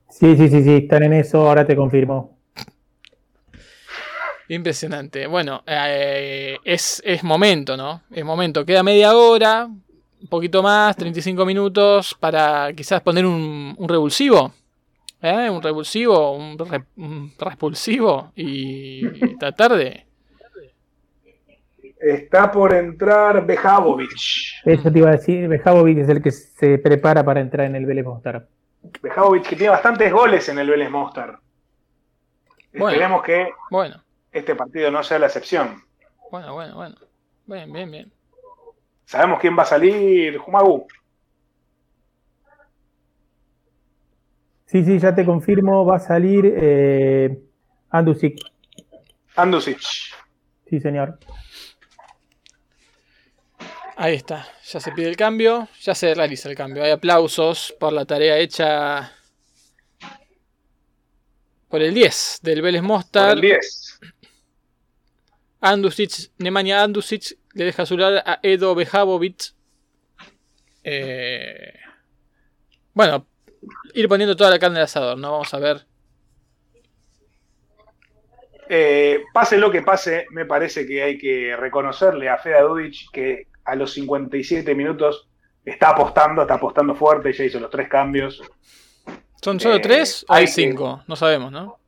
Sí, 0.09 0.36
sí, 0.36 0.48
sí, 0.48 0.64
sí, 0.64 0.76
están 0.76 1.05
en 1.05 1.12
eso, 1.12 1.46
ahora 1.46 1.64
te 1.66 1.76
confirmo. 1.76 2.39
Impresionante. 4.55 5.26
Bueno, 5.28 5.62
eh, 5.66 6.59
es, 6.64 7.01
es 7.05 7.22
momento, 7.22 7.76
¿no? 7.76 8.03
Es 8.11 8.24
momento. 8.24 8.64
Queda 8.66 8.82
media 8.82 9.16
hora, 9.16 9.66
un 9.66 10.28
poquito 10.28 10.61
más, 10.62 10.96
35 10.96 11.46
minutos 11.46 12.16
para 12.18 12.72
quizás 12.72 13.01
poner 13.01 13.24
un, 13.24 13.74
un 13.78 13.88
revulsivo. 13.88 14.53
¿eh? 15.22 15.48
Un 15.48 15.62
revulsivo, 15.62 16.32
un, 16.36 16.59
re- 16.59 16.82
un 16.96 17.32
repulsivo 17.38 18.32
y 18.34 19.36
tratar 19.38 19.76
de... 19.76 20.05
Está 22.01 22.51
por 22.51 22.74
entrar 22.74 23.46
Bejavovic. 23.46 24.11
Eso 24.64 24.90
te 24.90 24.98
iba 24.98 25.11
a 25.11 25.12
decir, 25.12 25.46
Bejabovic 25.46 25.98
es 25.98 26.09
el 26.09 26.22
que 26.22 26.30
se 26.32 26.78
prepara 26.78 27.22
para 27.22 27.40
entrar 27.40 27.66
en 27.66 27.76
el 27.76 27.84
Vélez 27.86 28.05
Mostar. 28.07 28.48
Bejavovic 29.03 29.46
que 29.46 29.55
tiene 29.57 29.70
bastantes 29.70 30.11
goles 30.11 30.48
en 30.48 30.59
el 30.59 30.70
Vélez 30.70 30.90
Mostar. 30.90 31.38
Bueno. 32.72 32.88
Esperemos 32.88 33.22
que 33.22 33.51
Bueno, 33.70 34.03
este 34.33 34.55
partido 34.55 34.91
no 34.91 35.03
sea 35.03 35.18
la 35.18 35.26
excepción. 35.26 35.83
bueno, 36.31 36.55
bueno, 36.55 36.74
bueno. 36.76 36.97
Bien, 37.47 37.72
bien, 37.72 37.91
bien. 37.91 38.12
Sabemos 39.05 39.41
quién 39.41 39.59
va 39.59 39.62
a 39.64 39.66
salir, 39.66 40.39
Jumagu. 40.39 40.87
Sí, 44.66 44.85
sí, 44.85 45.01
ya 45.01 45.12
te 45.12 45.24
confirmo, 45.24 45.85
va 45.85 45.97
a 45.97 46.01
salir 46.01 46.45
eh, 46.57 47.43
Andusic. 47.91 48.39
Andusic. 49.35 49.81
Sí, 50.68 50.81
señor. 50.81 51.18
Ahí 53.97 54.14
está, 54.14 54.47
ya 54.64 54.81
se 54.81 54.93
pide 54.93 55.09
el 55.09 55.16
cambio, 55.16 55.68
ya 55.83 55.95
se 55.95 56.14
realiza 56.14 56.49
el 56.49 56.55
cambio. 56.55 56.85
Hay 56.85 56.93
aplausos 56.93 57.74
por 57.78 57.93
la 57.93 58.05
tarea 58.07 58.39
hecha 58.39 59.12
por 61.68 61.83
el 61.83 61.93
10 61.93 62.39
del 62.43 62.62
Vélez 62.62 62.81
Por 62.81 62.89
Mostar. 62.89 63.33
el 63.35 63.41
10. 63.43 64.01
Andusic, 65.61 66.31
Nemanja 66.39 66.83
Andusic 66.83 67.37
le 67.55 67.65
deja 67.67 67.85
su 67.87 67.97
lugar 67.97 68.23
a 68.27 68.39
Edo 68.43 68.75
Bejabovic. 68.75 69.53
Eh, 70.85 71.75
bueno, 72.95 73.27
ir 73.95 74.09
poniendo 74.09 74.35
toda 74.37 74.51
la 74.51 74.59
carne 74.59 74.79
al 74.79 74.85
asador, 74.85 75.19
¿no? 75.19 75.33
Vamos 75.33 75.53
a 75.53 75.59
ver. 75.59 75.87
Eh, 78.69 79.25
pase 79.33 79.59
lo 79.59 79.71
que 79.71 79.83
pase, 79.83 80.27
me 80.31 80.47
parece 80.47 80.87
que 80.87 81.03
hay 81.03 81.19
que 81.19 81.57
reconocerle 81.57 82.29
a 82.29 82.39
Feda 82.39 82.63
Dudic 82.63 83.11
que 83.13 83.49
a 83.65 83.75
los 83.75 83.93
57 83.93 84.75
minutos 84.77 85.29
está 85.65 85.91
apostando, 85.91 86.43
está 86.43 86.55
apostando 86.55 86.95
fuerte, 86.95 87.33
ya 87.33 87.45
hizo 87.45 87.59
los 87.59 87.71
tres 87.71 87.89
cambios. 87.89 88.41
¿Son 89.43 89.59
solo 89.59 89.77
Eh, 89.77 89.81
tres 89.81 90.25
o 90.29 90.33
hay 90.33 90.45
que- 90.45 90.53
cinco? 90.53 91.03
No 91.09 91.17
sabemos, 91.17 91.51
¿no? 91.51 91.79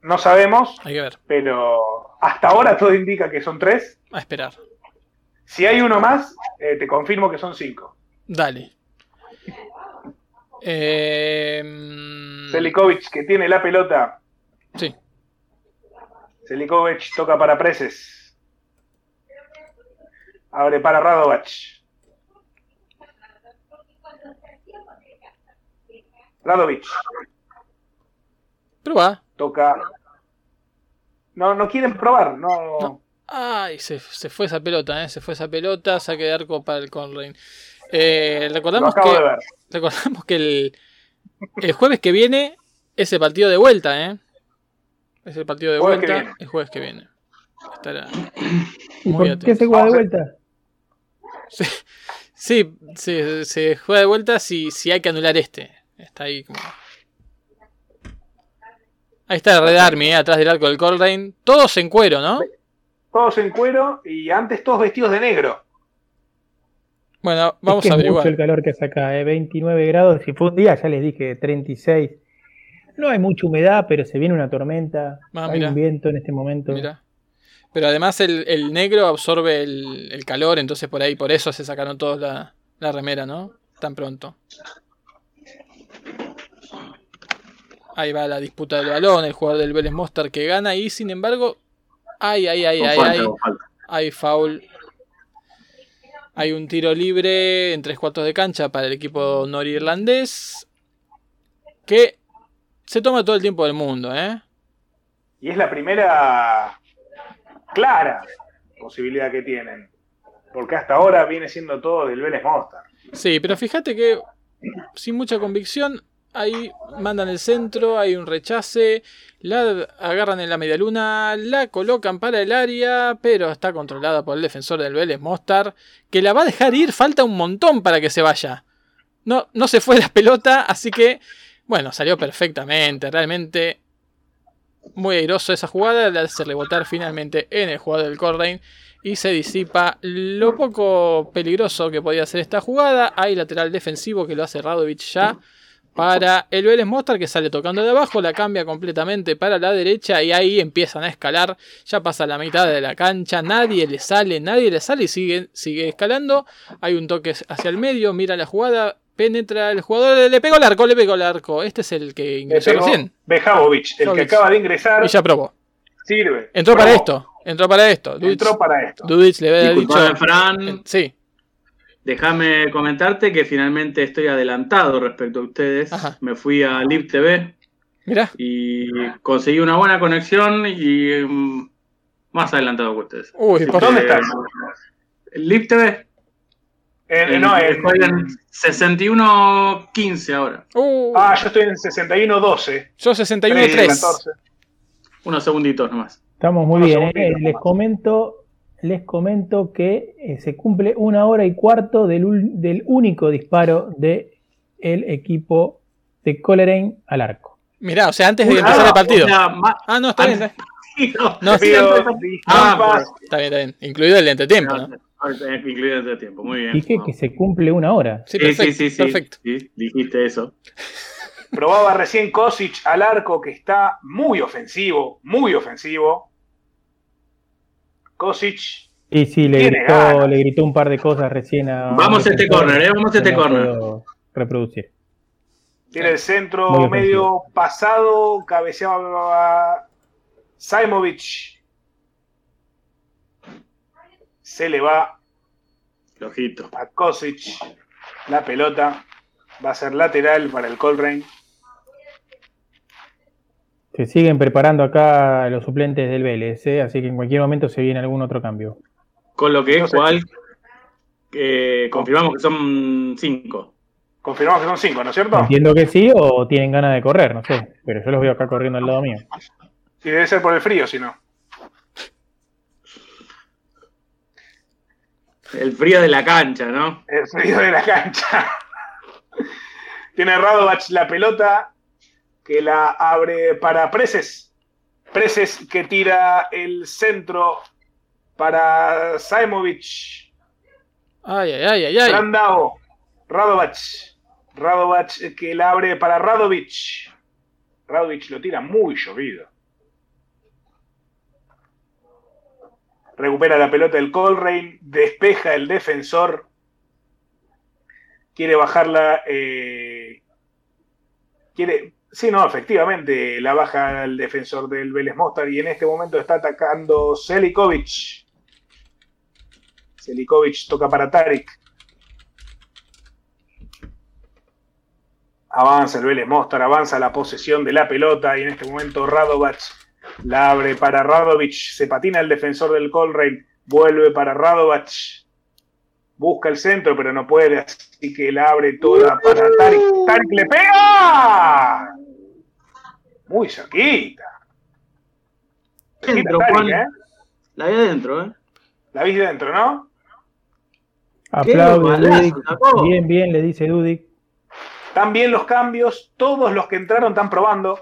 No 0.00 0.16
sabemos, 0.16 0.76
Hay 0.84 0.94
que 0.94 1.00
ver, 1.02 1.18
pero 1.26 2.07
hasta 2.20 2.48
ahora 2.48 2.76
todo 2.76 2.94
indica 2.94 3.30
que 3.30 3.40
son 3.40 3.58
tres. 3.58 3.98
a 4.12 4.18
esperar. 4.18 4.52
Si 5.44 5.66
hay 5.66 5.80
uno 5.80 6.00
más, 6.00 6.34
eh, 6.58 6.76
te 6.76 6.86
confirmo 6.86 7.30
que 7.30 7.38
son 7.38 7.54
cinco. 7.54 7.96
Dale. 8.26 8.72
Eh, 10.60 11.62
mm, 11.64 12.50
Selikovic, 12.50 13.08
que 13.10 13.22
tiene 13.22 13.48
la 13.48 13.62
pelota. 13.62 14.20
sí, 14.74 14.94
Selikovic 16.44 17.14
toca 17.14 17.38
para 17.38 17.56
Preses. 17.56 18.36
Abre 20.50 20.80
para 20.80 21.00
Radovac. 21.00 21.46
Radovic 26.44 26.86
prueba. 28.82 29.22
toca. 29.36 29.76
No, 31.38 31.54
no 31.54 31.68
quieren 31.68 31.96
probar, 31.96 32.36
no. 32.36 32.48
No. 32.80 33.02
Ay, 33.28 33.78
se, 33.78 34.00
se 34.00 34.28
fue 34.28 34.46
esa 34.46 34.58
pelota, 34.58 35.04
¿eh? 35.04 35.08
Se 35.08 35.20
fue 35.20 35.34
esa 35.34 35.46
pelota, 35.46 36.00
saque 36.00 36.24
de 36.24 36.32
arco 36.32 36.64
para 36.64 36.78
el 36.80 36.90
Conrain. 36.90 37.36
Eh, 37.92 38.46
Lo 38.48 38.54
recordamos 38.54 38.90
acabo 38.90 39.12
que, 39.12 39.18
de 39.18 39.24
ver. 39.24 39.38
recordamos 39.70 40.24
que 40.24 40.34
el, 40.36 40.78
el 41.62 41.72
jueves 41.72 42.00
que 42.00 42.10
viene 42.10 42.56
es 42.96 43.12
el 43.12 43.20
partido 43.20 43.48
de 43.48 43.56
vuelta, 43.56 44.04
¿eh? 44.10 44.18
Es 45.24 45.36
el 45.36 45.46
partido 45.46 45.72
de 45.72 45.78
Jueves 45.78 45.98
vuelta 46.00 46.34
el 46.40 46.46
jueves 46.48 46.70
que 46.70 46.80
viene. 46.80 47.08
Estará 47.74 48.08
¿Y 49.04 49.08
muy 49.10 49.28
por 49.28 49.38
qué 49.38 49.54
se 49.54 49.66
juega 49.66 49.84
de 49.84 49.90
vuelta? 49.90 50.34
Sí, 52.34 52.76
se, 52.96 53.44
se 53.44 53.76
juega 53.76 54.00
de 54.00 54.06
vuelta 54.06 54.38
si, 54.40 54.70
si 54.72 54.90
hay 54.90 55.00
que 55.00 55.10
anular 55.10 55.36
este. 55.36 55.70
Está 55.98 56.24
ahí 56.24 56.42
como. 56.42 56.58
Ahí 59.28 59.36
está 59.36 59.60
Red 59.60 59.76
Army, 59.76 60.06
eh, 60.08 60.14
atrás 60.14 60.38
del 60.38 60.48
arco 60.48 60.66
del 60.68 60.78
Colrain. 60.78 61.34
Todos 61.44 61.76
en 61.76 61.88
cuero, 61.88 62.20
¿no? 62.20 62.40
Todos 63.12 63.38
en 63.38 63.50
cuero 63.50 64.00
y 64.04 64.30
antes 64.30 64.64
todos 64.64 64.80
vestidos 64.80 65.10
de 65.10 65.20
negro. 65.20 65.62
Bueno, 67.20 67.56
vamos 67.60 67.84
es 67.84 67.88
que 67.88 67.88
a 67.88 67.90
es 67.90 67.94
averiguar. 67.94 68.22
mucho 68.24 68.28
el 68.30 68.36
calor 68.36 68.62
que 68.62 68.72
saca, 68.74 69.18
eh, 69.18 69.24
29 69.24 69.86
grados. 69.86 70.22
Si 70.24 70.32
fue 70.32 70.48
un 70.50 70.56
día, 70.56 70.74
ya 70.80 70.88
les 70.88 71.02
dije, 71.02 71.34
36. 71.36 72.10
No 72.96 73.08
hay 73.08 73.18
mucha 73.18 73.46
humedad, 73.46 73.86
pero 73.88 74.04
se 74.04 74.18
viene 74.18 74.34
una 74.34 74.48
tormenta. 74.50 75.20
Ah, 75.34 75.46
hay 75.46 75.58
mirá. 75.58 75.68
un 75.68 75.74
viento 75.74 76.08
en 76.08 76.16
este 76.16 76.32
momento. 76.32 76.72
Mira. 76.72 77.02
Pero 77.72 77.86
además 77.88 78.20
el, 78.20 78.44
el 78.48 78.72
negro 78.72 79.06
absorbe 79.06 79.62
el, 79.62 80.10
el 80.10 80.24
calor, 80.24 80.58
entonces 80.58 80.88
por 80.88 81.02
ahí, 81.02 81.16
por 81.16 81.30
eso 81.30 81.52
se 81.52 81.64
sacaron 81.64 81.98
todos 81.98 82.18
la, 82.18 82.54
la 82.78 82.92
remera, 82.92 83.26
¿no? 83.26 83.52
Tan 83.78 83.94
pronto. 83.94 84.36
Ahí 87.98 88.12
va 88.12 88.28
la 88.28 88.38
disputa 88.38 88.76
del 88.76 88.90
balón, 88.90 89.24
el 89.24 89.32
jugador 89.32 89.60
del 89.60 89.72
Vélez 89.72 89.90
Mostar 89.90 90.30
que 90.30 90.46
gana 90.46 90.76
y 90.76 90.88
sin 90.88 91.10
embargo, 91.10 91.56
ay, 92.20 92.46
ay, 92.46 92.64
ay, 92.64 92.80
ay, 92.80 92.96
falta, 92.96 93.10
ay, 93.10 93.26
hay 93.88 94.10
foul. 94.12 94.62
Hay 96.36 96.52
un 96.52 96.68
tiro 96.68 96.94
libre 96.94 97.72
en 97.72 97.82
tres 97.82 97.98
cuartos 97.98 98.24
de 98.24 98.32
cancha 98.32 98.68
para 98.68 98.86
el 98.86 98.92
equipo 98.92 99.46
norirlandés 99.48 100.68
que 101.86 102.20
se 102.86 103.02
toma 103.02 103.24
todo 103.24 103.34
el 103.34 103.42
tiempo 103.42 103.64
del 103.64 103.74
mundo, 103.74 104.14
¿eh? 104.14 104.42
Y 105.40 105.50
es 105.50 105.56
la 105.56 105.68
primera 105.68 106.78
clara 107.74 108.22
posibilidad 108.78 109.28
que 109.32 109.42
tienen. 109.42 109.90
Porque 110.52 110.76
hasta 110.76 110.94
ahora 110.94 111.24
viene 111.24 111.48
siendo 111.48 111.80
todo 111.80 112.06
del 112.06 112.20
Vélez 112.20 112.44
Mostar. 112.44 112.84
Sí, 113.12 113.40
pero 113.40 113.56
fíjate 113.56 113.96
que 113.96 114.20
sin 114.94 115.16
mucha 115.16 115.40
convicción, 115.40 116.00
ahí 116.32 116.70
mandan 116.98 117.28
el 117.28 117.38
centro, 117.38 117.98
hay 117.98 118.16
un 118.16 118.26
rechace, 118.26 119.02
la 119.40 119.88
agarran 119.98 120.40
en 120.40 120.50
la 120.50 120.58
media 120.58 120.76
luna, 120.76 121.36
la 121.36 121.68
colocan 121.68 122.18
para 122.18 122.40
el 122.40 122.52
área, 122.52 123.18
pero 123.20 123.50
está 123.50 123.72
controlada 123.72 124.24
por 124.24 124.36
el 124.36 124.42
defensor 124.42 124.80
del 124.80 124.94
Vélez 124.94 125.20
Mostar, 125.20 125.74
que 126.10 126.22
la 126.22 126.32
va 126.32 126.42
a 126.42 126.46
dejar 126.46 126.74
ir, 126.74 126.92
falta 126.92 127.24
un 127.24 127.36
montón 127.36 127.82
para 127.82 128.00
que 128.00 128.10
se 128.10 128.22
vaya. 128.22 128.64
No, 129.24 129.48
no 129.52 129.68
se 129.68 129.80
fue 129.80 129.98
la 129.98 130.08
pelota, 130.08 130.62
así 130.62 130.90
que, 130.90 131.20
bueno, 131.66 131.92
salió 131.92 132.16
perfectamente, 132.16 133.10
realmente 133.10 133.80
muy 134.94 135.16
airoso 135.16 135.52
esa 135.52 135.66
jugada, 135.66 136.08
le 136.08 136.20
hace 136.20 136.44
rebotar 136.44 136.86
finalmente 136.86 137.46
en 137.50 137.68
el 137.68 137.78
jugador 137.78 138.08
del 138.08 138.18
Cordain 138.18 138.60
y 139.02 139.16
se 139.16 139.30
disipa 139.30 139.98
lo 140.00 140.56
poco 140.56 141.30
peligroso 141.32 141.90
que 141.90 142.02
podía 142.02 142.26
ser 142.26 142.40
esta 142.40 142.60
jugada. 142.60 143.12
Hay 143.16 143.36
lateral 143.36 143.70
defensivo 143.70 144.26
que 144.26 144.34
lo 144.34 144.42
hace 144.42 144.62
Radovic 144.62 145.00
ya 145.00 145.38
para 145.98 146.46
el 146.52 146.64
Vélez 146.64 146.86
Mostar 146.86 147.18
que 147.18 147.26
sale 147.26 147.50
tocando 147.50 147.82
de 147.82 147.90
abajo, 147.90 148.20
la 148.20 148.32
cambia 148.32 148.64
completamente 148.64 149.34
para 149.34 149.58
la 149.58 149.72
derecha 149.72 150.22
y 150.22 150.30
ahí 150.30 150.60
empiezan 150.60 151.02
a 151.02 151.08
escalar. 151.08 151.56
Ya 151.86 152.00
pasa 152.00 152.24
la 152.24 152.38
mitad 152.38 152.68
de 152.68 152.80
la 152.80 152.94
cancha, 152.94 153.42
nadie 153.42 153.84
le 153.88 153.98
sale, 153.98 154.38
nadie 154.38 154.70
le 154.70 154.78
sale 154.78 155.02
y 155.02 155.08
sigue, 155.08 155.48
sigue 155.52 155.88
escalando. 155.88 156.46
Hay 156.80 156.94
un 156.94 157.08
toque 157.08 157.34
hacia 157.48 157.68
el 157.68 157.78
medio, 157.78 158.12
mira 158.12 158.36
la 158.36 158.46
jugada, 158.46 158.96
penetra 159.16 159.72
el 159.72 159.80
jugador, 159.80 160.30
le 160.30 160.40
pegó 160.40 160.54
el 160.58 160.62
arco, 160.62 160.86
le 160.86 160.94
pegó 160.94 161.14
el 161.14 161.22
arco. 161.22 161.64
Este 161.64 161.80
es 161.80 161.90
el 161.90 162.14
que 162.14 162.38
ingresó 162.38 162.74
recién 162.74 163.10
Bejabovic, 163.26 163.98
el 163.98 164.12
que 164.12 164.20
acaba 164.20 164.50
de 164.50 164.56
ingresar, 164.56 165.04
y 165.04 165.08
ya 165.08 165.20
probó. 165.20 165.52
sirve. 166.04 166.50
Entró 166.54 166.76
para 166.76 166.94
esto, 166.94 167.28
entró 167.44 167.68
para 167.68 167.90
esto. 167.90 168.20
Dudic, 168.20 168.40
Entró 168.40 168.56
para 168.56 168.88
esto. 168.88 169.04
Dudic 169.04 169.40
le 169.40 169.48
había 169.48 169.72
dicho. 169.72 170.16
Fran, 170.16 170.82
Sí, 170.84 171.12
déjame 172.04 172.70
comentarte 172.70 173.32
que 173.32 173.44
finalmente 173.44 174.02
estoy 174.02 174.26
adelantado 174.28 174.98
respecto 175.00 175.40
a 175.40 175.42
ustedes. 175.42 175.92
Ajá. 175.92 176.16
Me 176.20 176.34
fui 176.34 176.62
a 176.62 176.80
Lib 176.84 177.10
TV 177.10 177.54
mira. 178.06 178.30
y 178.38 178.88
conseguí 179.22 179.60
una 179.60 179.76
buena 179.76 179.98
conexión 180.00 180.64
y 180.66 181.22
mm, 181.26 181.70
más 182.32 182.52
adelantado 182.54 182.94
que 182.94 183.00
ustedes. 183.00 183.32
Uy, 183.36 183.56
Así 183.62 183.66
por- 183.70 183.80
que, 183.80 183.86
¿Dónde 183.86 184.00
estás? 184.02 184.20
Lib 185.34 185.68
TV. 185.68 186.06
Eh, 187.10 187.26
En- 187.34 187.40
no, 187.40 187.56
en- 187.58 187.64
estoy 187.76 187.98
en 188.02 188.26
61.15 188.52 190.34
ahora. 190.34 190.66
Uh, 190.74 191.12
Ah, 191.16 191.34
yo 191.40 191.46
estoy 191.48 191.62
en 191.62 191.74
61-12. 191.76 192.90
yo 192.98 193.14
61-3. 193.14 193.86
14. 193.88 194.30
Unos 195.24 195.42
segunditos 195.44 195.90
nomás. 195.90 196.22
Estamos 196.34 196.66
muy 196.66 196.76
Unos 196.76 196.88
bien. 196.88 197.02
eh. 197.14 197.32
Les 197.40 197.54
comento, 197.54 198.37
les 198.82 199.02
comento 199.04 199.72
que 199.72 200.14
eh, 200.18 200.40
se 200.40 200.56
cumple 200.56 200.94
una 200.96 201.26
hora 201.26 201.44
y 201.44 201.54
cuarto 201.54 202.06
del, 202.06 202.24
único 202.86 203.30
disparo 203.30 203.90
del 203.96 204.30
equipo 204.80 205.80
de 206.24 206.40
Coleraine 206.40 206.96
al 207.06 207.20
arco. 207.22 207.58
Mirá, 207.80 208.08
o 208.08 208.12
sea, 208.12 208.28
antes 208.28 208.46
de 208.46 208.52
Una- 208.52 208.60
empezar 208.60 208.86
el 208.86 208.92
partido. 208.92 209.26
Ah, 209.30 209.98
no, 210.00 210.10
está 210.10 210.26
bien. 210.26 210.42
está- 210.42 210.54
no, 211.14 211.38
No. 211.42 211.54
Está 211.54 211.66
bien, 211.66 213.04
está 213.22 213.36
bien. 213.38 213.76
Incluido 213.80 214.18
el 214.18 214.28
entretiempo, 214.28 214.76
¿no? 214.76 214.88
Incluido 215.66 215.98
este 216.00 216.16
tiempo, 216.16 216.44
muy 216.44 216.60
bien. 216.60 216.72
Dije 216.72 216.96
que 217.04 217.12
se 217.12 217.34
cumple 217.34 217.72
una 217.72 217.92
hora. 217.92 218.24
Sí, 218.26 218.38
Sí, 218.38 218.44
perfecto. 218.44 218.72
sí, 218.72 218.72
sí, 218.72 218.90
sí, 218.90 219.02
perfecto. 219.02 219.38
sí, 219.42 219.70
dijiste 219.76 220.24
eso. 220.24 220.54
Probaba 221.50 221.94
recién 221.94 222.30
Kosic 222.30 222.74
al 222.84 223.02
arco, 223.02 223.40
que 223.40 223.50
está 223.50 223.98
muy 224.02 224.40
ofensivo, 224.40 225.20
muy 225.22 225.54
ofensivo. 225.54 226.30
Kosic, 228.18 228.60
Y 229.10 229.24
sí, 229.24 229.48
le 229.48 229.64
gritó, 229.70 230.28
le 230.28 230.38
gritó 230.40 230.64
un 230.64 230.74
par 230.74 230.90
de 230.90 230.98
cosas 230.98 231.32
recién 231.32 231.70
a. 231.70 231.92
Vamos 231.92 232.26
a 232.26 232.30
este 232.30 232.46
corner, 232.48 232.82
eh, 232.82 232.90
vamos 232.94 233.14
a 233.14 233.18
este 233.18 233.32
corner. 233.34 233.78
Reproducir. 234.34 234.90
tiene 235.90 236.08
el 236.08 236.14
Muy 236.14 236.18
centro 236.18 236.66
ofensivo. 236.68 236.90
medio 236.90 237.42
pasado, 237.54 238.44
cabeceaba 238.44 239.86
Saimovic. 240.58 241.58
Se 244.42 244.68
le 244.68 244.80
va 244.80 245.18
Flojito. 246.16 246.68
a 246.76 246.86
Kosic 246.86 247.40
la 248.28 248.44
pelota. 248.44 249.04
Va 249.64 249.70
a 249.70 249.74
ser 249.74 249.94
lateral 249.94 250.50
para 250.50 250.68
el 250.68 250.76
Colrain. 250.78 251.24
Se 253.98 254.06
siguen 254.06 254.38
preparando 254.38 254.84
acá 254.84 255.50
los 255.50 255.64
suplentes 255.64 256.08
del 256.08 256.22
Vélez, 256.22 256.64
¿eh? 256.68 256.82
así 256.82 257.00
que 257.00 257.08
en 257.08 257.16
cualquier 257.16 257.40
momento 257.40 257.68
se 257.68 257.82
viene 257.82 257.98
algún 257.98 258.22
otro 258.22 258.40
cambio. 258.40 258.78
Con 259.34 259.52
lo 259.52 259.64
que 259.64 259.78
es 259.78 259.90
cual, 259.90 260.22
eh, 261.32 261.88
confirmamos 261.90 262.34
que 262.34 262.38
son 262.38 263.16
cinco. 263.18 263.74
Confirmamos 264.22 264.62
que 264.62 264.68
son 264.68 264.78
cinco, 264.78 265.02
¿no 265.02 265.10
es 265.10 265.14
cierto? 265.14 265.40
Entiendo 265.40 265.74
que 265.74 265.88
sí, 265.88 266.12
o 266.14 266.46
tienen 266.46 266.70
ganas 266.70 266.94
de 266.94 267.02
correr, 267.02 267.34
no 267.34 267.42
sé. 267.42 267.72
Pero 267.84 268.04
yo 268.04 268.12
los 268.12 268.20
veo 268.20 268.30
acá 268.30 268.46
corriendo 268.46 268.78
al 268.78 268.86
lado 268.86 269.02
mío. 269.02 269.18
Sí, 269.98 270.10
debe 270.10 270.28
ser 270.28 270.40
por 270.40 270.54
el 270.54 270.60
frío, 270.60 270.86
si 270.86 271.00
no. 271.00 271.16
El 275.54 275.72
frío 275.72 276.00
de 276.00 276.08
la 276.08 276.24
cancha, 276.24 276.66
¿no? 276.66 277.02
El 277.08 277.26
frío 277.26 277.58
de 277.58 277.72
la 277.72 277.82
cancha. 277.82 278.46
Tiene 280.14 280.38
Radovach 280.38 280.88
la 280.90 281.08
pelota 281.08 281.72
que 282.48 282.62
la 282.62 282.92
abre 282.92 283.56
para 283.56 283.90
Preses. 283.90 284.50
Preses 285.12 285.68
que 285.70 285.84
tira 285.84 286.48
el 286.50 286.86
centro 286.86 287.58
para 288.36 289.18
Saimovic. 289.18 290.32
Ay, 291.24 291.52
ay, 291.52 291.64
ay, 291.64 291.84
ay, 291.84 291.98
ay. 291.98 292.12
Randao. 292.12 292.78
Radovach. 293.28 293.78
Radovach 294.54 295.18
que 295.36 295.54
la 295.54 295.72
abre 295.72 295.96
para 295.96 296.18
Radovic. 296.18 297.12
Radovic 297.86 298.30
lo 298.30 298.40
tira 298.40 298.62
muy 298.62 298.94
llovido. 298.96 299.46
Recupera 303.18 303.58
la 303.58 303.70
pelota 303.70 303.98
el 303.98 304.10
Colrain. 304.10 304.78
Despeja 304.80 305.54
el 305.54 305.68
defensor. 305.68 306.48
Quiere 308.34 308.56
bajarla. 308.56 309.22
eh, 309.26 310.22
quiere. 311.54 311.97
Sí, 312.10 312.30
no, 312.30 312.46
efectivamente 312.46 313.40
la 313.40 313.52
baja 313.52 314.04
el 314.04 314.16
defensor 314.16 314.68
del 314.68 314.92
Vélez 314.92 315.14
Mostar 315.14 315.48
y 315.50 315.60
en 315.60 315.68
este 315.68 315.84
momento 315.84 316.18
está 316.18 316.34
atacando 316.34 317.14
Selikovic. 317.14 318.26
Selikovic 319.96 320.68
toca 320.68 320.88
para 320.88 321.10
Tarik. 321.10 321.50
Avanza 325.50 325.98
el 325.98 326.06
Vélez 326.06 326.26
Mostar, 326.26 326.62
avanza 326.62 326.98
la 326.98 327.12
posesión 327.12 327.62
de 327.64 327.72
la 327.72 327.86
pelota 327.88 328.38
y 328.38 328.42
en 328.42 328.48
este 328.48 328.68
momento 328.68 329.06
Radovac 329.06 329.58
la 330.24 330.50
abre 330.50 330.76
para 330.76 331.02
Radovic. 331.02 331.52
Se 331.52 331.86
patina 331.86 332.20
el 332.20 332.28
defensor 332.28 332.72
del 332.72 332.90
Colrain, 332.90 333.46
vuelve 333.66 334.10
para 334.12 334.32
Radovac. 334.32 334.90
Busca 336.16 336.48
el 336.48 336.56
centro, 336.56 336.96
pero 336.96 337.12
no 337.12 337.26
puede, 337.26 337.58
así 337.58 338.12
que 338.12 338.32
la 338.32 338.46
abre 338.46 338.78
toda 338.78 339.20
para 339.20 339.48
Tarik. 339.56 339.80
¡Tarik 340.06 340.32
le 340.32 340.46
pega! 340.46 341.97
Muy 343.28 343.48
cerquita. 343.48 344.24
¿eh? 346.02 346.86
La 347.54 347.66
vi 347.68 347.74
adentro, 347.74 348.22
¿eh? 348.22 348.32
La 348.92 349.04
viste 349.04 349.20
dentro, 349.20 349.52
¿no? 349.52 349.90
Sacó. 352.46 352.82
Bien, 352.82 353.06
bien, 353.06 353.32
le 353.32 353.42
dice 353.42 353.66
Dudic. 353.66 354.02
Están 354.88 355.12
bien 355.12 355.30
los 355.30 355.44
cambios, 355.44 356.12
todos 356.16 356.52
los 356.52 356.66
que 356.66 356.76
entraron 356.76 357.12
están 357.12 357.30
probando. 357.30 357.80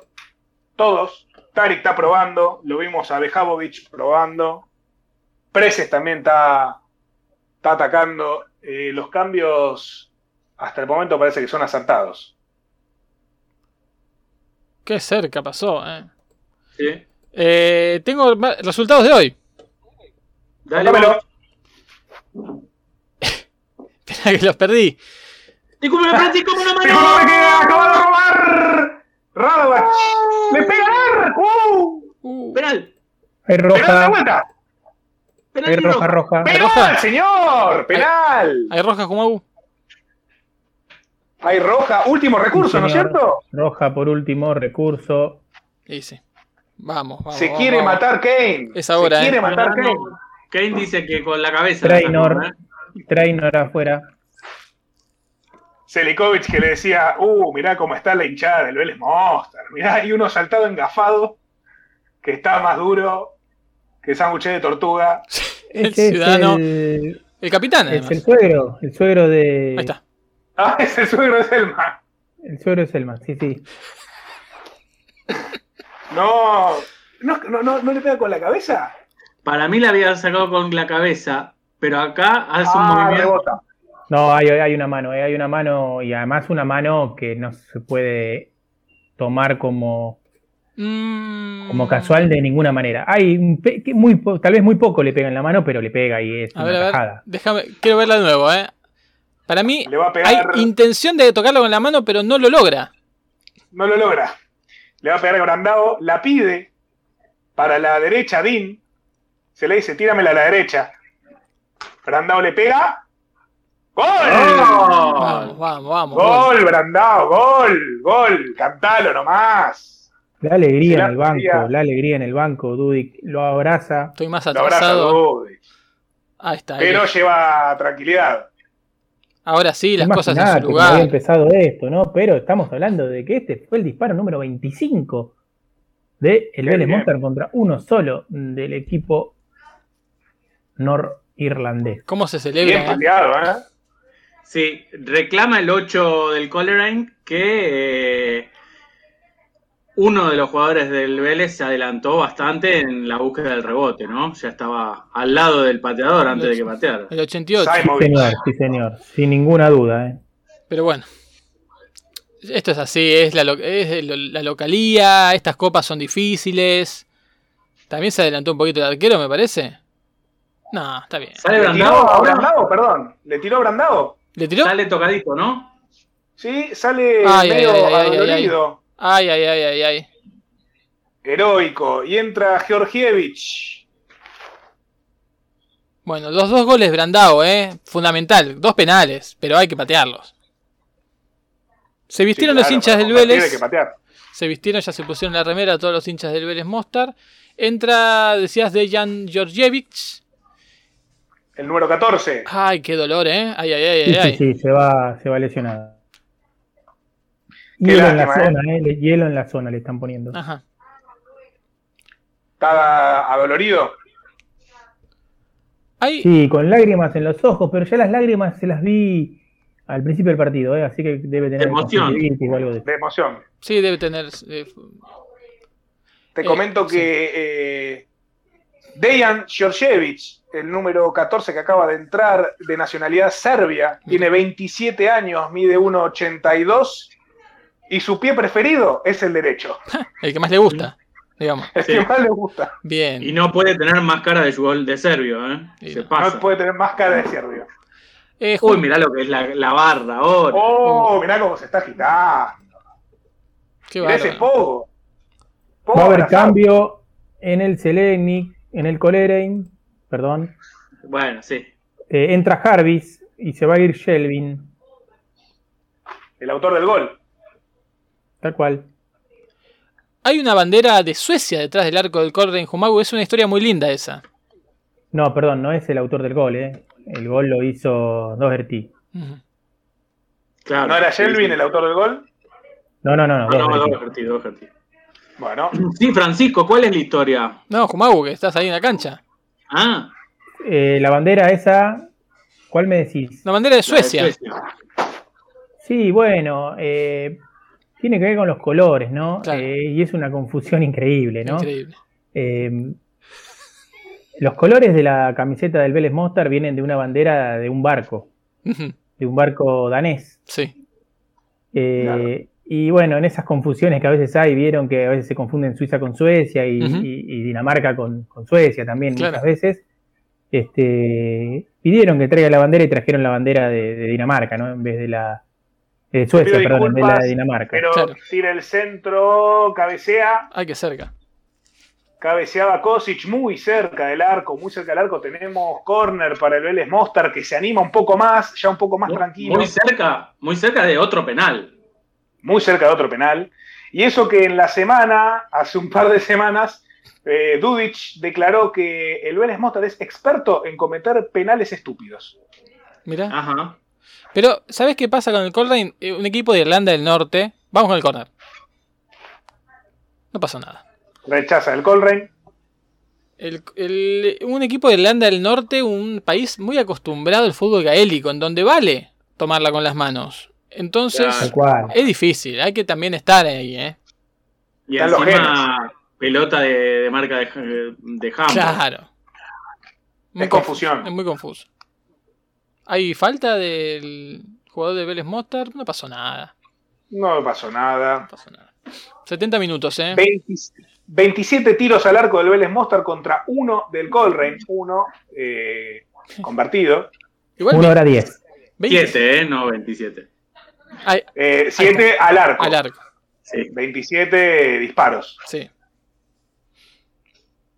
Todos. 0.74 1.28
Tarik 1.54 1.78
está 1.78 1.96
probando, 1.96 2.60
lo 2.64 2.78
vimos 2.78 3.10
a 3.10 3.18
Bejavovic 3.18 3.88
probando. 3.88 4.68
Preses 5.52 5.88
también 5.88 6.18
está, 6.18 6.82
está 7.56 7.72
atacando. 7.72 8.44
Eh, 8.60 8.90
los 8.92 9.08
cambios 9.08 10.12
hasta 10.58 10.82
el 10.82 10.86
momento 10.86 11.18
parece 11.18 11.40
que 11.40 11.48
son 11.48 11.62
acertados. 11.62 12.35
Qué 14.86 15.00
cerca 15.00 15.42
pasó, 15.42 15.82
eh. 15.84 16.04
Sí. 16.76 17.06
Eh, 17.32 18.00
tengo 18.04 18.34
resultados 18.62 19.02
de 19.04 19.12
hoy. 19.12 19.36
Dale, 20.64 20.84
Dámelo. 20.92 21.18
Espera 24.06 24.38
que 24.38 24.46
los 24.46 24.56
perdí. 24.56 24.96
Disculpe, 25.80 26.08
Francisco, 26.10 26.52
una 26.54 26.64
mano. 26.74 26.84
¡Disculpe 26.84 27.26
que 27.26 27.34
acaba 27.34 27.88
de 27.88 27.98
robar! 28.04 29.04
¡Radovac! 29.34 29.84
¡Le 30.52 30.62
pega 30.62 30.86
arco! 31.24 31.42
Uh, 32.22 32.54
Penal. 32.54 32.94
Hay 33.48 33.56
¡Penal 33.56 33.72
de 33.72 33.78
roja, 33.82 34.08
vuelta! 34.08 34.44
Penal 35.52 35.70
hay 35.70 35.76
y 35.76 35.80
roja, 35.80 36.06
roja. 36.06 36.38
¿Hay 36.38 36.44
¡Penal, 36.44 36.60
roja? 36.62 36.96
señor! 36.98 37.86
¡Penal! 37.86 38.66
¿Hay 38.70 38.82
roja 38.82 39.06
como 39.08 39.42
Hay 41.46 41.60
roja, 41.60 42.02
último 42.06 42.38
recurso, 42.38 42.80
¿no 42.80 42.86
es 42.88 42.92
cierto? 42.92 43.38
Roja 43.52 43.94
por 43.94 44.08
último, 44.08 44.52
recurso. 44.52 45.42
Dice. 45.84 46.22
Vamos, 46.78 47.20
vamos. 47.20 47.38
Se 47.38 47.46
vamos, 47.46 47.60
quiere 47.60 47.76
vamos. 47.76 47.92
matar 47.94 48.20
Kane. 48.20 48.70
Es 48.74 48.90
ahora, 48.90 49.16
Se 49.18 49.22
quiere 49.22 49.38
¿eh? 49.38 49.40
matar 49.40 49.74
Kane. 49.74 49.94
Kane 50.50 50.70
dice 50.80 51.06
que 51.06 51.22
con 51.22 51.40
la 51.40 51.52
cabeza. 51.52 51.86
Trainor. 51.86 52.46
¿eh? 52.46 53.04
Trainor 53.08 53.56
afuera. 53.56 54.02
Selikovic 55.86 56.50
que 56.50 56.58
le 56.58 56.68
decía, 56.70 57.14
uh, 57.18 57.52
mirá 57.54 57.76
cómo 57.76 57.94
está 57.94 58.14
la 58.14 58.24
hinchada 58.24 58.64
del 58.64 58.76
Vélez 58.76 58.98
Monster, 58.98 59.60
mirá, 59.72 60.04
y 60.04 60.10
uno 60.12 60.28
saltado 60.28 60.66
engafado, 60.66 61.38
que 62.20 62.32
está 62.32 62.58
más 62.58 62.76
duro 62.76 63.36
que 64.02 64.14
sándwich 64.14 64.44
de 64.46 64.60
tortuga. 64.60 65.22
El 65.70 65.94
ciudadano. 65.94 66.56
el, 66.56 67.22
El 67.40 67.50
capitán, 67.50 67.86
es 67.88 67.92
además. 68.06 68.10
el 68.12 68.20
suegro, 68.22 68.78
el 68.82 68.94
suegro 68.94 69.28
de. 69.28 69.74
Ahí 69.78 69.84
está. 69.84 70.02
Ah, 70.56 70.76
es 70.80 70.96
el 70.98 71.06
suegro 71.06 71.36
de 71.36 71.44
Selma. 71.44 72.00
El 72.42 72.58
suegro 72.58 72.82
de 72.82 72.86
Selma, 72.88 73.16
sí, 73.18 73.36
sí. 73.38 73.62
No, 76.14 76.70
no, 77.22 77.36
no, 77.48 77.62
no, 77.62 77.82
¿no 77.82 77.92
le 77.92 78.00
pega 78.00 78.18
con 78.18 78.30
la 78.30 78.40
cabeza. 78.40 78.92
Para 79.42 79.68
mí 79.68 79.80
la 79.80 79.90
había 79.90 80.14
sacado 80.16 80.50
con 80.50 80.74
la 80.74 80.86
cabeza, 80.86 81.54
pero 81.78 82.00
acá 82.00 82.46
hace 82.50 82.76
un 82.78 82.84
Ah, 82.84 82.88
movimiento. 82.94 83.22
rebota. 83.22 83.60
No, 84.08 84.32
hay, 84.34 84.48
hay 84.48 84.74
una 84.74 84.86
mano, 84.86 85.12
eh, 85.12 85.22
hay 85.22 85.34
una 85.34 85.48
mano 85.48 86.00
y 86.00 86.12
además 86.12 86.48
una 86.48 86.64
mano 86.64 87.14
que 87.16 87.34
no 87.34 87.52
se 87.52 87.80
puede 87.80 88.52
tomar 89.16 89.58
como, 89.58 90.20
Mm. 90.76 91.68
como 91.68 91.88
casual 91.88 92.28
de 92.28 92.40
ninguna 92.40 92.70
manera. 92.70 93.04
Hay 93.08 93.36
un 93.36 93.60
pe- 93.60 93.82
que 93.82 93.94
muy 93.94 94.16
po- 94.16 94.38
tal 94.40 94.52
vez 94.52 94.62
muy 94.62 94.76
poco 94.76 95.02
le 95.02 95.12
pega 95.12 95.26
en 95.28 95.34
la 95.34 95.42
mano, 95.42 95.64
pero 95.64 95.80
le 95.80 95.90
pega 95.90 96.20
y 96.22 96.42
es 96.42 96.54
A 96.54 96.60
una 96.62 96.66
ver, 96.70 96.76
a 96.76 96.80
ver. 96.84 96.92
tajada. 96.92 97.22
Déjame, 97.24 97.64
quiero 97.80 97.96
verla 97.96 98.16
de 98.16 98.20
nuevo, 98.22 98.52
¿eh? 98.52 98.66
Para 99.46 99.62
mí 99.62 99.84
Le 99.88 99.96
va 99.96 100.08
a 100.08 100.12
hay 100.24 100.38
intención 100.56 101.16
de 101.16 101.32
tocarlo 101.32 101.60
con 101.60 101.70
la 101.70 101.80
mano, 101.80 102.04
pero 102.04 102.22
no 102.22 102.38
lo 102.38 102.48
logra. 102.50 102.92
no 103.72 103.86
lo 103.86 103.96
logra. 103.96 104.34
Le 105.00 105.10
va 105.10 105.16
a 105.16 105.20
pegar 105.20 105.36
a 105.36 105.42
Brandao, 105.42 105.98
la 106.00 106.20
pide 106.20 106.72
para 107.54 107.78
la 107.78 108.00
derecha, 108.00 108.42
Dean. 108.42 108.78
Se 109.52 109.68
le 109.68 109.76
dice, 109.76 109.94
tíramela 109.94 110.30
a 110.30 110.34
la 110.34 110.44
derecha. 110.46 110.92
Brandao 112.04 112.42
le 112.42 112.52
pega. 112.52 113.02
¡Gol! 113.94 114.04
¡Oh! 114.06 115.14
Vamos, 115.18 115.58
vamos, 115.58 115.88
vamos. 115.88 116.14
gol. 116.16 116.56
Gol, 116.56 116.64
Brandao, 116.64 117.28
gol, 117.28 118.00
gol, 118.02 118.54
cantalo 118.56 119.12
nomás. 119.12 120.12
La 120.40 120.56
alegría 120.56 120.98
la 120.98 121.04
en 121.04 121.10
el 121.10 121.16
banco, 121.16 121.68
la 121.70 121.80
alegría 121.80 122.16
en 122.16 122.22
el 122.22 122.34
banco, 122.34 122.76
Dudic 122.76 123.14
lo 123.22 123.42
abraza. 123.42 124.08
Estoy 124.10 124.28
más 124.28 124.44
Lo 124.44 124.50
abraza 124.60 124.76
atrasado. 124.76 125.12
Dudic. 125.12 125.60
Ahí 126.38 126.56
está. 126.56 126.76
Pero 126.78 127.02
ahí. 127.02 127.08
lleva 127.14 127.74
tranquilidad. 127.78 128.46
Ahora 129.46 129.72
sí, 129.72 129.96
las 129.96 130.08
cosas 130.08 130.36
en 130.36 130.44
su 130.62 130.66
cómo 130.66 130.78
había 130.80 130.90
lugar. 130.90 131.00
empezado 131.02 131.48
esto, 131.52 131.88
¿no? 131.88 132.12
Pero 132.12 132.36
estamos 132.36 132.70
hablando 132.72 133.06
de 133.06 133.24
que 133.24 133.36
este 133.36 133.64
fue 133.68 133.78
el 133.78 133.84
disparo 133.84 134.12
número 134.12 134.40
25 134.40 135.34
de 136.18 136.50
el 136.52 136.66
Vélez 136.66 136.86
bien. 136.86 136.90
Monster 136.98 137.20
contra 137.20 137.50
uno 137.52 137.78
solo 137.78 138.24
del 138.28 138.72
equipo 138.72 139.34
norirlandés. 140.76 142.02
¿Cómo 142.04 142.26
se 142.26 142.38
Bien 142.38 142.54
celebra? 142.54 142.82
eh? 142.82 142.86
pateado, 142.86 143.32
¿eh? 143.42 143.62
Sí, 144.42 144.84
reclama 144.92 145.58
el 145.60 145.70
8 145.70 146.30
del 146.30 146.48
Coleraine 146.48 147.12
que 147.24 148.38
eh, 148.38 148.48
uno 149.96 150.30
de 150.30 150.36
los 150.36 150.50
jugadores 150.50 150.90
del 150.90 151.20
Vélez 151.20 151.56
se 151.56 151.64
adelantó 151.64 152.18
bastante 152.18 152.80
en 152.80 153.08
la 153.08 153.16
búsqueda 153.16 153.50
del 153.50 153.62
rebote, 153.62 154.06
¿no? 154.06 154.32
Ya 154.34 154.48
estaba 154.48 155.08
al 155.12 155.34
lado 155.34 155.62
del 155.62 155.80
pateador 155.80 156.28
antes 156.28 156.50
de 156.50 156.56
que 156.56 156.64
pateara. 156.64 157.06
El 157.10 157.20
88. 157.20 157.70
Sí, 157.74 157.82
señor, 157.98 158.32
sí, 158.44 158.52
señor, 158.52 158.98
sin 159.14 159.30
ninguna 159.30 159.70
duda. 159.70 160.06
¿eh? 160.08 160.18
Pero 160.68 160.84
bueno. 160.84 161.04
Esto 162.42 162.70
es 162.70 162.78
así, 162.78 163.12
es 163.12 163.34
la, 163.34 163.42
es 163.54 164.04
localía, 164.44 165.34
estas 165.34 165.56
copas 165.56 165.86
son 165.86 165.98
difíciles. 165.98 167.06
También 167.88 168.12
se 168.12 168.22
adelantó 168.22 168.52
un 168.52 168.58
poquito 168.58 168.80
el 168.80 168.86
arquero, 168.86 169.18
me 169.18 169.28
parece. 169.28 169.78
No, 170.72 170.98
está 171.02 171.18
bien. 171.18 171.34
¿Sale 171.36 171.58
¿Le 171.58 171.72
tiró 171.72 171.74
Brandao 171.74 171.96
a 171.96 172.14
ahora? 172.14 172.34
Brandao? 172.34 172.68
Perdón. 172.68 173.14
¿Le 173.24 173.38
tiró 173.38 173.56
a 173.56 173.60
Brandao? 173.60 174.18
¿Le 174.34 174.46
tiró? 174.46 174.64
Sale 174.64 174.86
tocadito, 174.86 175.34
¿no? 175.34 175.72
Sí, 176.34 176.68
sale 176.74 177.24
Ay, 177.26 177.48
medio 177.48 177.72
ay, 177.72 178.16
ay, 178.28 178.50
ay, 178.98 179.28
ay. 179.28 179.42
Ay, 179.44 179.44
ay, 179.44 179.62
ay, 179.62 179.62
ay, 179.62 179.82
ay. 179.82 180.06
Heroico. 181.24 182.04
Y 182.04 182.18
entra 182.18 182.58
Georgievich. 182.60 183.86
Bueno, 186.04 186.30
los 186.30 186.48
dos 186.48 186.64
goles 186.64 186.92
Brandao, 186.92 187.42
eh. 187.44 187.78
Fundamental. 187.84 188.60
Dos 188.60 188.74
penales, 188.74 189.36
pero 189.40 189.56
hay 189.58 189.66
que 189.66 189.76
patearlos. 189.76 190.34
Se 192.08 192.22
Sí, 192.22 192.24
vistieron 192.24 192.54
claro, 192.54 192.68
los 192.68 192.72
hinchas 192.72 192.98
del 192.98 193.12
Vélez. 193.12 193.44
hay 193.44 193.50
que 193.50 193.58
patear. 193.58 193.94
se 194.32 194.46
vistieron, 194.46 194.80
ya 194.80 194.92
se 194.92 195.02
pusieron 195.02 195.32
la 195.34 195.42
remera 195.42 195.76
todos 195.78 195.92
los 195.94 196.06
hinchas 196.06 196.32
del 196.32 196.46
Vélez 196.46 196.64
Mostar. 196.64 197.14
Entra, 197.56 198.36
decías, 198.36 198.72
Dejan 198.72 199.26
Georgievich. 199.26 200.22
El 201.56 201.66
número 201.66 201.88
14. 201.88 202.44
Ay, 202.46 202.80
qué 202.82 202.94
dolor, 202.94 203.26
¿eh? 203.26 203.52
Ay, 203.56 203.72
ay, 203.72 203.82
ay, 203.82 204.04
Sí, 204.04 204.12
sí, 204.12 204.18
ay. 204.18 204.36
sí, 204.36 204.54
se 204.60 204.70
va, 204.70 205.18
se 205.20 205.28
va 205.28 205.38
lesionado. 205.40 205.95
Hielo 207.78 208.06
en 208.08 208.16
la 208.16 208.24
¿eh? 208.24 208.26
zona, 208.44 208.60
eh, 208.76 208.80
le- 208.80 208.96
hielo 208.96 209.26
en 209.26 209.34
la 209.34 209.48
zona 209.48 209.70
le 209.70 209.78
están 209.78 210.00
poniendo. 210.00 210.32
Ajá. 210.34 210.62
Está 212.54 213.32
adolorido. 213.32 213.92
Sí, 216.22 216.48
con 216.48 216.70
lágrimas 216.70 217.14
en 217.16 217.24
los 217.24 217.42
ojos, 217.44 217.68
pero 217.72 217.84
ya 217.84 217.96
las 217.96 218.10
lágrimas 218.10 218.58
se 218.58 218.66
las 218.66 218.80
vi 218.82 219.42
al 219.86 220.02
principio 220.02 220.30
del 220.30 220.36
partido, 220.38 220.76
eh, 220.76 220.84
así 220.84 221.02
que 221.02 221.18
debe 221.18 221.48
tener 221.50 221.68
Emoción. 221.68 222.14
o 222.50 222.54
algo 222.56 222.70
de. 222.74 222.80
De 222.80 222.94
emoción. 222.94 223.38
sí, 223.60 223.80
debe 223.80 223.98
tener. 223.98 224.26
eh, 224.48 224.66
Te 226.32 226.42
Eh, 226.42 226.44
comento 226.44 226.88
sí. 226.88 226.96
que 226.96 227.30
eh, 227.34 228.08
Dejan 228.96 229.44
Georgievich, 229.48 230.42
el 230.52 230.70
número 230.70 231.12
14 231.12 231.52
que 231.52 231.58
acaba 231.58 231.86
de 231.86 231.94
entrar 231.96 232.54
de 232.58 232.76
nacionalidad 232.76 233.30
serbia, 233.30 233.98
tiene 234.06 234.28
27 234.30 235.10
años, 235.10 235.50
mide 235.50 235.76
1,82 235.78 237.10
y 237.90 238.00
su 238.00 238.18
pie 238.20 238.34
preferido 238.34 239.02
es 239.04 239.22
el 239.22 239.32
derecho, 239.32 239.78
el 240.22 240.32
que 240.32 240.40
más 240.40 240.50
le 240.50 240.58
gusta, 240.58 240.96
digamos. 241.38 241.68
el 241.74 241.84
Sí. 241.84 241.92
que 241.94 242.06
más 242.06 242.20
le 242.20 242.28
gusta. 242.30 242.72
Bien. 242.82 243.22
Y 243.22 243.32
no 243.32 243.52
puede 243.52 243.76
tener 243.76 244.00
más 244.00 244.20
cara 244.22 244.42
de 244.42 244.52
gol 244.52 244.84
de 244.86 244.96
serbio, 244.96 245.52
¿eh? 245.52 245.70
Y 245.80 245.92
Se 245.92 246.02
no. 246.02 246.08
pasa. 246.08 246.34
No 246.34 246.40
puede 246.40 246.56
tener 246.56 246.74
más 246.74 246.94
cara 246.94 247.16
de 247.16 247.28
serbio. 247.28 247.66
Eh, 248.38 248.58
Uy, 248.60 248.76
mirá 248.76 248.98
lo 248.98 249.10
que 249.12 249.22
es 249.22 249.28
la, 249.28 249.46
la 249.54 249.72
barra 249.72 250.16
ahora. 250.16 250.54
Oh, 250.58 251.18
mirá 251.20 251.40
cómo 251.40 251.56
se 251.56 251.64
está 251.64 251.78
agitando. 251.78 252.78
qué 253.90 254.00
Mirá 254.00 254.14
ese 254.16 254.32
pogo. 254.32 254.88
Pogo 255.84 255.98
Va 255.98 256.02
a 256.02 256.06
haber 256.06 256.26
cambio 256.26 257.02
en 257.40 257.60
el 257.62 257.78
Selenic, 257.78 258.54
en 258.72 258.86
el 258.86 258.98
Colerein, 258.98 259.70
perdón. 260.10 260.54
Bueno, 261.04 261.42
sí. 261.42 261.66
Eh, 262.10 262.34
entra 262.34 262.58
Jarvis 262.58 263.24
y 263.38 263.52
se 263.54 263.64
va 263.64 263.74
a 263.76 263.80
ir 263.80 263.92
Shelvin, 263.92 264.70
El 266.38 266.50
autor 266.50 266.74
del 266.74 266.84
gol. 266.84 267.18
Tal 268.46 268.54
cual. 268.54 268.84
Hay 270.22 270.38
una 270.38 270.54
bandera 270.54 271.02
de 271.02 271.14
Suecia 271.14 271.58
detrás 271.60 271.84
del 271.84 271.96
arco 271.96 272.20
del 272.20 272.32
Corre 272.32 272.60
en 272.60 272.66
Jumagu. 272.66 273.00
Es 273.00 273.12
una 273.12 273.22
historia 273.22 273.46
muy 273.46 273.60
linda 273.60 273.90
esa. 273.90 274.22
No, 275.12 275.32
perdón, 275.34 275.62
no 275.62 275.72
es 275.72 275.88
el 275.88 275.98
autor 275.98 276.22
del 276.22 276.34
gol, 276.34 276.56
eh. 276.56 276.84
El 277.06 277.28
gol 277.28 277.48
lo 277.48 277.62
hizo 277.62 278.36
Doherty. 278.38 278.90
Claro. 280.64 280.88
¿No 280.88 280.96
era 280.96 281.10
Shelvin 281.10 281.46
sí. 281.46 281.52
el 281.52 281.60
autor 281.60 281.84
del 281.84 281.94
gol? 281.94 282.30
No, 283.02 283.16
no, 283.16 283.26
no, 283.26 283.38
no. 283.38 283.48
No, 283.48 283.68
no, 283.68 283.86
Doherty. 283.86 284.22
Doherty. 284.24 284.66
Bueno, 285.38 285.70
Sí, 285.98 286.12
Francisco, 286.12 286.66
¿cuál 286.66 286.84
es 286.84 286.90
la 286.92 286.98
historia? 286.98 287.58
No, 287.68 287.86
Jumagu, 287.86 288.24
que 288.24 288.32
estás 288.32 288.56
ahí 288.56 288.66
en 288.66 288.72
la 288.72 288.80
cancha. 288.80 289.22
Ah, 289.70 290.10
Eh, 290.64 290.98
la 291.00 291.10
bandera 291.10 291.50
esa, 291.50 292.08
¿cuál 292.68 292.88
me 292.88 292.96
decís? 293.04 293.44
La 293.44 293.52
bandera 293.52 293.76
de 293.76 293.82
la 293.82 293.96
de 293.96 294.02
Suecia. 294.02 294.24
Sí, 295.86 296.10
bueno, 296.10 296.74
eh, 296.78 297.38
tiene 298.08 298.18
que 298.18 298.24
ver 298.24 298.36
con 298.36 298.46
los 298.48 298.58
colores, 298.58 299.10
¿no? 299.10 299.40
Claro. 299.42 299.60
Eh, 299.60 299.84
y 299.90 300.02
es 300.02 300.14
una 300.14 300.30
confusión 300.30 300.82
increíble, 300.82 301.44
¿no? 301.44 301.56
Increíble. 301.56 301.94
Eh, 302.34 302.92
los 304.38 304.54
colores 304.54 304.94
de 304.94 305.02
la 305.02 305.32
camiseta 305.36 305.80
del 305.80 305.92
Vélez 305.92 306.12
Mostar 306.12 306.48
vienen 306.48 306.76
de 306.76 306.82
una 306.82 306.94
bandera 306.96 307.58
de 307.58 307.68
un 307.70 307.82
barco, 307.82 308.28
de 308.64 309.26
un 309.26 309.34
barco 309.34 309.88
danés. 309.90 310.40
Sí. 310.44 310.86
Eh, 311.74 312.02
Claro. 312.04 312.40
Y 312.68 312.90
bueno, 312.90 313.16
en 313.16 313.24
esas 313.24 313.44
confusiones 313.44 314.00
que 314.00 314.06
a 314.08 314.10
veces 314.10 314.34
hay, 314.34 314.54
vieron 314.56 314.88
que 314.88 315.06
a 315.06 315.10
veces 315.10 315.28
se 315.28 315.34
confunden 315.36 315.76
Suiza 315.76 316.00
con 316.00 316.16
Suecia 316.16 316.66
y, 316.66 316.82
Ujú. 316.82 316.96
y- 316.96 317.24
y 317.28 317.42
Dinamarca 317.44 317.94
con, 317.94 318.24
con 318.24 318.44
Suecia 318.44 318.84
también 318.84 319.14
Claro. 319.14 319.32
muchas 319.34 319.44
veces. 319.44 319.84
Este, 320.50 321.66
pidieron 321.82 322.18
que 322.18 322.26
traiga 322.28 322.50
la 322.50 322.58
bandera 322.58 322.82
y 322.84 322.88
trajeron 322.88 323.22
la 323.22 323.30
bandera 323.30 323.68
de, 323.68 323.94
de 323.94 324.06
Dinamarca, 324.08 324.56
¿no? 324.56 324.72
En 324.72 324.82
vez 324.82 324.98
de 324.98 325.06
la 325.08 325.42
de 326.20 326.26
Suecia, 326.28 326.58
pido 326.58 326.70
perdón, 326.70 326.88
en 326.88 326.94
vez 326.94 326.94
de 326.94 327.00
la 327.00 327.06
disculpas, 327.06 327.22
de 327.22 327.28
Dinamarca. 327.28 327.68
pero 327.70 327.90
Claro. 327.92 328.14
tira 328.30 328.50
el 328.50 328.62
centro, 328.62 329.72
cabecea, 329.74 330.48
Hay 330.52 330.66
que 330.66 330.74
cerca. 330.74 331.12
cabeceaba 332.18 332.80
Kosic 332.82 333.26
muy 333.26 333.56
cerca 333.58 334.06
del 334.08 334.22
arco, 334.22 334.56
muy 334.56 334.70
cerca 334.72 334.92
del 334.92 334.98
arco. 334.98 335.20
Tenemos 335.20 335.80
corner 335.84 336.38
para 336.38 336.56
el 336.56 336.62
Vélez 336.64 336.88
Mostar 336.88 337.32
que 337.32 337.44
se 337.44 337.56
anima 337.56 337.80
un 337.82 337.90
poco 337.90 338.16
más, 338.16 338.54
ya 338.60 338.68
un 338.70 338.76
poco 338.76 338.98
más 338.98 339.08
muy, 339.10 339.16
tranquilo. 339.18 339.54
muy 339.56 339.66
cerca, 339.66 340.32
muy 340.40 340.56
cerca 340.56 340.84
de 340.84 340.98
otro 340.98 341.24
penal. 341.24 341.72
muy 342.42 342.60
cerca 342.60 342.86
de 342.86 342.92
otro 342.92 343.08
penal. 343.08 343.50
Y 343.92 344.04
eso 344.04 344.28
que 344.28 344.44
en 344.44 344.56
la 344.56 344.68
semana, 344.68 345.44
hace 345.50 345.78
un 345.78 345.90
par 345.90 346.08
de 346.08 346.20
semanas, 346.20 346.84
eh, 347.24 347.58
Dudic 347.60 347.96
declaró 348.20 348.70
que 348.70 349.16
el 349.28 349.36
Vélez 349.38 349.58
Mostar 349.58 349.84
es 349.84 350.00
experto 350.00 350.64
en 350.64 350.76
cometer 350.76 351.28
penales 351.32 351.72
estúpidos. 351.72 352.38
Mirá. 353.04 353.26
Ajá. 353.32 353.78
Pero, 354.34 354.62
¿sabes 354.68 354.96
qué 354.96 355.08
pasa 355.08 355.32
con 355.32 355.42
el 355.42 355.52
Coleraine? 355.52 355.94
Eh, 356.00 356.12
Un 356.12 356.26
equipo 356.26 356.52
de 356.52 356.60
Irlanda 356.60 356.92
del 356.92 357.04
Norte. 357.04 357.52
Vamos 357.70 357.88
con 357.88 357.96
el 357.96 358.02
corner. 358.02 358.28
No 360.32 360.40
pasó 360.40 360.58
nada. 360.60 360.84
Rechaza 361.26 361.72
el 361.74 361.82
Colrain. 361.82 362.30
El- 363.38 363.62
el- 363.74 364.38
un 364.44 364.62
equipo 364.62 364.88
de 364.88 364.94
Irlanda 364.94 365.26
del 365.26 365.42
Norte, 365.42 365.82
un 365.82 366.22
país 366.24 366.58
muy 366.58 366.78
acostumbrado 366.78 367.44
al 367.44 367.52
fútbol 367.54 367.82
gaélico, 367.82 368.30
en 368.30 368.38
donde 368.38 368.62
vale 368.62 369.12
tomarla 369.36 369.70
con 369.72 369.82
las 369.84 369.94
manos. 369.94 370.50
Entonces, 370.70 371.26
es 371.94 372.06
difícil, 372.06 372.60
hay 372.60 372.72
que 372.72 372.84
también 372.84 373.14
estar 373.14 373.46
ahí, 373.46 373.76
¿eh? 373.76 373.96
Y 374.88 374.96
Están 374.96 375.10
los 375.10 375.20
encima 375.26 375.92
pelota 376.18 376.60
de, 376.60 376.68
de 376.74 377.10
marca 377.10 377.38
de, 377.38 377.94
de. 377.98 378.32
Claro. 378.32 379.10
Es 380.34 380.48
confusión. 380.48 381.06
Es 381.06 381.12
muy 381.12 381.24
confuso. 381.24 381.66
¿Hay 382.86 383.14
falta 383.14 383.56
del 383.56 384.42
jugador 384.70 384.96
de 384.96 385.04
Vélez 385.04 385.24
Mostar? 385.24 385.74
No 385.74 385.84
pasó 385.84 386.08
nada. 386.08 386.54
No 387.10 387.42
pasó 387.42 387.70
nada. 387.70 388.20
No 388.20 388.28
pasó 388.28 388.50
nada. 388.50 388.72
70 389.26 389.58
minutos, 389.58 389.98
¿eh? 389.98 390.14
20 390.16 390.54
27 391.08 391.74
tiros 391.74 392.04
al 392.06 392.16
arco 392.16 392.38
del 392.38 392.48
Vélez 392.50 392.70
Mostar 392.70 393.02
contra 393.02 393.44
uno 393.48 393.84
del 393.92 394.08
Colrain. 394.10 394.56
Uno 394.68 395.06
eh, 395.36 396.06
convertido. 396.40 397.10
Igual 397.56 397.76
1 397.76 397.88
hora 397.88 398.04
10. 398.04 398.42
20 398.78 399.06
7, 399.06 399.38
¿eh? 399.40 399.44
No 399.46 399.66
27. 399.70 400.28
Ay, 401.04 401.22
7 401.70 402.16
al 402.18 402.38
arco. 402.38 402.62
al 402.62 402.74
arco, 402.74 403.00
Sí. 403.42 403.68
27 403.72 404.78
disparos. 404.80 405.38
sí. 405.46 405.68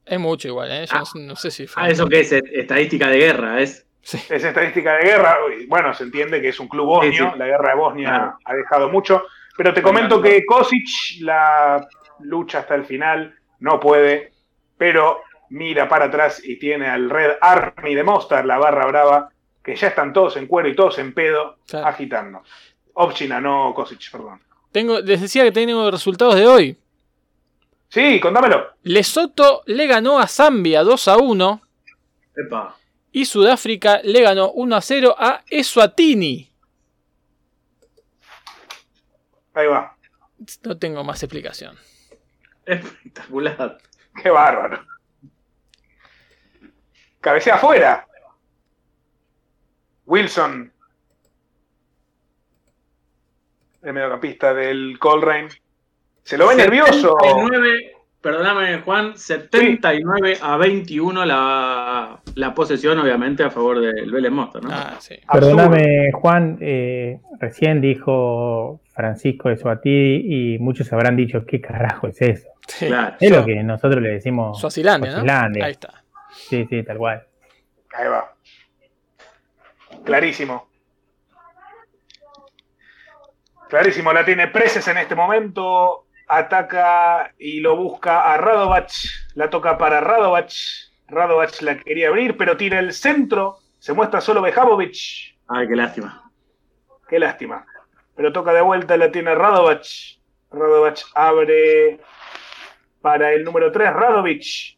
Es 0.06 0.18
mucho 0.18 0.48
igual, 0.48 0.70
¿eh? 0.72 0.86
Yo 0.90 0.98
no, 0.98 1.04
sé- 1.04 1.18
no 1.18 1.36
sé 1.36 1.50
si... 1.50 1.66
fue- 1.66 1.82
Ah, 1.82 1.90
¿eso 1.90 2.08
qué 2.08 2.20
es? 2.20 2.32
Estadística 2.32 3.08
de 3.08 3.18
guerra, 3.18 3.60
es. 3.60 3.84
Sí. 4.02 4.16
Es 4.30 4.42
estadística 4.44 4.94
de 4.94 5.02
guerra. 5.04 5.38
Bueno, 5.68 5.92
se 5.92 6.04
entiende 6.04 6.40
que 6.40 6.48
es 6.48 6.60
un 6.60 6.68
club 6.68 6.86
bosnio. 6.86 7.26
Sí, 7.26 7.30
sí. 7.32 7.38
La 7.38 7.46
guerra 7.46 7.70
de 7.70 7.76
Bosnia 7.76 8.08
Claro. 8.08 8.38
ha 8.44 8.54
dejado 8.54 8.88
mucho. 8.88 9.24
Pero 9.56 9.74
te 9.74 9.82
comento 9.82 10.22
que 10.22 10.46
Kosic 10.46 11.20
la 11.20 11.86
lucha 12.20 12.60
hasta 12.60 12.74
el 12.74 12.86
final. 12.86 13.34
No 13.60 13.78
puede. 13.80 14.32
Pero 14.78 15.20
mira 15.50 15.88
para 15.88 16.06
atrás 16.06 16.40
y 16.44 16.58
tiene 16.58 16.86
al 16.88 17.10
Red 17.10 17.32
Army 17.40 17.94
de 17.94 18.04
Mostar, 18.04 18.44
la 18.46 18.56
barra 18.58 18.86
brava, 18.86 19.30
que 19.62 19.74
ya 19.76 19.88
están 19.88 20.12
todos 20.12 20.36
en 20.36 20.46
cuero 20.46 20.68
y 20.68 20.76
todos 20.76 20.98
en 20.98 21.12
pedo, 21.12 21.56
Claro. 21.66 21.86
agitando. 21.86 22.42
Opchina, 22.94 23.40
no 23.40 23.72
Kosic, 23.74 24.10
perdón. 24.12 24.40
Tengo, 24.72 25.00
les 25.00 25.20
decía 25.20 25.42
que 25.44 25.52
tengo 25.52 25.90
resultados 25.90 26.34
de 26.36 26.46
hoy. 26.46 26.76
Sí, 27.88 28.20
contámelo. 28.20 28.68
Lesoto 28.82 29.62
le 29.66 29.86
ganó 29.86 30.18
a 30.18 30.26
Zambia 30.26 30.82
2 30.82 31.08
a 31.08 31.16
1 31.16 31.60
Epa. 32.36 32.76
Y 33.12 33.24
Sudáfrica 33.24 34.00
le 34.02 34.22
ganó 34.22 34.50
1 34.52 34.76
a 34.76 34.80
0 34.80 35.14
a 35.18 35.42
Eswatini. 35.48 36.50
Ahí 39.54 39.66
va. 39.66 39.96
No 40.62 40.78
tengo 40.78 41.02
más 41.02 41.22
explicación. 41.22 41.76
Espectacular. 42.64 43.78
Qué 44.22 44.30
bárbaro. 44.30 44.84
Cabecea 47.20 47.56
afuera. 47.56 48.06
Wilson. 50.06 50.72
El 53.82 53.92
mediocampista 53.92 54.54
del 54.54 54.98
Colrain. 54.98 55.48
Se 56.22 56.36
lo 56.36 56.48
ve 56.48 56.56
nervioso. 56.56 57.16
79, 57.20 57.96
perdóname 58.20 58.80
Juan, 58.82 59.16
79 59.16 60.38
a 60.40 60.56
21 60.56 61.24
la, 61.24 62.20
la 62.38 62.54
posesión, 62.54 62.96
obviamente, 63.00 63.42
a 63.42 63.50
favor 63.50 63.80
del 63.80 64.12
Vélez 64.12 64.30
Mostar, 64.30 64.62
¿no? 64.62 64.70
Ah, 64.72 64.94
sí. 65.00 65.16
Perdóname, 65.30 66.12
Juan, 66.12 66.56
eh, 66.60 67.20
recién 67.40 67.80
dijo 67.80 68.80
Francisco 68.94 69.48
de 69.48 69.56
Suatí 69.56 70.54
y 70.54 70.58
muchos 70.60 70.92
habrán 70.92 71.16
dicho, 71.16 71.44
¿qué 71.44 71.60
carajo 71.60 72.06
es 72.06 72.22
eso? 72.22 72.48
Sí. 72.68 72.86
Claro. 72.86 73.16
Es 73.18 73.30
lo 73.30 73.44
que 73.44 73.56
nosotros 73.64 74.00
le 74.00 74.10
decimos 74.10 74.60
Suazilandia. 74.60 75.20
Ahí 75.64 75.72
está. 75.72 76.04
Sí, 76.30 76.64
sí, 76.70 76.84
tal 76.84 76.98
cual. 76.98 77.26
Ahí 77.92 78.06
va. 78.06 78.32
Clarísimo. 80.04 80.68
Clarísimo, 83.68 84.12
la 84.12 84.24
tiene 84.24 84.46
Preses 84.46 84.86
en 84.86 84.98
este 84.98 85.16
momento. 85.16 86.06
ataca 86.28 87.32
y 87.38 87.58
lo 87.60 87.76
busca 87.76 88.32
a 88.32 88.36
Radovac. 88.36 88.90
La 89.34 89.50
toca 89.50 89.76
para 89.76 90.00
Radovac. 90.00 90.50
Radovac 91.08 91.60
la 91.62 91.78
quería 91.78 92.08
abrir, 92.08 92.36
pero 92.36 92.56
tira 92.56 92.78
el 92.78 92.92
centro. 92.92 93.58
Se 93.78 93.92
muestra 93.92 94.20
solo 94.20 94.42
Bejabovic. 94.42 95.36
Ay, 95.48 95.68
qué 95.68 95.76
lástima. 95.76 96.30
Qué 97.08 97.18
lástima. 97.18 97.64
Pero 98.14 98.32
toca 98.32 98.52
de 98.52 98.60
vuelta, 98.60 98.96
la 98.96 99.10
tiene 99.10 99.34
Radovac. 99.34 99.84
Radovac 100.50 100.98
abre 101.14 102.00
para 103.00 103.32
el 103.32 103.44
número 103.44 103.70
3, 103.70 103.92
Radovic. 103.92 104.76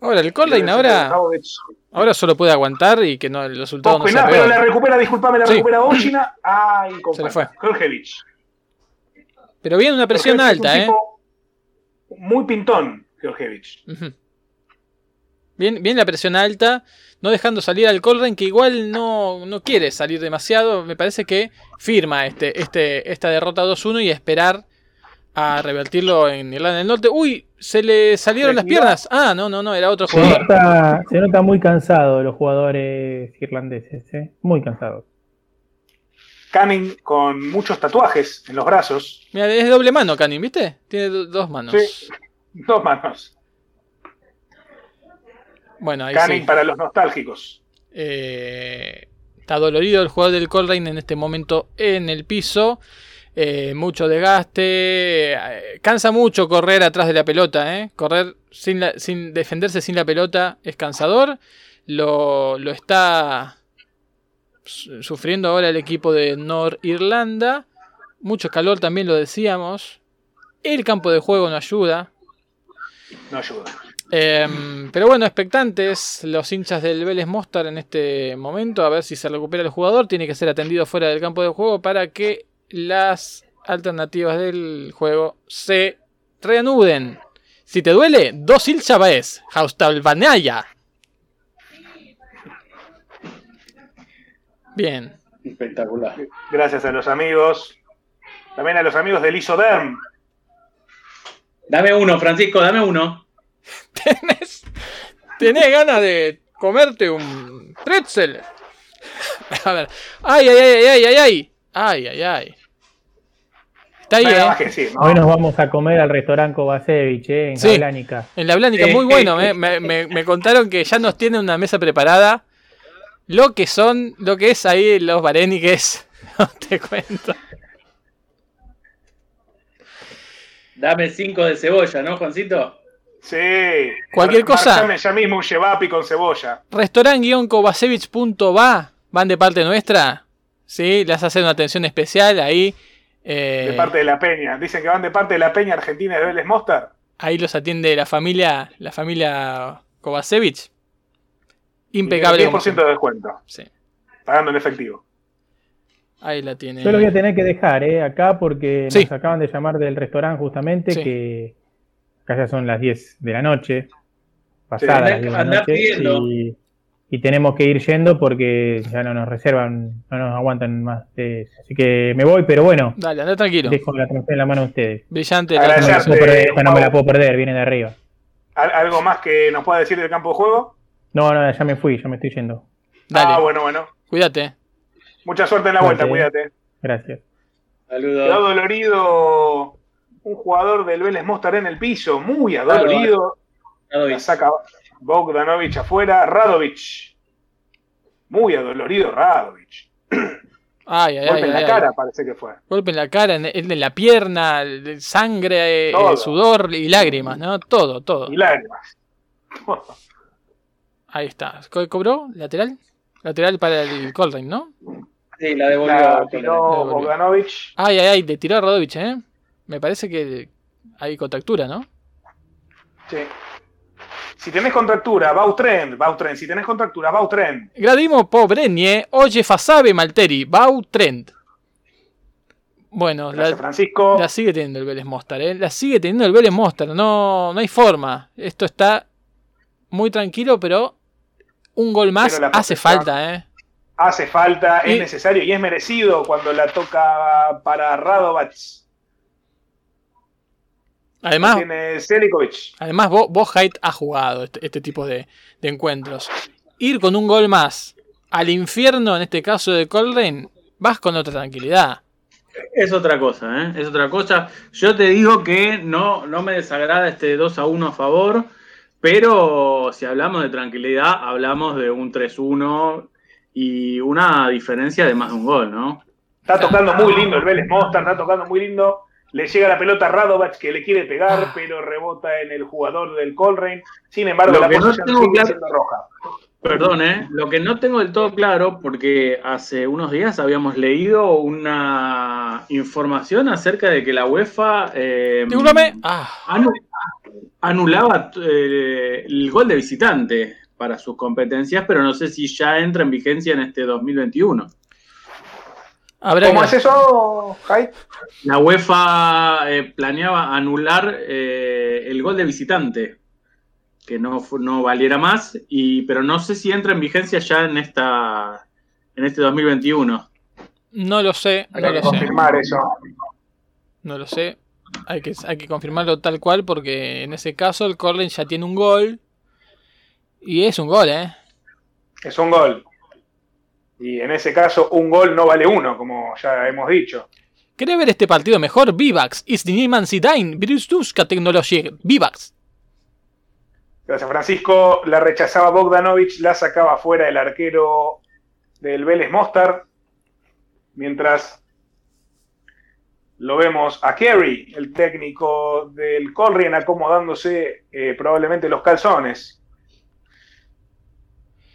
Ahora, 0.00 0.20
el 0.20 0.32
Colline 0.32 0.68
ahora, 0.68 1.12
ahora 1.92 2.12
solo 2.12 2.36
puede 2.36 2.50
aguantar 2.50 3.04
y 3.04 3.18
que 3.18 3.30
no, 3.30 3.44
el 3.44 3.56
resultado 3.56 4.00
no 4.00 4.08
sea 4.08 4.26
Pero 4.26 4.48
la 4.48 4.60
recupera, 4.60 4.98
disculpame, 4.98 5.38
la 5.38 5.46
Sí. 5.46 5.52
recupera 5.54 5.78
Bochina. 5.78 6.34
Ay, 6.42 7.00
con 7.00 7.14
Se 7.14 7.22
le. 7.22 7.30
Georgievich. 7.60 8.16
Pero 9.62 9.78
viene 9.78 9.94
una 9.94 10.08
presión 10.08 10.40
alta, 10.40 10.72
un 10.72 10.76
¿eh? 10.80 10.84
tipo 10.86 11.20
Muy 12.18 12.44
pintón, 12.46 13.01
Georgievich. 13.22 13.84
Bien, 15.56 15.82
bien 15.82 15.96
la 15.96 16.04
presión 16.04 16.34
alta, 16.34 16.84
no 17.20 17.30
dejando 17.30 17.60
salir 17.60 17.86
al 17.86 18.00
Colren, 18.00 18.34
que 18.34 18.44
igual 18.44 18.90
no, 18.90 19.46
no 19.46 19.62
quiere 19.62 19.90
salir 19.90 20.18
demasiado. 20.20 20.84
Me 20.84 20.96
parece 20.96 21.24
que 21.24 21.50
firma 21.78 22.26
este, 22.26 22.60
este, 22.60 23.10
esta 23.12 23.28
derrota 23.30 23.62
2-1 23.64 24.02
y 24.02 24.10
esperar 24.10 24.66
a 25.34 25.62
revertirlo 25.62 26.28
en 26.28 26.52
Irlanda 26.52 26.78
del 26.78 26.86
Norte. 26.86 27.08
Uy, 27.10 27.46
se 27.58 27.82
le 27.82 28.16
salieron 28.16 28.56
las 28.56 28.64
piernas. 28.64 29.06
Ah, 29.10 29.34
no, 29.36 29.48
no, 29.48 29.62
no, 29.62 29.74
era 29.74 29.90
otro 29.90 30.06
Se 30.08 30.16
jugador. 30.20 30.42
nota, 30.42 31.02
se 31.08 31.18
nota 31.18 31.42
muy 31.42 31.60
cansado 31.60 32.22
los 32.22 32.34
jugadores 32.34 33.32
irlandeses, 33.40 34.02
¿eh? 34.14 34.32
muy 34.42 34.62
cansados. 34.62 35.04
Canning 36.50 36.96
con 37.02 37.50
muchos 37.50 37.78
tatuajes 37.80 38.44
en 38.48 38.56
los 38.56 38.64
brazos. 38.66 39.26
Mira, 39.32 39.46
es 39.54 39.68
doble 39.70 39.90
mano, 39.92 40.16
Canin, 40.16 40.42
¿viste? 40.42 40.76
Tiene 40.88 41.08
do- 41.08 41.26
dos 41.26 41.48
manos. 41.48 41.74
Sí. 41.80 42.08
Dos 42.54 42.84
manos. 42.84 43.36
Bueno, 45.80 46.04
ahí 46.04 46.14
Canning 46.14 46.40
sí. 46.42 46.46
para 46.46 46.62
los 46.64 46.76
nostálgicos. 46.76 47.62
Eh, 47.92 49.08
está 49.38 49.58
dolorido 49.58 50.02
el 50.02 50.08
jugador 50.08 50.34
del 50.34 50.48
Colrain 50.48 50.86
en 50.86 50.98
este 50.98 51.16
momento 51.16 51.70
en 51.76 52.08
el 52.08 52.24
piso. 52.24 52.80
Eh, 53.34 53.74
mucho 53.74 54.06
desgaste. 54.08 55.32
eh, 55.32 55.80
cansa 55.82 56.12
mucho 56.12 56.48
correr 56.48 56.82
atrás 56.82 57.06
de 57.06 57.14
la 57.14 57.24
pelota. 57.24 57.78
eh. 57.80 57.90
Correr 57.96 58.36
sin, 58.50 58.80
la- 58.80 58.98
sin 58.98 59.32
defenderse 59.34 59.80
sin 59.80 59.96
la 59.96 60.04
pelota 60.04 60.58
es 60.62 60.76
cansador. 60.76 61.38
Lo, 61.86 62.58
lo 62.58 62.70
está 62.70 63.56
su- 64.64 65.02
sufriendo 65.02 65.48
ahora 65.48 65.70
el 65.70 65.76
equipo 65.76 66.12
de 66.12 66.36
Norirlanda. 66.36 67.66
Mucho 68.20 68.50
calor 68.50 68.78
también 68.78 69.08
lo 69.08 69.14
decíamos. 69.14 70.00
El 70.62 70.84
campo 70.84 71.10
de 71.10 71.18
juego 71.18 71.50
no 71.50 71.56
ayuda. 71.56 72.11
No 73.30 73.38
ayuda. 73.38 73.64
Em, 74.10 74.90
pero 74.92 75.06
bueno, 75.06 75.24
expectantes 75.24 76.22
los 76.24 76.52
hinchas 76.52 76.82
del 76.82 77.04
Vélez 77.04 77.26
Mostar 77.26 77.66
en 77.66 77.78
este 77.78 78.36
momento, 78.36 78.84
a 78.84 78.90
ver 78.90 79.02
si 79.02 79.16
se 79.16 79.28
recupera 79.28 79.62
el 79.62 79.70
jugador. 79.70 80.06
Tiene 80.06 80.26
que 80.26 80.34
ser 80.34 80.48
atendido 80.48 80.84
fuera 80.84 81.08
del 81.08 81.20
campo 81.20 81.42
de 81.42 81.48
juego 81.48 81.80
para 81.80 82.08
que 82.08 82.46
las 82.68 83.44
alternativas 83.64 84.38
del 84.38 84.92
juego 84.94 85.36
se 85.46 85.98
reanuden. 86.40 87.18
Si 87.64 87.80
te 87.82 87.90
duele, 87.90 88.32
dos 88.34 88.68
il 88.68 88.82
Chavaez, 88.82 89.42
Haustalbanaya. 89.54 90.66
Bien. 94.76 95.12
Espectacular. 95.44 96.16
Gracias 96.50 96.84
a 96.84 96.92
los 96.92 97.08
amigos. 97.08 97.78
También 98.56 98.76
a 98.76 98.82
los 98.82 98.94
amigos 98.94 99.22
del 99.22 99.36
Isoderm. 99.36 99.98
Dame 101.72 101.94
uno, 101.94 102.20
Francisco, 102.20 102.60
dame 102.60 102.82
uno. 102.82 103.24
¿Tenés, 103.94 104.62
tenés 105.38 105.70
ganas 105.70 106.02
de 106.02 106.42
comerte 106.52 107.08
un 107.08 107.74
pretzel? 107.82 108.42
A 109.64 109.72
ver. 109.72 109.88
Ay, 110.22 110.48
ay, 110.50 110.58
ay, 110.58 110.84
ay, 110.86 111.04
ay, 111.06 111.14
ay. 111.16 111.52
Ay, 111.72 112.06
ay, 112.08 112.22
ay. 112.22 112.54
Está 114.02 114.18
ahí, 114.18 114.24
Nada 114.24 114.58
¿eh? 114.60 114.92
Hoy 114.98 115.14
nos 115.14 115.26
vamos 115.26 115.58
a 115.58 115.70
comer 115.70 115.98
al 115.98 116.10
restaurante 116.10 116.56
Kovacevic, 116.56 117.30
¿eh? 117.30 117.48
en 117.52 117.56
Sí. 117.56 117.68
Cablánica. 117.70 118.26
En 118.36 118.46
la 118.48 118.56
Blánica, 118.56 118.86
muy 118.88 119.06
bueno. 119.06 119.40
¿eh? 119.40 119.54
Me, 119.54 119.80
me- 119.80 120.06
me 120.08 120.24
contaron 120.26 120.68
que 120.68 120.84
ya 120.84 120.98
nos 120.98 121.16
tienen 121.16 121.40
una 121.40 121.56
mesa 121.56 121.78
preparada. 121.78 122.44
Lo 123.28 123.54
que 123.54 123.66
son, 123.66 124.14
lo 124.18 124.36
que 124.36 124.50
es 124.50 124.66
ahí 124.66 125.00
los 125.00 125.22
vareniques. 125.22 126.06
No 126.38 126.48
te 126.68 126.78
cuento. 126.78 127.34
Dame 130.82 131.08
cinco 131.10 131.44
de 131.44 131.56
cebolla, 131.56 132.02
¿no, 132.02 132.16
Juancito? 132.16 132.76
Sí. 133.20 133.36
Cualquier 134.12 134.44
cosa. 134.44 134.96
Ya 134.96 135.12
mismo 135.12 135.36
un 135.36 135.42
yevapi 135.44 135.88
con 135.88 136.02
cebolla. 136.02 136.60
Restaurant-kovacevic.va 136.72 138.90
van 139.12 139.28
de 139.28 139.38
parte 139.38 139.62
nuestra. 139.64 140.24
Sí, 140.66 141.04
les 141.04 141.22
hacen 141.22 141.42
una 141.42 141.52
atención 141.52 141.84
especial 141.84 142.40
ahí. 142.40 142.74
eh, 143.22 143.68
De 143.70 143.76
parte 143.76 143.98
de 143.98 144.04
la 144.04 144.18
Peña. 144.18 144.58
Dicen 144.58 144.82
que 144.82 144.88
van 144.88 145.02
de 145.02 145.12
parte 145.12 145.34
de 145.34 145.38
la 145.38 145.52
Peña 145.52 145.74
Argentina 145.74 146.18
de 146.18 146.26
Vélez 146.26 146.44
Mostar. 146.46 146.90
Ahí 147.18 147.38
los 147.38 147.54
atiende 147.54 147.94
la 147.94 148.04
familia, 148.06 148.72
la 148.78 148.90
familia 148.90 149.82
Kovacevic. 150.00 150.68
Impecable. 151.92 152.46
como 152.46 152.58
10% 152.58 152.60
siempre. 152.60 152.82
de 152.84 152.90
descuento. 152.90 153.28
Sí, 153.46 153.62
Pagando 154.24 154.50
en 154.50 154.56
efectivo. 154.56 155.04
Ahí 156.22 156.42
la 156.42 156.56
tiene. 156.56 156.82
Yo 156.82 156.90
lo 156.92 156.98
voy 156.98 157.06
a 157.06 157.12
tener 157.12 157.34
que 157.34 157.44
dejar 157.44 157.82
¿eh? 157.84 158.02
acá 158.02 158.38
porque 158.38 158.86
Sí. 158.90 159.00
nos 159.00 159.12
acaban 159.12 159.40
de 159.40 159.48
llamar 159.48 159.78
del 159.78 159.96
restaurante 159.96 160.38
justamente 160.38 160.90
Sí. 160.92 161.02
que 161.02 161.54
acá 162.24 162.36
ya 162.36 162.48
son 162.48 162.66
las 162.66 162.80
10 162.80 163.16
de 163.20 163.32
la 163.32 163.42
noche, 163.42 163.88
pasadas 164.68 164.96
andá- 165.02 165.10
las 165.10 165.20
10 165.20 165.24
de 165.24 165.30
la 165.36 165.40
andá 165.42 165.58
noche, 165.60 165.72
pidiendo. 165.74 166.32
y, 166.32 166.56
y 167.10 167.18
tenemos 167.20 167.54
que 167.54 167.64
ir 167.64 167.78
yendo 167.78 168.18
porque 168.18 168.82
ya 168.90 169.02
no 169.02 169.12
nos 169.12 169.28
reservan, 169.28 170.02
no 170.10 170.18
nos 170.18 170.34
aguantan 170.34 170.82
más. 170.82 171.04
de 171.14 171.42
eso. 171.42 171.60
Así 171.62 171.74
que 171.74 172.14
me 172.16 172.24
voy, 172.24 172.44
pero 172.44 172.62
bueno, 172.62 172.94
Dale, 172.96 173.20
anda 173.22 173.36
tranquilo. 173.36 173.68
dejo 173.68 173.92
la 173.92 174.06
transmisión 174.06 174.32
en 174.34 174.38
la 174.38 174.46
mano 174.46 174.60
de 174.62 174.66
ustedes. 174.68 175.02
Brillante. 175.10 175.54
No 175.56 175.60
me, 175.60 175.66
la 175.68 175.74
Agradecerte, 175.74 176.08
puedo 176.08 176.20
perder, 176.24 176.48
esta 176.48 176.62
no 176.62 176.72
me 176.72 176.80
la 176.80 176.90
puedo 176.90 177.04
perder, 177.04 177.36
viene 177.36 177.52
de 177.52 177.60
arriba. 177.60 177.92
¿Al- 178.54 178.70
¿Algo 178.70 179.02
más 179.02 179.18
que 179.18 179.50
nos 179.52 179.64
pueda 179.64 179.80
decir 179.80 179.98
del 179.98 180.08
campo 180.08 180.30
de 180.30 180.34
juego? 180.36 180.76
No, 181.14 181.32
no, 181.34 181.52
ya 181.52 181.64
me 181.64 181.76
fui, 181.76 182.00
ya 182.02 182.08
me 182.08 182.16
estoy 182.16 182.30
yendo. 182.30 182.64
Dale, 183.10 183.34
Ah, 183.34 183.40
bueno, 183.40 183.60
bueno. 183.62 183.86
cuídate. 184.08 184.54
Mucha 185.24 185.46
suerte 185.46 185.68
en 185.68 185.74
la 185.74 185.82
vuelta, 185.82 186.04
eh. 186.04 186.08
cuídate. 186.08 186.50
Gracias. 186.82 187.20
Quedó 187.88 188.00
Saludos. 188.00 188.42
dolorido 188.48 189.76
un 190.24 190.34
jugador 190.36 190.86
del 190.86 191.02
Vélez 191.02 191.24
Mostar 191.24 191.54
en 191.56 191.66
el 191.66 191.78
piso, 191.78 192.20
muy 192.20 192.56
adolorido. 192.56 193.36
La 193.90 194.18
saca 194.18 194.50
Bogdanovich 195.00 195.76
afuera, 195.76 196.24
Radovic. 196.26 197.14
Muy 198.30 198.54
adolorido 198.54 199.10
Radovic. 199.10 199.90
Ay, 200.84 201.16
ay, 201.18 201.28
Golpe 201.28 201.42
ay, 201.44 201.48
en 201.48 201.52
la 201.52 201.58
ay, 201.60 201.64
cara 201.66 201.88
ay. 201.88 201.94
parece 201.96 202.24
que 202.24 202.34
fue. 202.34 202.54
Golpe 202.68 202.90
en 202.90 202.96
la 202.96 203.08
cara, 203.08 203.36
en, 203.36 203.46
en 203.46 203.80
la 203.80 203.90
pierna, 203.94 204.64
sangre, 204.98 205.90
eh, 205.90 206.16
sudor 206.16 206.74
y 206.74 206.88
lágrimas, 206.88 207.38
¿no? 207.38 207.60
Todo, 207.60 208.00
todo. 208.00 208.30
Y 208.32 208.36
lágrimas. 208.36 208.98
Ahí 211.08 211.26
está. 211.28 211.60
Co- 211.70 211.88
¿Cobró? 211.88 212.28
¿Lateral? 212.34 212.78
Lateral 213.22 213.58
para 213.60 213.82
el 213.82 214.12
Colrain, 214.12 214.48
¿no? 214.48 214.70
Sí, 215.42 215.56
la 215.56 215.70
devolvió. 215.70 215.94
La 215.94 216.26
tiró. 216.30 216.84
Bogdanovich. 216.84 217.72
Ay, 217.74 217.98
ay, 217.98 218.06
ay, 218.06 218.22
te 218.22 218.36
tiró 218.36 218.58
a 218.58 218.60
Radovich, 218.60 218.94
¿eh? 218.94 219.16
Me 219.66 219.80
parece 219.80 220.08
que 220.08 220.48
hay 221.00 221.16
contractura, 221.16 221.66
¿no? 221.66 221.84
Sí. 223.10 223.16
Si 224.36 224.52
tenés 224.52 224.72
contractura, 224.72 225.32
va 225.32 225.44
un 225.44 225.56
tren, 225.56 225.98
va 226.00 226.10
un 226.10 226.16
tren. 226.16 226.36
Si 226.36 226.46
tenés 226.46 226.64
contractura, 226.64 227.10
va 227.10 227.22
un 227.22 227.28
tren. 227.28 227.72
Gradimo 227.74 228.30
Pobrenie, 228.30 229.08
oye 229.10 229.42
Fasabe 229.42 229.92
Malteri, 229.92 230.44
Bau 230.44 230.80
Trend. 230.82 231.32
Bueno, 232.90 233.32
Gracias, 233.32 233.50
la, 233.50 233.56
Francisco. 233.56 234.16
la 234.20 234.28
sigue 234.28 234.52
teniendo 234.52 234.78
el 234.78 234.84
Vélez 234.84 235.04
Mostar, 235.04 235.40
¿eh? 235.40 235.54
La 235.56 235.70
sigue 235.70 235.98
teniendo 235.98 236.24
el 236.24 236.30
Vélez 236.30 236.52
Mostar, 236.52 236.86
no, 236.86 237.52
no 237.52 237.58
hay 237.58 237.66
forma. 237.68 238.30
Esto 238.36 238.64
está 238.64 239.06
muy 239.90 240.08
tranquilo, 240.12 240.60
pero 240.60 240.94
un 241.74 241.92
gol 241.92 242.12
más 242.12 242.40
hace 242.52 242.76
falta, 242.76 243.34
¿eh? 243.34 243.46
Hace 244.08 244.26
falta, 244.26 244.82
Y- 244.84 244.92
es 244.92 244.98
necesario 245.00 245.42
y 245.42 245.52
es 245.52 245.60
merecido 245.60 246.22
cuando 246.24 246.52
la 246.52 246.66
toca 246.66 247.60
para 247.62 247.96
Radovac. 247.96 248.52
Además, 251.24 251.56
Tiene 251.56 251.98
además 252.80 253.08
Bo- 253.08 253.28
Bohait 253.28 253.78
ha 253.80 253.92
jugado 253.92 254.42
este, 254.44 254.64
este 254.66 254.80
tipo 254.80 255.06
de, 255.06 255.28
de 255.60 255.68
encuentros. 255.68 256.28
Ir 256.78 256.98
con 256.98 257.14
un 257.14 257.28
gol 257.28 257.46
más 257.48 257.94
al 258.30 258.48
infierno, 258.48 259.14
en 259.14 259.22
este 259.22 259.40
caso 259.40 259.70
de 259.72 259.86
Colrain, 259.86 260.48
vas 260.78 260.98
con 260.98 261.14
otra 261.14 261.32
tranquilidad. 261.32 262.00
Es 262.74 262.92
otra 262.92 263.20
cosa, 263.20 263.62
¿eh? 263.62 263.74
Es 263.76 263.86
otra 263.86 264.10
cosa. 264.10 264.48
Yo 264.72 264.96
te 264.96 265.04
digo 265.10 265.44
que 265.44 265.78
no, 265.78 266.26
no 266.26 266.42
me 266.42 266.52
desagrada 266.54 267.06
este 267.08 267.36
2 267.36 267.56
a 267.58 267.66
1 267.66 267.86
a 267.88 267.92
favor, 267.92 268.44
pero 269.00 269.90
si 269.92 270.04
hablamos 270.06 270.42
de 270.42 270.48
tranquilidad, 270.48 271.12
hablamos 271.20 271.76
de 271.76 271.90
un 271.90 272.10
3-1 272.12 273.08
y 273.54 274.00
una 274.00 274.48
diferencia 274.48 275.06
de 275.06 275.14
más 275.14 275.28
de 275.30 275.34
un 275.36 275.44
gol, 275.46 275.70
¿no? 275.70 276.02
Está 276.40 276.58
tocando 276.58 276.94
muy 276.94 277.14
lindo 277.14 277.36
el 277.36 277.44
Vélez 277.44 277.68
Mostar, 277.68 278.02
está 278.02 278.16
tocando 278.16 278.46
muy 278.46 278.60
lindo. 278.60 279.00
Le 279.32 279.46
llega 279.46 279.68
la 279.68 279.78
pelota 279.78 280.06
a 280.06 280.08
Radovac 280.10 280.58
que 280.58 280.72
le 280.72 280.82
quiere 280.84 281.04
pegar, 281.04 281.38
Ah. 281.46 281.52
pero 281.54 281.80
rebota 281.80 282.40
en 282.42 282.52
el 282.52 282.64
jugador 282.64 283.14
del 283.16 283.34
Colrain. 283.34 283.82
Sin 284.10 284.28
embargo, 284.28 284.54
Lo 284.54 284.60
la 284.60 284.68
que 284.68 284.74
no 284.78 284.80
posición 284.82 285.06
tengo 285.06 285.20
sigue 285.20 285.32
claro- 285.32 285.46
siendo 285.46 285.66
roja. 285.68 285.96
Perdón, 286.60 287.02
¿eh? 287.02 287.26
Lo 287.30 287.48
que 287.48 287.58
no 287.58 287.80
tengo 287.80 287.98
del 287.98 288.12
todo 288.12 288.34
claro, 288.34 288.78
porque 288.80 289.40
hace 289.42 289.86
unos 289.86 290.10
días 290.12 290.38
habíamos 290.38 290.76
leído 290.76 291.32
una 291.38 292.64
información 292.68 293.48
acerca 293.48 293.88
de 293.90 294.04
que 294.04 294.12
la 294.12 294.26
UEFA 294.26 294.92
eh. 294.94 295.46
Ah, 296.04 296.28
anu- 296.48 296.72
anulaba 297.60 298.30
eh, 298.40 299.24
el 299.26 299.50
gol 299.50 299.68
de 299.68 299.76
visitante 299.76 300.56
para 300.82 300.98
sus 300.98 301.14
competencias, 301.16 301.84
pero 301.86 302.02
no 302.02 302.12
sé 302.12 302.26
si 302.26 302.48
ya 302.48 302.80
entra 302.80 303.04
en 303.04 303.10
vigencia 303.12 303.52
en 303.52 303.60
este 303.60 303.82
2021. 303.82 304.66
habrá 306.20 306.48
¿Cómo 306.48 306.60
que- 306.62 306.66
es 306.66 306.72
eso, 306.72 307.56
Jai? 307.66 307.88
La 308.42 308.58
UEFA 308.58 309.70
eh, 309.70 309.92
planeaba 309.94 310.56
anular 310.56 311.18
eh, 311.20 312.04
el 312.08 312.20
gol 312.20 312.36
de 312.36 312.44
visitante, 312.44 313.18
que 314.04 314.18
no, 314.18 314.44
no 314.58 314.82
valiera 314.82 315.18
más, 315.18 315.56
y, 315.68 316.02
pero 316.02 316.24
no 316.24 316.40
sé 316.40 316.56
si 316.56 316.72
entra 316.72 316.94
en 316.94 316.98
vigencia 317.00 317.38
ya 317.38 317.64
en 317.64 317.76
esta 317.78 318.66
en 319.14 319.24
este 319.24 319.40
2021. 319.40 320.30
No 320.94 321.22
lo 321.22 321.32
sé, 321.32 321.68
Hay 321.72 321.80
no 321.82 321.88
que 321.90 321.94
lo 321.94 322.02
sé. 322.02 322.08
confirmar 322.08 322.56
eso. 322.56 322.76
No 324.02 324.18
lo 324.18 324.26
sé. 324.26 324.58
Hay 325.06 325.20
que, 325.22 325.32
hay 325.46 325.56
que 325.56 325.68
confirmarlo 325.68 326.18
tal 326.18 326.40
cual 326.40 326.64
porque 326.64 327.22
en 327.22 327.34
ese 327.34 327.54
caso 327.54 327.86
el 327.86 327.96
Corlen 327.96 328.30
ya 328.30 328.46
tiene 328.46 328.64
un 328.64 328.74
gol. 328.74 329.20
Y 330.44 330.64
es 330.64 330.78
un 330.78 330.88
gol, 330.88 331.08
¿eh? 331.08 331.34
Es 332.24 332.38
un 332.38 332.50
gol. 332.50 332.84
Y 333.98 334.20
en 334.20 334.32
ese 334.32 334.52
caso, 334.52 334.88
un 334.90 335.10
gol 335.10 335.34
no 335.36 335.46
vale 335.46 335.66
uno, 335.66 335.96
como 335.96 336.34
ya 336.36 336.66
hemos 336.66 336.88
dicho. 336.88 337.28
¿Querés 337.76 337.96
ver 337.96 338.10
este 338.10 338.26
partido 338.26 338.58
mejor? 338.58 338.92
Vivax. 338.92 339.44
Virustuska 340.56 341.26
Technology. 341.26 341.90
Vivax. 342.02 342.54
Gracias, 344.06 344.28
Francisco. 344.28 345.02
La 345.04 345.20
rechazaba 345.20 345.70
Bogdanovich, 345.70 346.40
la 346.40 346.54
sacaba 346.54 346.96
fuera 346.96 347.28
el 347.28 347.36
arquero 347.36 348.20
del 348.80 349.04
Vélez 349.04 349.30
Mostar. 349.30 349.84
Mientras 350.94 351.64
lo 353.38 353.56
vemos 353.56 354.00
a 354.02 354.14
Kerry, 354.14 354.72
el 354.76 354.92
técnico 354.92 355.90
del 355.94 356.32
Colrien, 356.32 356.74
acomodándose 356.74 357.84
eh, 357.90 358.14
probablemente 358.18 358.68
los 358.68 358.82
calzones. 358.82 359.61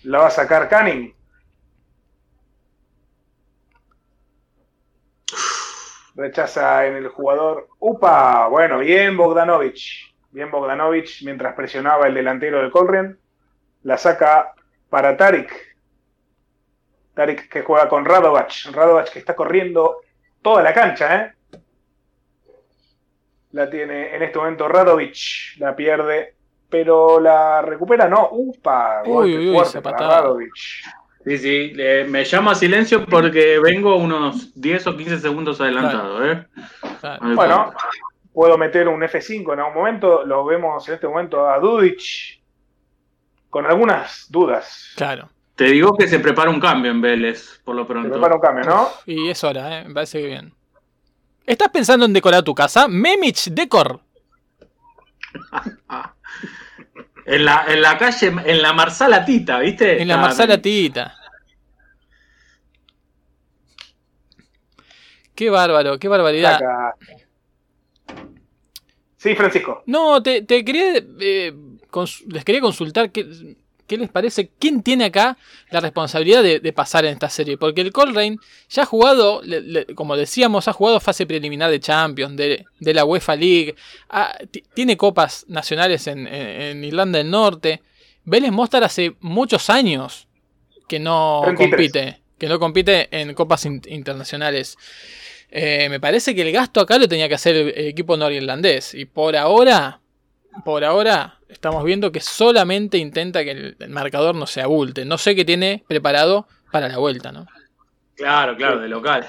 La 0.08 0.20
va 0.20 0.28
a 0.28 0.32
sacar 0.32 0.70
Canning. 0.70 1.14
Rechaza 6.16 6.86
en 6.86 6.96
el 6.96 7.10
jugador. 7.10 7.68
¡Upa! 7.80 8.48
Bueno, 8.48 8.78
bien 8.80 9.18
Bogdanovich. 9.18 10.16
Bien 10.32 10.50
Bogdanovich 10.50 11.26
mientras 11.26 11.54
presionaba 11.56 12.08
el 12.08 12.14
delantero 12.14 12.60
del 12.60 12.72
Colrien. 12.72 13.20
La 13.84 13.98
saca 13.98 14.54
para 14.90 15.18
Tarik. 15.18 15.52
Tarik 17.14 17.50
que 17.50 17.64
juega 17.64 17.90
con 17.90 18.06
Radovac. 18.06 18.54
Radovac 18.72 19.12
que 19.12 19.20
está 19.20 19.36
corriendo 19.36 19.98
toda 20.42 20.64
la 20.64 20.74
cancha, 20.74 21.16
¿eh? 21.18 21.34
La 23.52 23.70
tiene 23.70 24.16
en 24.16 24.24
este 24.24 24.38
momento 24.40 24.70
Radovic. 24.70 25.58
La 25.58 25.76
pierde, 25.76 26.37
pero 26.70 27.20
la 27.20 27.62
recupera, 27.62 28.08
no. 28.08 28.30
¡Upa! 28.32 29.02
Uy, 29.06 29.12
Golpe 29.12 29.38
uy, 29.38 29.50
uy, 29.50 29.56
fuerte 29.56 29.82
para. 29.82 30.24
Sí, 31.26 31.38
sí, 31.38 31.74
eh, 31.78 32.06
me 32.08 32.24
llamo 32.24 32.52
a 32.52 32.56
silencio 32.56 33.06
porque 33.06 33.60
vengo 33.60 33.98
unos 33.98 34.54
10 34.56 34.88
o 34.88 34.96
15 34.96 35.20
segundos 35.20 35.60
adelantado, 35.60 36.26
¿eh? 36.26 36.48
Claro. 37.02 37.36
Bueno, 37.36 37.74
puedo 38.32 38.58
meter 38.58 38.88
un 38.88 39.02
F5 39.02 39.54
en 39.54 39.60
algún 39.60 39.74
momento. 39.76 40.26
Lo 40.26 40.46
vemos 40.46 40.88
en 40.88 40.94
este 40.96 41.08
momento 41.08 41.50
a 41.50 41.60
Dudic 41.60 42.40
con 43.50 43.66
algunas 43.66 44.28
dudas. 44.30 44.94
Claro. 44.96 45.30
Te 45.56 45.66
digo 45.66 45.98
que 45.98 46.08
se 46.08 46.20
prepara 46.20 46.50
un 46.50 46.60
cambio 46.60 46.92
en 46.92 47.02
Vélez, 47.02 47.60
por 47.66 47.76
lo 47.76 47.82
Se 47.82 47.88
pronto. 47.88 48.12
prepara 48.12 48.36
un 48.36 48.42
cambio, 48.42 48.64
¿no? 48.64 48.90
Y 49.06 49.30
es 49.30 49.44
hora, 49.44 49.80
¿eh? 49.80 49.86
Me 49.86 49.94
parece 49.96 50.22
que 50.22 50.28
bien. 50.28 50.54
¿Estás 51.46 51.70
pensando 51.70 52.06
en 52.06 52.14
decorar 52.14 52.44
tu 52.44 52.54
casa? 52.54 52.88
Memich 52.88 53.50
Decor. 53.50 54.00
En 57.26 57.44
la, 57.44 57.66
en 57.68 57.82
la 57.82 57.98
calle, 57.98 58.28
en 58.46 58.62
la 58.62 58.72
Marsalatita, 58.74 59.60
¿viste? 59.60 60.02
En 60.02 60.08
la 60.08 60.18
Marsala 60.18 60.62
Tita. 60.62 61.14
Qué 65.36 65.50
bárbaro, 65.50 66.00
qué 66.00 66.08
barbaridad. 66.08 66.60
Sí, 69.18 69.36
Francisco. 69.36 69.84
No, 69.86 70.22
te, 70.24 70.42
te 70.44 70.64
quería. 70.64 70.94
eh, 71.20 71.54
cons- 71.92 72.24
les 72.28 72.44
quería 72.46 72.62
consultar 72.62 73.12
qué, 73.12 73.56
qué 73.88 73.98
les 73.98 74.10
parece. 74.10 74.50
¿Quién 74.60 74.84
tiene 74.84 75.06
acá 75.06 75.38
la 75.72 75.80
responsabilidad 75.80 76.44
de, 76.44 76.60
de 76.60 76.74
pasar 76.74 77.06
en 77.06 77.14
esta 77.14 77.30
serie? 77.30 77.58
Porque 77.58 77.82
el 77.82 77.92
Colrain 77.92 78.38
ya 78.70 78.84
ha 78.84 78.86
jugado, 78.86 79.42
le- 79.44 79.62
le- 79.62 79.86
como 79.96 80.16
decíamos, 80.18 80.68
ha 80.68 80.74
jugado 80.74 81.00
fase 81.00 81.26
preliminar 81.26 81.72
de 81.72 81.80
Champions, 81.80 82.36
de, 82.38 82.66
de 82.80 82.94
la 82.94 83.06
UEFA 83.06 83.36
League. 83.36 83.76
ha- 84.10 84.38
tiene 84.74 84.98
copas 84.98 85.46
nacionales 85.48 86.06
en, 86.08 86.28
en- 86.28 86.62
en 86.62 86.84
Irlanda 86.84 87.18
del 87.18 87.32
Norte. 87.32 87.82
Vélez 88.26 88.52
Mostar 88.52 88.84
hace 88.84 89.16
muchos 89.22 89.70
años 89.70 90.28
que 90.88 91.00
no 91.00 91.42
33. 91.46 91.70
compite. 91.72 92.22
Que 92.38 92.48
no 92.48 92.60
compite 92.60 93.08
en 93.12 93.34
copas 93.34 93.66
in- 93.66 93.82
internacionales. 93.88 94.78
Eh, 95.50 95.88
me 95.90 96.00
parece 96.00 96.36
que 96.36 96.42
el 96.42 96.52
gasto 96.52 96.82
acá 96.82 96.98
lo 96.98 97.08
tenía 97.08 97.28
que 97.30 97.36
hacer 97.36 97.56
el, 97.56 97.70
el 97.70 97.88
equipo 97.88 98.18
norirlandés. 98.18 98.94
Y 98.94 99.06
por 99.06 99.36
ahora, 99.38 100.02
por 100.66 100.84
ahora, 100.84 101.37
estamos 101.50 101.84
viendo 101.84 102.12
que 102.12 102.20
solamente 102.20 102.98
intenta 102.98 103.44
que 103.44 103.52
el, 103.52 103.76
el 103.80 103.90
marcador 103.90 104.36
no 104.36 104.46
se 104.48 104.62
abulte. 104.62 105.06
No 105.06 105.18
sé 105.18 105.36
qué 105.36 105.46
tiene 105.46 105.84
preparado 105.88 106.48
para 106.72 106.88
la 106.88 106.98
vuelta, 106.98 107.32
¿no? 107.32 107.48
Claro, 108.16 108.56
claro, 108.56 108.80
de 108.80 108.88
local. 108.88 109.26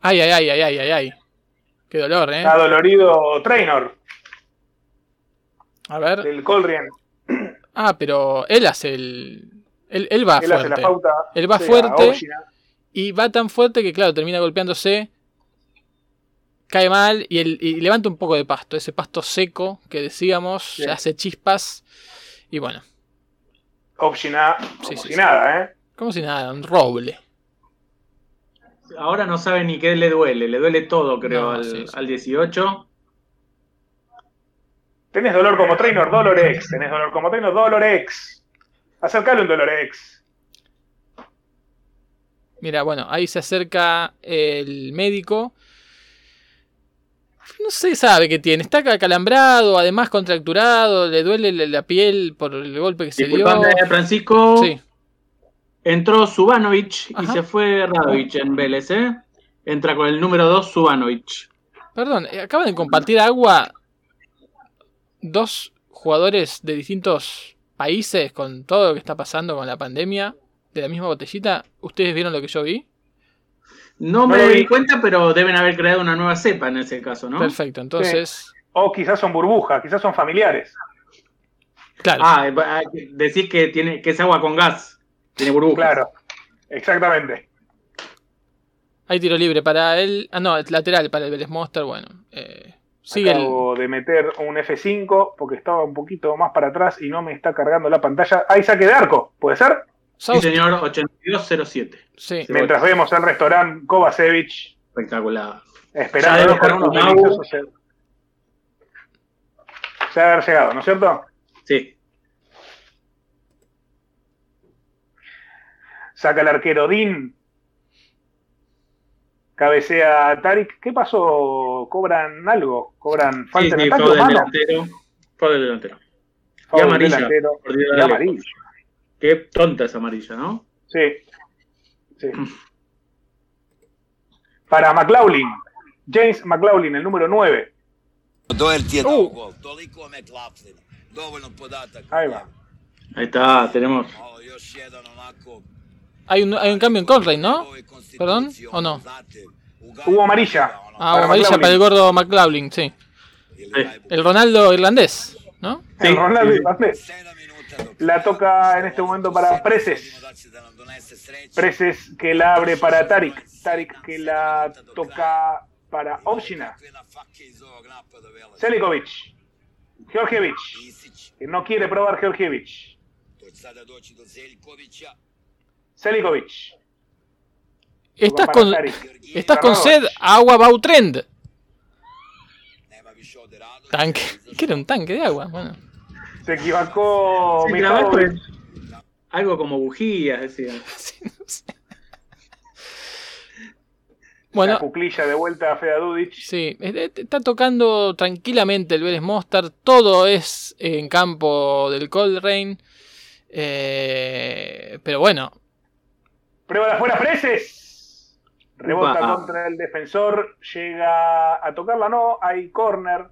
Ay, 0.00 0.20
ay, 0.20 0.30
ay, 0.30 0.50
ay, 0.50 0.62
ay, 0.62 0.78
ay, 0.78 0.90
ay. 0.90 1.12
Qué 1.88 1.98
dolor, 1.98 2.32
¿eh? 2.32 2.38
Está 2.38 2.56
dolorido 2.56 3.42
Trainor 3.42 3.96
A 5.88 5.98
ver. 5.98 6.22
del 6.22 6.42
Colrien. 6.42 6.88
Ah, 7.74 7.96
pero 7.98 8.46
él 8.48 8.66
hace 8.66 8.94
el. 8.94 9.50
Él, 9.88 10.08
él 10.10 10.28
va 10.28 10.38
Él 10.38 10.52
hace 10.52 10.68
la 10.68 10.76
fuerte. 10.76 10.82
pauta. 10.82 11.10
Él 11.34 11.50
va 11.50 11.58
fuerte. 11.58 12.18
Y 12.92 13.12
va 13.12 13.28
tan 13.28 13.50
fuerte 13.50 13.82
que, 13.82 13.92
claro, 13.92 14.14
termina 14.14 14.40
golpeándose. 14.40 15.10
Cae 16.68 16.90
mal 16.90 17.26
y, 17.28 17.38
el- 17.38 17.58
y 17.60 17.80
levanta 17.80 18.08
un 18.08 18.16
poco 18.16 18.34
de 18.34 18.44
pasto. 18.44 18.76
Ese 18.76 18.92
pasto 18.92 19.22
seco 19.22 19.80
que 19.88 20.02
decíamos, 20.02 20.62
Sí. 20.64 20.82
se 20.84 20.90
hace 20.90 21.14
chispas. 21.14 21.84
Y 22.50 22.58
bueno, 22.58 22.82
Oshina, 23.98 24.56
Sí, 24.60 24.66
como 24.76 24.88
sí, 24.90 24.96
si 24.96 25.08
sí. 25.08 25.16
nada, 25.16 25.62
¿eh? 25.62 25.74
como 25.96 26.12
si 26.12 26.22
nada, 26.22 26.52
un 26.52 26.62
roble. 26.62 27.18
Ahora 28.98 29.26
no 29.26 29.36
sabe 29.38 29.64
ni 29.64 29.78
qué 29.78 29.96
le 29.96 30.10
duele, 30.10 30.48
le 30.48 30.58
duele 30.58 30.82
todo, 30.82 31.18
creo, 31.18 31.42
No, 31.42 31.50
al, 31.52 31.64
sí, 31.64 31.86
sí. 31.86 31.92
al 31.96 32.06
18. 32.06 32.86
Tenés 35.12 35.32
dolor 35.34 35.56
como 35.56 35.76
Trainor, 35.76 36.10
Dolorex. 36.10 36.68
Tenés 36.68 36.90
dolor 36.90 37.10
como 37.10 37.30
Trainor, 37.30 37.54
Dolorex. 37.54 38.44
Acercale 39.00 39.40
un 39.42 39.48
Dolorex. 39.48 40.22
Mira, 42.60 42.82
bueno, 42.82 43.06
ahí 43.08 43.26
se 43.26 43.38
acerca 43.38 44.14
el 44.22 44.92
médico. 44.92 45.52
No 47.62 47.70
se 47.70 47.96
sabe 47.96 48.28
qué 48.28 48.38
tiene. 48.38 48.62
Está 48.62 48.78
acalambrado, 48.78 49.78
además 49.78 50.08
contracturado, 50.08 51.08
le 51.08 51.22
duele 51.22 51.52
la 51.66 51.82
piel 51.82 52.34
por 52.36 52.54
el 52.54 52.78
golpe 52.78 53.06
que 53.06 53.12
se 53.12 53.26
dio. 53.26 53.38
Disculpame, 53.38 53.86
Francisco. 53.86 54.58
Sí, 54.58 54.80
Entró 55.86 56.26
Subanovic 56.26 57.14
y 57.16 57.26
se 57.28 57.44
fue 57.44 57.86
Radovic 57.86 58.34
en 58.34 58.56
Vélez, 58.56 58.90
¿eh? 58.90 59.16
Entra 59.64 59.94
con 59.94 60.08
el 60.08 60.20
número 60.20 60.48
2 60.48 60.72
Subanovic. 60.72 61.48
perdón, 61.94 62.26
eh, 62.32 62.40
acaban 62.40 62.66
de 62.66 62.74
compartir 62.74 63.20
agua 63.20 63.72
dos 65.22 65.72
jugadores 65.88 66.58
de 66.64 66.74
distintos 66.74 67.56
países 67.76 68.32
con 68.32 68.64
todo 68.64 68.88
lo 68.88 68.94
que 68.94 68.98
está 68.98 69.14
pasando 69.14 69.54
con 69.54 69.64
la 69.68 69.76
pandemia 69.76 70.34
de 70.74 70.80
la 70.80 70.88
misma 70.88 71.06
botellita. 71.06 71.64
¿Ustedes 71.80 72.14
vieron 72.14 72.32
lo 72.32 72.40
que 72.40 72.48
yo 72.48 72.64
vi? 72.64 72.84
No 73.98 74.26
me 74.26 74.48
di 74.48 74.66
cuenta, 74.66 75.00
pero 75.00 75.32
deben 75.32 75.56
haber 75.56 75.76
creado 75.76 76.00
una 76.00 76.14
nueva 76.16 76.36
cepa 76.36 76.68
en 76.68 76.78
ese 76.78 77.00
caso, 77.00 77.30
¿no? 77.30 77.38
Perfecto, 77.38 77.80
entonces, 77.80 78.52
O 78.72 78.92
quizás 78.92 79.18
son 79.18 79.32
burbujas, 79.32 79.82
quizás 79.82 80.02
son 80.02 80.12
familiares. 80.12 80.74
claro. 82.02 82.22
Ah, 82.24 82.82
eh, 82.92 83.08
decís 83.12 83.48
que 83.48 83.68
tiene 83.68 84.02
que 84.02 84.10
es 84.10 84.20
agua 84.20 84.40
con 84.40 84.54
gas. 84.54 85.00
Tiene 85.34 85.52
burbujas. 85.52 85.92
Claro, 85.92 86.10
exactamente. 86.68 87.48
Hay 89.08 89.20
tiro 89.20 89.36
libre 89.38 89.62
para 89.62 89.98
él. 89.98 90.28
Ah, 90.32 90.40
no, 90.40 90.58
es 90.58 90.70
lateral 90.70 91.10
para 91.10 91.26
el 91.26 91.30
Vélez 91.30 91.48
Monster. 91.48 91.84
Bueno, 91.84 92.08
eh, 92.32 92.74
sigue 93.02 93.30
el. 93.30 93.38
Acabo 93.38 93.76
de 93.76 93.88
meter 93.88 94.32
un 94.40 94.56
F5 94.56 95.34
porque 95.38 95.56
estaba 95.56 95.84
un 95.84 95.94
poquito 95.94 96.36
más 96.36 96.50
para 96.52 96.68
atrás 96.68 97.00
y 97.00 97.08
no 97.08 97.22
me 97.22 97.32
está 97.32 97.54
cargando 97.54 97.88
la 97.88 98.00
pantalla. 98.00 98.44
Hay 98.48 98.62
saque 98.62 98.86
de 98.86 98.92
arco, 98.92 99.32
¿puede 99.38 99.56
ser? 99.56 99.84
Sí, 100.18 100.32
South- 100.32 100.40
señor, 100.42 100.72
82 100.72 101.48
22.07. 101.50 101.90
Sí. 102.16 102.42
Sí. 102.44 102.52
Mientras 102.52 102.82
vemos 102.82 103.12
el 103.12 103.22
restaurante 103.22 103.86
Kovacevic 103.86 104.50
Espectacular. 104.88 105.60
esperando. 105.92 106.56
Se 110.12 110.20
haber 110.22 110.44
llegado, 110.46 110.72
¿no 110.72 110.80
es 110.80 110.84
cierto? 110.84 111.22
Sí. 111.64 111.98
Saca 116.14 116.40
el 116.40 116.48
arquero 116.48 116.88
Dean. 116.88 117.34
Cabecea 119.54 120.30
a 120.30 120.40
Tarik. 120.42 120.80
¿Qué 120.80 120.92
pasó? 120.92 121.86
¿Cobran 121.90 122.48
algo? 122.48 122.94
¿Cobran 122.98 123.44
Sí, 123.46 123.50
falta 123.50 123.76
sí, 123.76 123.82
ataque 123.88 124.02
fue 124.02 124.12
o 124.12 124.14
del 124.16 124.26
delantero. 124.28 124.86
Fue 125.36 125.52
del 125.52 125.62
delantero. 125.62 125.98
Del 126.72 126.80
amarilla. 126.82 127.16
delantero. 127.16 127.50
Y 127.96 128.00
amarilla. 128.00 128.42
Qué 129.20 129.34
tonta 129.52 129.84
esa 129.84 129.98
amarilla, 129.98 130.36
¿no? 130.36 130.64
Sí. 130.88 131.00
sí. 132.18 132.28
Para 134.68 134.92
McLaughlin. 134.92 135.48
James 136.10 136.44
McLaughlin, 136.44 136.94
el 136.96 137.02
número 137.02 137.26
9. 137.28 137.72
Doherty 138.56 138.96
je 138.98 139.02
dao 139.02 139.20
U. 139.20 139.28
gol, 139.30 139.54
toliko 139.60 140.02
o 140.02 140.08
McLaughlinu. 140.08 140.80
Dovoljno 141.12 141.50
podataka. 141.50 142.16
Ahí 142.16 142.28
va. 142.28 142.46
Ahí 143.16 143.24
está, 143.24 143.70
tenemos. 143.72 144.06
Hay 146.28 146.42
un, 146.42 146.54
hay 146.54 146.72
un 146.72 146.78
cambio 146.78 147.00
en 147.00 147.06
Conrail, 147.06 147.40
¿no? 147.40 147.66
Perdón, 148.18 148.50
¿o 148.70 148.80
no? 148.80 149.00
Hubo 150.06 150.22
amarilla. 150.22 150.72
Ah, 150.98 151.12
Para 151.14 151.24
amarilla 151.24 151.50
McLaughlin. 151.50 151.60
para 151.60 151.72
el 151.72 151.78
gordo 151.78 152.12
McLaughlin, 152.12 152.72
sí. 152.72 152.92
El 154.10 154.22
Ronaldo 154.22 154.72
irlandés, 154.74 155.36
¿no? 155.60 155.82
El 156.00 156.16
Ronaldo 156.16 156.52
sí. 156.52 156.58
irlandés. 156.58 157.12
La 157.98 158.22
toca 158.22 158.78
en 158.78 158.86
este 158.86 159.02
momento 159.02 159.32
para 159.32 159.62
Preces. 159.62 160.22
Preces 161.54 162.12
que 162.18 162.34
la 162.34 162.54
abre 162.54 162.76
para 162.76 163.06
Tarik. 163.06 163.44
Tarik 163.62 164.02
que 164.02 164.18
la 164.18 164.72
toca 164.94 165.66
para 165.90 166.20
Opšina. 166.24 166.72
Kakve 166.72 166.90
na 166.92 167.04
fake 167.04 167.40
iz 167.40 167.62
ovog 167.62 167.86
napada 167.86 168.30
Vela. 168.30 168.56
Selikovic. 168.58 169.08
Georgievich. 170.12 171.34
Que 171.38 171.46
no 171.46 171.64
quiere 171.64 171.88
probar 171.88 172.18
Georgievich. 172.20 172.98
Selikovic. 175.94 176.52
Estás 178.16 178.48
con, 178.48 178.74
estás 179.34 179.58
con 179.58 179.76
sed, 179.76 180.02
agua 180.20 180.56
Bautrend. 180.56 181.26
Tanque. 183.90 184.22
¿Qué 184.56 184.64
era 184.64 184.74
un 184.74 184.84
tanque 184.86 185.12
de 185.12 185.22
agua? 185.22 185.46
Bueno. 185.46 185.85
Se 186.46 186.54
equivocó 186.54 187.64
Sí, 187.66 187.72
Mikhailovic. 187.72 187.80
trabajo 187.80 188.18
es 188.20 188.40
algo 189.30 189.58
como 189.58 189.78
bujías, 189.80 190.40
decía. 190.42 190.72
Sí, 190.96 191.20
no 191.24 191.44
sé. 191.46 191.64
La 191.68 191.74
Bueno, 194.52 194.78
cuclilla 194.78 195.26
de 195.26 195.34
vuelta 195.34 195.72
a 195.72 195.76
Feda 195.76 195.98
Dudic. 195.98 196.32
sí, 196.32 196.78
está 196.80 197.40
tocando 197.40 198.14
tranquilamente 198.16 198.94
el 198.94 199.02
Vélez 199.02 199.20
Mostar. 199.20 199.70
Todo 199.70 200.26
es 200.26 200.74
en 200.78 201.08
campo 201.10 201.90
del 201.90 202.08
Colrain. 202.08 202.78
Eh, 203.50 204.98
pero 205.02 205.20
bueno, 205.20 205.52
Prueba 206.66 206.86
de 206.88 206.92
afuera, 206.94 207.18
Preces. 207.18 208.40
Rebota 208.78 209.12
Upa. 209.20 209.34
contra 209.36 209.68
el 209.68 209.76
defensor. 209.76 210.56
Llega 210.74 211.66
a 211.66 211.74
tocarla, 211.74 212.08
no. 212.08 212.38
Hay 212.42 212.70
corner 212.70 213.26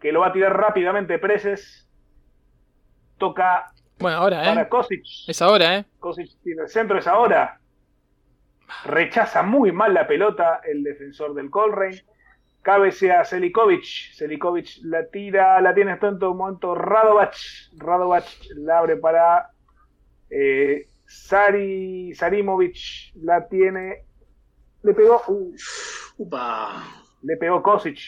que 0.00 0.12
lo 0.12 0.20
va 0.20 0.28
a 0.28 0.32
tirar 0.32 0.56
rápidamente 0.56 1.18
Preces. 1.18 1.86
Toca 3.20 3.70
bueno, 4.00 4.16
ahora, 4.16 4.42
para 4.42 4.62
¿eh? 4.62 4.68
Kosic. 4.68 5.04
Es 5.28 5.42
ahora, 5.42 5.76
¿eh? 5.76 5.84
Kosic 5.98 6.30
tiene 6.42 6.62
el 6.62 6.68
centro, 6.68 6.98
es 6.98 7.06
ahora. 7.06 7.60
Rechaza 8.84 9.42
muy 9.42 9.72
mal 9.72 9.92
la 9.92 10.06
pelota 10.06 10.60
el 10.64 10.82
defensor 10.82 11.34
del 11.34 11.50
Colrain. 11.50 12.00
Cabecea 12.62 13.24
Selikovic. 13.26 13.84
Selikovic 14.14 14.78
la 14.84 15.06
tira, 15.06 15.60
la 15.60 15.74
tiene 15.74 15.92
hasta 15.92 16.08
en 16.08 16.18
todo 16.18 16.34
momento 16.34 16.74
Radovac. 16.74 17.34
Radovac 17.76 18.24
la 18.56 18.78
abre 18.78 18.96
para 18.96 19.50
eh, 20.30 20.88
Sari, 21.06 22.14
Sarimovic. 22.14 23.12
La 23.16 23.46
tiene. 23.48 24.04
Le 24.82 24.94
pegó. 24.94 25.22
uh, 25.28 25.54
Upa. 26.16 26.84
le 27.22 27.36
pegó 27.36 27.62
Kosic. 27.62 27.98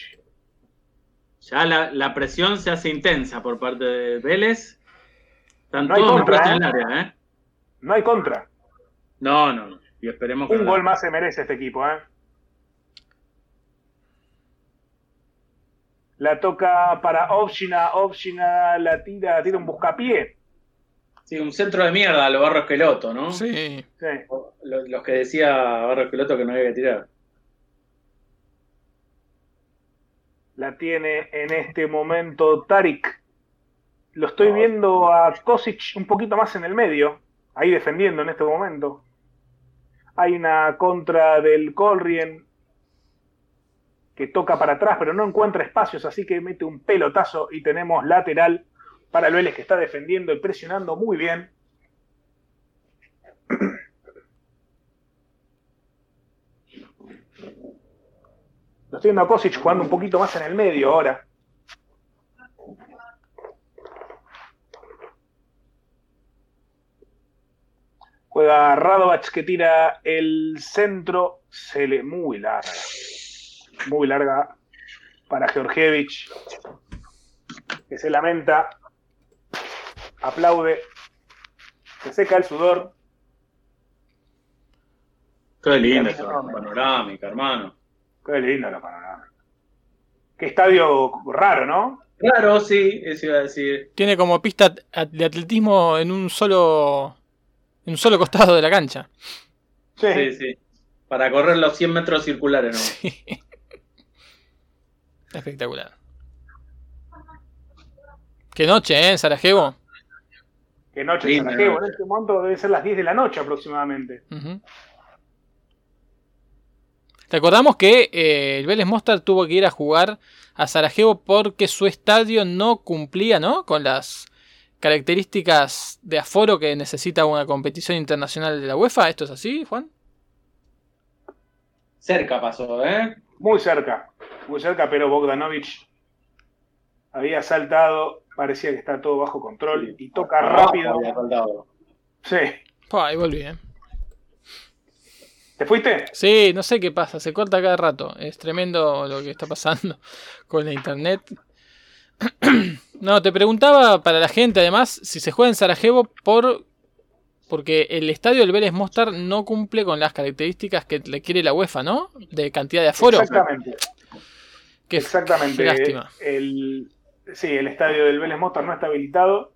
Ya 1.41 1.65
la, 1.65 1.91
la 1.91 2.15
presión 2.15 2.57
se 2.57 2.71
hace 2.71 2.89
intensa 2.89 3.43
por 3.43 3.59
parte 3.59 3.83
de 3.83 4.19
Vélez. 4.19 4.79
Están 5.73 5.87
No 5.87 5.95
hay 5.95 6.01
todos 6.03 6.21
contra, 6.21 6.37
en 6.37 6.51
¿eh? 6.51 6.55
el 6.55 6.63
área, 6.63 7.01
¿eh? 7.01 7.13
No 7.81 7.93
hay 7.95 8.03
contra. 8.03 8.47
No, 9.21 9.51
no, 9.51 9.65
no. 9.69 9.79
Y 10.01 10.07
esperemos 10.07 10.47
que 10.47 10.55
Un 10.55 10.67
gol 10.67 10.83
más 10.83 11.01
se 11.01 11.09
merece 11.09 11.41
este 11.41 11.55
equipo, 11.55 11.83
¿eh? 11.87 11.99
La 16.19 16.39
toca 16.39 16.99
para 17.01 17.33
Opshina, 17.33 17.93
Opshina 17.93 18.77
la 18.77 19.03
tira, 19.03 19.41
tira 19.41 19.57
un 19.57 19.65
buscapié. 19.65 20.37
Sí, 21.23 21.39
un 21.39 21.51
centro 21.51 21.83
de 21.83 21.91
mierda 21.91 22.23
a 22.23 22.29
lo 22.29 22.41
Barro 22.41 22.59
Esqueloto, 22.59 23.11
¿no? 23.11 23.31
Sí. 23.31 23.83
Sí. 23.99 24.05
Los, 24.61 24.87
los 24.87 25.01
que 25.01 25.13
decía 25.13 25.55
Barro 25.55 26.03
Esqueloto 26.03 26.37
que 26.37 26.45
no 26.45 26.51
había 26.51 26.65
que 26.65 26.73
tirar. 26.73 27.07
La 30.55 30.77
tiene 30.77 31.29
en 31.31 31.51
este 31.51 31.87
momento 31.87 32.61
Tarik. 32.61 33.22
Lo 34.13 34.27
estoy 34.27 34.51
viendo 34.51 35.11
a 35.11 35.33
Kosic 35.43 35.93
un 35.95 36.05
poquito 36.05 36.37
más 36.37 36.55
en 36.55 36.63
el 36.63 36.75
medio, 36.75 37.19
ahí 37.55 37.71
defendiendo 37.71 38.21
en 38.21 38.29
este 38.29 38.43
momento. 38.43 39.03
Hay 40.15 40.33
una 40.33 40.77
contra 40.77 41.41
del 41.41 41.73
Colrien 41.73 42.45
que 44.15 44.27
toca 44.27 44.59
para 44.59 44.73
atrás, 44.73 44.97
pero 44.99 45.13
no 45.13 45.25
encuentra 45.25 45.63
espacios, 45.63 46.05
así 46.05 46.27
que 46.27 46.39
mete 46.41 46.63
un 46.63 46.79
pelotazo 46.79 47.47
y 47.51 47.63
tenemos 47.63 48.05
lateral 48.05 48.65
para 49.09 49.27
el 49.27 49.33
Vélez 49.33 49.55
que 49.55 49.63
está 49.63 49.77
defendiendo 49.77 50.31
y 50.31 50.39
presionando 50.39 50.95
muy 50.95 51.17
bien. 51.17 51.49
Lo 58.91 58.99
estoy 58.99 59.09
viendo 59.09 59.21
a 59.21 59.27
Kosic 59.27 59.59
jugando 59.59 59.83
un 59.83 59.89
poquito 59.89 60.19
más 60.19 60.35
en 60.35 60.43
el 60.43 60.53
medio 60.53 60.93
ahora. 60.93 61.25
Juega 68.33 68.75
Radovac 68.75 69.29
que 69.31 69.43
tira 69.43 70.01
el 70.03 70.55
centro. 70.59 71.41
Se 71.49 71.87
le 71.87 72.01
muy 72.01 72.39
larga. 72.39 72.71
Muy 73.89 74.07
larga 74.07 74.55
para 75.27 75.47
Georgievich. 75.49 76.31
Que 77.87 77.99
se 77.99 78.09
lamenta. 78.09 78.71
Aplaude. 80.23 80.79
Se 82.01 82.11
seca 82.11 82.37
el 82.37 82.43
sudor. 82.43 82.93
Qué 85.61 85.77
linda 85.77 86.09
esa 86.09 86.23
no, 86.23 86.41
no. 86.41 86.51
panorámica, 86.53 87.27
hermano. 87.27 87.75
Qué 88.25 88.39
lindo 88.39 88.71
la 88.71 88.81
panorama. 88.81 89.27
Qué 90.39 90.47
estadio 90.47 91.11
raro, 91.31 91.67
¿no? 91.67 91.99
Claro, 92.17 92.59
sí, 92.61 92.99
eso 93.05 93.27
iba 93.27 93.35
a 93.35 93.41
decir. 93.43 93.91
Tiene 93.93 94.17
como 94.17 94.41
pista 94.41 94.69
de 94.69 95.23
atletismo 95.23 95.99
en 95.99 96.11
un 96.11 96.31
solo. 96.31 97.15
En 97.85 97.93
un 97.93 97.97
solo 97.97 98.17
costado 98.17 98.55
de 98.55 98.61
la 98.61 98.69
cancha. 98.69 99.09
Sí. 99.97 100.07
Sí, 100.13 100.33
sí. 100.33 100.57
Para 101.07 101.29
correr 101.31 101.57
los 101.57 101.77
100 101.77 101.91
metros 101.93 102.23
circulares, 102.23 102.75
¿no? 102.75 103.09
Sí. 103.09 103.23
Espectacular. 105.33 105.97
Qué 108.53 108.67
noche, 108.67 108.93
¿eh? 108.95 109.11
En 109.11 109.17
Sarajevo. 109.17 109.75
Qué 110.93 111.03
noche 111.03 111.35
en 111.35 111.43
Sarajevo. 111.43 111.73
noche. 111.73 111.85
En 111.85 111.91
este 111.91 112.05
momento 112.05 112.41
debe 112.43 112.57
ser 112.57 112.69
las 112.69 112.83
10 112.83 112.97
de 112.97 113.03
la 113.03 113.13
noche 113.15 113.39
aproximadamente. 113.39 114.23
Ujú. 114.29 114.61
Recordamos 117.29 117.77
que 117.77 118.11
eh, 118.13 118.59
el 118.59 118.67
Vélez 118.67 118.85
Mostar 118.85 119.21
tuvo 119.21 119.47
que 119.47 119.53
ir 119.53 119.65
a 119.65 119.71
jugar 119.71 120.19
a 120.53 120.67
Sarajevo 120.67 121.23
porque 121.23 121.67
su 121.67 121.87
estadio 121.87 122.45
no 122.45 122.77
cumplía 122.77 123.39
¿no? 123.39 123.65
con 123.65 123.83
las 123.83 124.27
características 124.83 125.97
de 126.01 126.19
aforo 126.19 126.59
que 126.59 126.75
necesita 126.75 127.23
una 127.23 127.45
competición 127.45 127.97
internacional 127.97 128.59
de 128.59 128.67
la 128.67 128.75
UEFA. 128.75 129.07
¿Esto 129.07 129.23
es 129.23 129.31
así, 129.31 129.63
Juan? 129.63 129.89
Cerca 131.99 132.41
pasó, 132.41 132.85
¿eh? 132.85 133.15
Muy 133.39 133.61
cerca. 133.61 134.09
Muy 134.49 134.59
cerca, 134.59 134.89
pero 134.89 135.07
Bogdanovich 135.07 135.87
había 137.13 137.41
saltado. 137.41 138.23
Parecía 138.35 138.71
que 138.71 138.79
está 138.79 138.99
todo 138.99 139.19
bajo 139.19 139.39
control. 139.39 139.95
Y 139.97 140.09
toca 140.09 140.41
rápido. 140.41 140.97
Sí. 142.25 142.39
Pua, 142.89 143.07
ahí 143.07 143.15
volví, 143.15 143.41
¿eh? 143.41 143.55
¿Te 145.57 145.65
fuiste? 145.65 146.07
Sí, 146.11 146.51
no 146.53 146.61
sé 146.61 146.81
qué 146.81 146.91
pasa, 146.91 147.21
se 147.21 147.31
corta 147.31 147.61
cada 147.61 147.77
rato. 147.77 148.13
Es 148.19 148.37
tremendo 148.37 149.07
lo 149.07 149.21
que 149.21 149.31
está 149.31 149.47
pasando 149.47 149.97
con 150.47 150.65
la 150.65 150.73
internet. 150.73 151.21
No, 152.99 153.21
te 153.21 153.31
preguntaba 153.31 154.01
para 154.01 154.19
la 154.19 154.27
gente 154.29 154.59
además 154.61 154.99
si 155.03 155.19
se 155.19 155.31
juega 155.31 155.49
en 155.49 155.55
Sarajevo 155.55 156.09
por 156.23 156.65
Porque 157.49 157.87
el 157.89 158.09
estadio 158.09 158.39
del 158.41 158.51
Vélez 158.51 158.71
Mostar 158.71 159.11
no 159.13 159.43
cumple 159.45 159.83
con 159.85 159.99
las 159.99 160.13
características 160.13 160.85
que 160.85 160.99
le 160.99 161.21
quiere 161.21 161.43
la 161.43 161.53
UEFA, 161.53 161.83
¿no? 161.83 162.09
De 162.31 162.51
cantidad 162.51 162.81
de 162.81 162.87
aforo. 162.89 163.19
Exactamente. 163.19 163.75
Qué, 164.87 164.97
Exactamente. 164.97 165.57
qué 165.57 165.63
lástima. 165.65 166.09
El, 166.21 166.89
sí, 167.33 167.47
el 167.47 167.67
estadio 167.67 168.05
del 168.05 168.19
Vélez 168.19 168.39
Mostar 168.39 168.63
no 168.63 168.73
está 168.73 168.87
habilitado. 168.87 169.53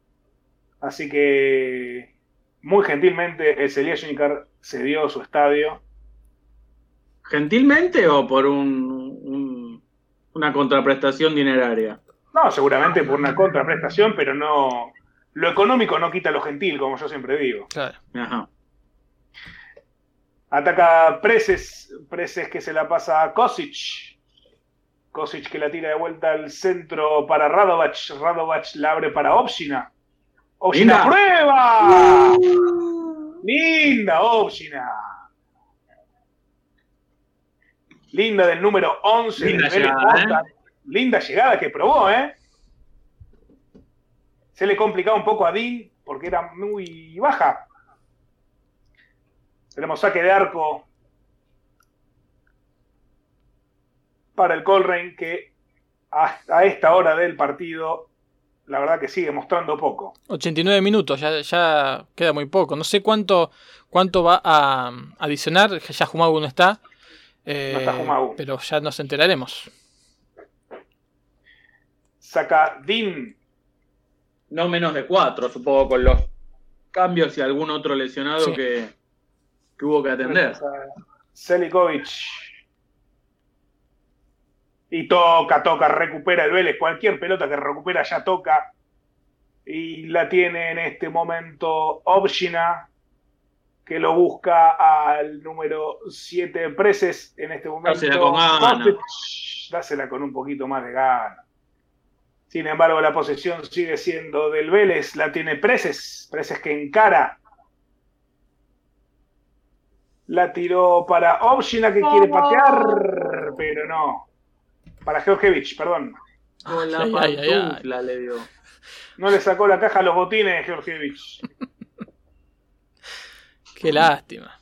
Así 0.82 1.10
que 1.10 2.14
muy 2.62 2.84
gentilmente 2.86 3.64
el 3.64 3.70
Celia 3.72 3.96
Junicar 4.00 4.48
cedió 4.62 5.10
su 5.10 5.22
estadio. 5.22 5.82
¿Gentilmente 7.24 8.08
o 8.08 8.28
por 8.28 8.46
un, 8.46 9.18
un- 9.24 9.84
una 10.34 10.54
contraprestación 10.54 11.34
dineraria? 11.36 12.00
No, 12.34 12.52
seguramente 12.52 13.04
por 13.04 13.20
una 13.20 13.34
contraprestación, 13.34 14.14
pero 14.16 14.34
no. 14.34 14.92
Lo 15.34 15.50
económico 15.50 16.00
no 16.00 16.12
quita 16.12 16.32
lo 16.32 16.42
gentil, 16.42 16.78
como 16.80 16.98
yo 16.98 17.08
siempre 17.08 17.38
digo. 17.38 17.68
Claro. 17.68 18.00
Ajá. 18.14 18.50
Ataca 20.50 21.20
Preses, 21.22 21.94
Preses 22.10 22.50
que 22.50 22.62
se 22.62 22.74
la 22.74 22.88
pasa 22.88 23.22
a 23.24 23.34
Kosic. 23.34 24.18
Kosic 25.12 25.50
que 25.50 25.60
la 25.60 25.70
tira 25.70 25.90
de 25.90 25.96
vuelta 25.96 26.32
al 26.32 26.50
centro 26.52 27.26
para 27.28 27.48
Radovac. 27.50 27.96
Radovac 28.20 28.66
la 28.76 28.92
abre 28.92 29.12
para 29.12 29.36
Opsina. 29.36 29.92
Opsina 30.60 31.04
Linda. 31.04 31.06
prueba. 31.06 32.38
Linda 33.44 34.22
Opsina. 34.22 34.90
Linda 38.12 38.48
del 38.48 38.62
número 38.62 39.00
11 39.04 39.46
Linda 39.46 39.70
del 39.70 39.82
Vélez 39.82 39.96
llegada, 39.96 40.14
Mostar. 40.14 40.44
Linda 40.88 41.20
llegada 41.20 41.60
que 41.60 41.70
probó, 41.70 42.10
¿eh? 42.10 42.34
Se 44.54 44.66
le 44.66 44.76
complicaba 44.76 45.18
un 45.18 45.24
poco 45.26 45.46
a 45.46 45.52
Dean 45.52 45.90
porque 46.04 46.28
era 46.28 46.52
muy 46.54 47.18
baja. 47.20 47.68
Tenemos 49.76 50.00
saque 50.00 50.24
de 50.24 50.32
arco 50.32 50.88
para 54.36 54.54
el 54.54 54.64
Colrain 54.64 55.16
que 55.16 55.54
hasta 56.12 56.64
esta 56.64 56.96
hora 56.96 57.16
del 57.16 57.36
partido 57.36 58.10
la 58.68 58.80
verdad 58.80 59.00
que 59.00 59.08
sigue 59.08 59.32
mostrando 59.32 59.78
poco. 59.78 60.14
89 60.28 60.82
minutos, 60.82 61.20
ya, 61.22 61.40
ya 61.42 62.06
queda 62.16 62.34
muy 62.34 62.48
poco. 62.48 62.76
No 62.76 62.84
sé 62.84 63.02
cuánto, 63.02 63.50
cuánto 63.90 64.24
va 64.24 64.42
a 64.44 64.92
adicionar. 65.20 65.80
Ya 65.80 66.06
Jumagu 66.06 66.40
no 66.42 66.48
está. 66.48 66.82
eh, 67.46 67.72
No 67.74 67.80
está 67.80 67.94
Jumagu. 67.94 68.36
Pero 68.36 68.58
ya 68.60 68.82
nos 68.82 69.00
enteraremos. 69.00 69.72
Saca 72.28 72.82
Dean, 72.84 73.34
No 74.50 74.68
menos 74.68 74.94
de 74.94 75.06
cuatro, 75.06 75.48
supongo, 75.48 75.88
con 75.88 76.04
los 76.04 76.30
cambios 76.92 77.38
y 77.38 77.42
algún 77.42 77.70
otro 77.70 77.96
lesionado 77.96 78.44
Sí. 78.48 78.54
que, 78.54 78.90
que 79.78 79.86
hubo 79.86 80.04
que 80.04 80.12
atender. 80.12 80.54
Selikovic. 81.32 82.06
Y 84.90 85.08
toca, 85.08 85.64
toca, 85.64 85.88
recupera 85.88 86.44
el 86.44 86.52
Vélez. 86.52 86.76
Cualquier 86.78 87.18
pelota 87.18 87.48
que 87.48 87.56
recupera 87.56 88.04
ya 88.04 88.22
toca. 88.26 88.74
Y 89.66 90.08
la 90.08 90.28
tiene 90.28 90.72
en 90.72 90.80
este 90.80 91.08
momento 91.08 92.02
Obshina, 92.04 92.90
que 93.86 94.00
lo 94.00 94.16
busca 94.16 94.72
al 94.72 95.42
número 95.42 96.00
7 96.10 96.72
Preses. 96.72 97.34
En 97.38 97.54
este 97.54 97.70
momento. 97.70 97.92
Dásela 97.92 98.20
con 98.20 98.34
ganas. 98.34 98.96
Dásela 99.72 100.10
con 100.10 100.24
un 100.24 100.34
poquito 100.34 100.68
más 100.68 100.84
de 100.84 100.92
gana. 100.92 101.47
Sin 102.58 102.66
embargo, 102.66 103.00
la 103.00 103.14
posesión 103.14 103.64
sigue 103.66 103.98
siendo 103.98 104.50
del 104.50 104.72
Vélez. 104.72 105.16
La 105.16 105.32
tiene 105.32 105.58
Preses. 105.58 106.28
Preses 106.32 106.60
que 106.60 106.86
encara. 106.86 107.38
La 110.26 110.52
tiró 110.52 111.06
para 111.08 111.44
Obshina 111.44 111.94
que 111.94 112.02
quiere 112.02 112.28
patear, 112.28 113.54
pero 113.56 113.88
no. 113.88 114.26
Para 115.06 115.22
Georgievich, 115.22 115.78
perdón. 115.78 116.16
Con 116.66 116.92
la 116.92 117.04
Ay, 117.04 117.14
ay, 117.16 117.38
ay, 117.38 117.50
ay. 117.52 117.60
pantufla 117.60 118.02
le 118.02 118.18
dio. 118.18 118.34
No 119.18 119.30
le 119.30 119.40
sacó 119.40 119.68
la 119.68 119.80
caja 119.80 120.00
a 120.00 120.02
los 120.02 120.16
botines 120.16 120.66
Georgievich. 120.66 121.40
Qué 123.80 123.94
lástima. 123.94 124.60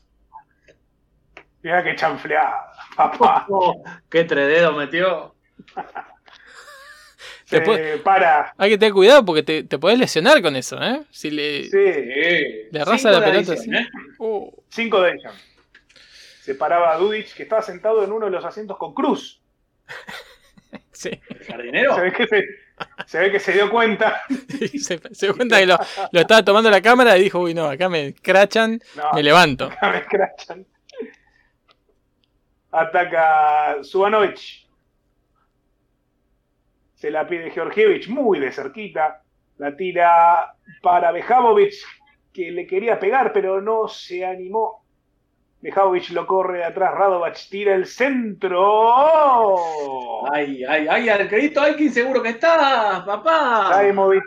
Mira 1.63 1.81
qué 1.81 1.95
chanfleada, 1.95 2.73
papá. 2.97 3.45
Oh, 3.47 3.81
qué 4.09 4.25
trededo 4.25 4.73
metió. 4.73 5.33
Para. 8.03 8.53
Hay 8.57 8.69
que 8.71 8.77
tener 8.77 8.93
cuidado 8.93 9.23
porque 9.25 9.43
te, 9.43 9.63
te 9.63 9.77
podés 9.77 9.97
lesionar 9.99 10.41
con 10.41 10.55
eso, 10.55 10.81
¿eh? 10.81 11.01
Si 11.11 11.29
le, 11.31 11.65
Sí, 11.65 12.69
le 12.71 12.79
arrasa 12.79 13.11
la 13.11 13.23
pelota 13.23 13.53
así. 13.53 13.69
¿eh? 13.73 13.87
Uh, 14.19 14.49
cinco 14.69 15.01
de 15.01 15.11
ellos. 15.13 15.33
Se 16.41 16.55
paraba 16.55 16.93
a 16.93 16.97
Dudic, 16.97 17.33
que 17.33 17.43
estaba 17.43 17.61
sentado 17.61 18.03
en 18.03 18.11
uno 18.11 18.25
de 18.27 18.31
los 18.31 18.45
asientos 18.45 18.77
con 18.77 18.93
Cruz. 18.93 19.41
sí. 20.91 21.09
¿El 21.29 21.45
jardinero? 21.45 21.95
Se 21.95 22.01
ve 22.01 22.11
que 22.13 22.27
se, 22.27 22.43
se 23.07 23.19
ve 23.19 23.31
que 23.31 23.39
se 23.39 23.51
dio 23.53 23.69
cuenta. 23.69 24.21
Se, 24.79 24.99
se 25.11 25.25
dio 25.27 25.35
cuenta 25.35 25.59
que 25.59 25.65
lo, 25.65 25.77
lo 26.11 26.19
estaba 26.21 26.43
tomando 26.43 26.69
la 26.69 26.81
cámara 26.81 27.17
y 27.17 27.23
dijo, 27.23 27.39
uy, 27.39 27.53
no, 27.53 27.65
acá 27.69 27.89
me 27.89 28.13
crachan, 28.13 28.79
No, 28.95 29.11
me 29.13 29.23
levanto. 29.23 29.65
acá 29.65 29.91
me 29.91 29.97
escrachan. 29.99 30.65
Ataca 32.71 33.77
Subanovic. 33.83 34.64
Se 37.05 37.11
la 37.11 37.27
pide 37.27 37.51
Georgievich 37.51 38.09
muy 38.09 38.39
de 38.39 38.51
cerquita. 38.51 39.21
La 39.59 39.77
tira 39.77 40.55
para 40.81 41.11
Bejabovic, 41.11 41.75
que 42.33 42.49
le 42.49 42.65
quería 42.65 42.99
pegar, 42.99 43.31
pero 43.31 43.61
no 43.61 43.87
se 43.87 44.25
animó. 44.25 44.83
Bejabovic 45.61 46.09
lo 46.09 46.25
corre 46.25 46.57
de 46.57 46.63
atrás. 46.63 46.95
Radovac 46.95 47.37
tira 47.47 47.75
el 47.75 47.85
centro. 47.85 48.57
Ay, 50.33 50.63
ay, 50.67 50.87
ay, 50.89 51.07
al 51.07 51.29
crédito, 51.29 51.61
ay, 51.61 51.75
qué 51.75 51.83
inseguro 51.83 52.23
que 52.23 52.29
estás, 52.29 53.03
papá. 53.03 53.69
Saimovic. 53.69 54.23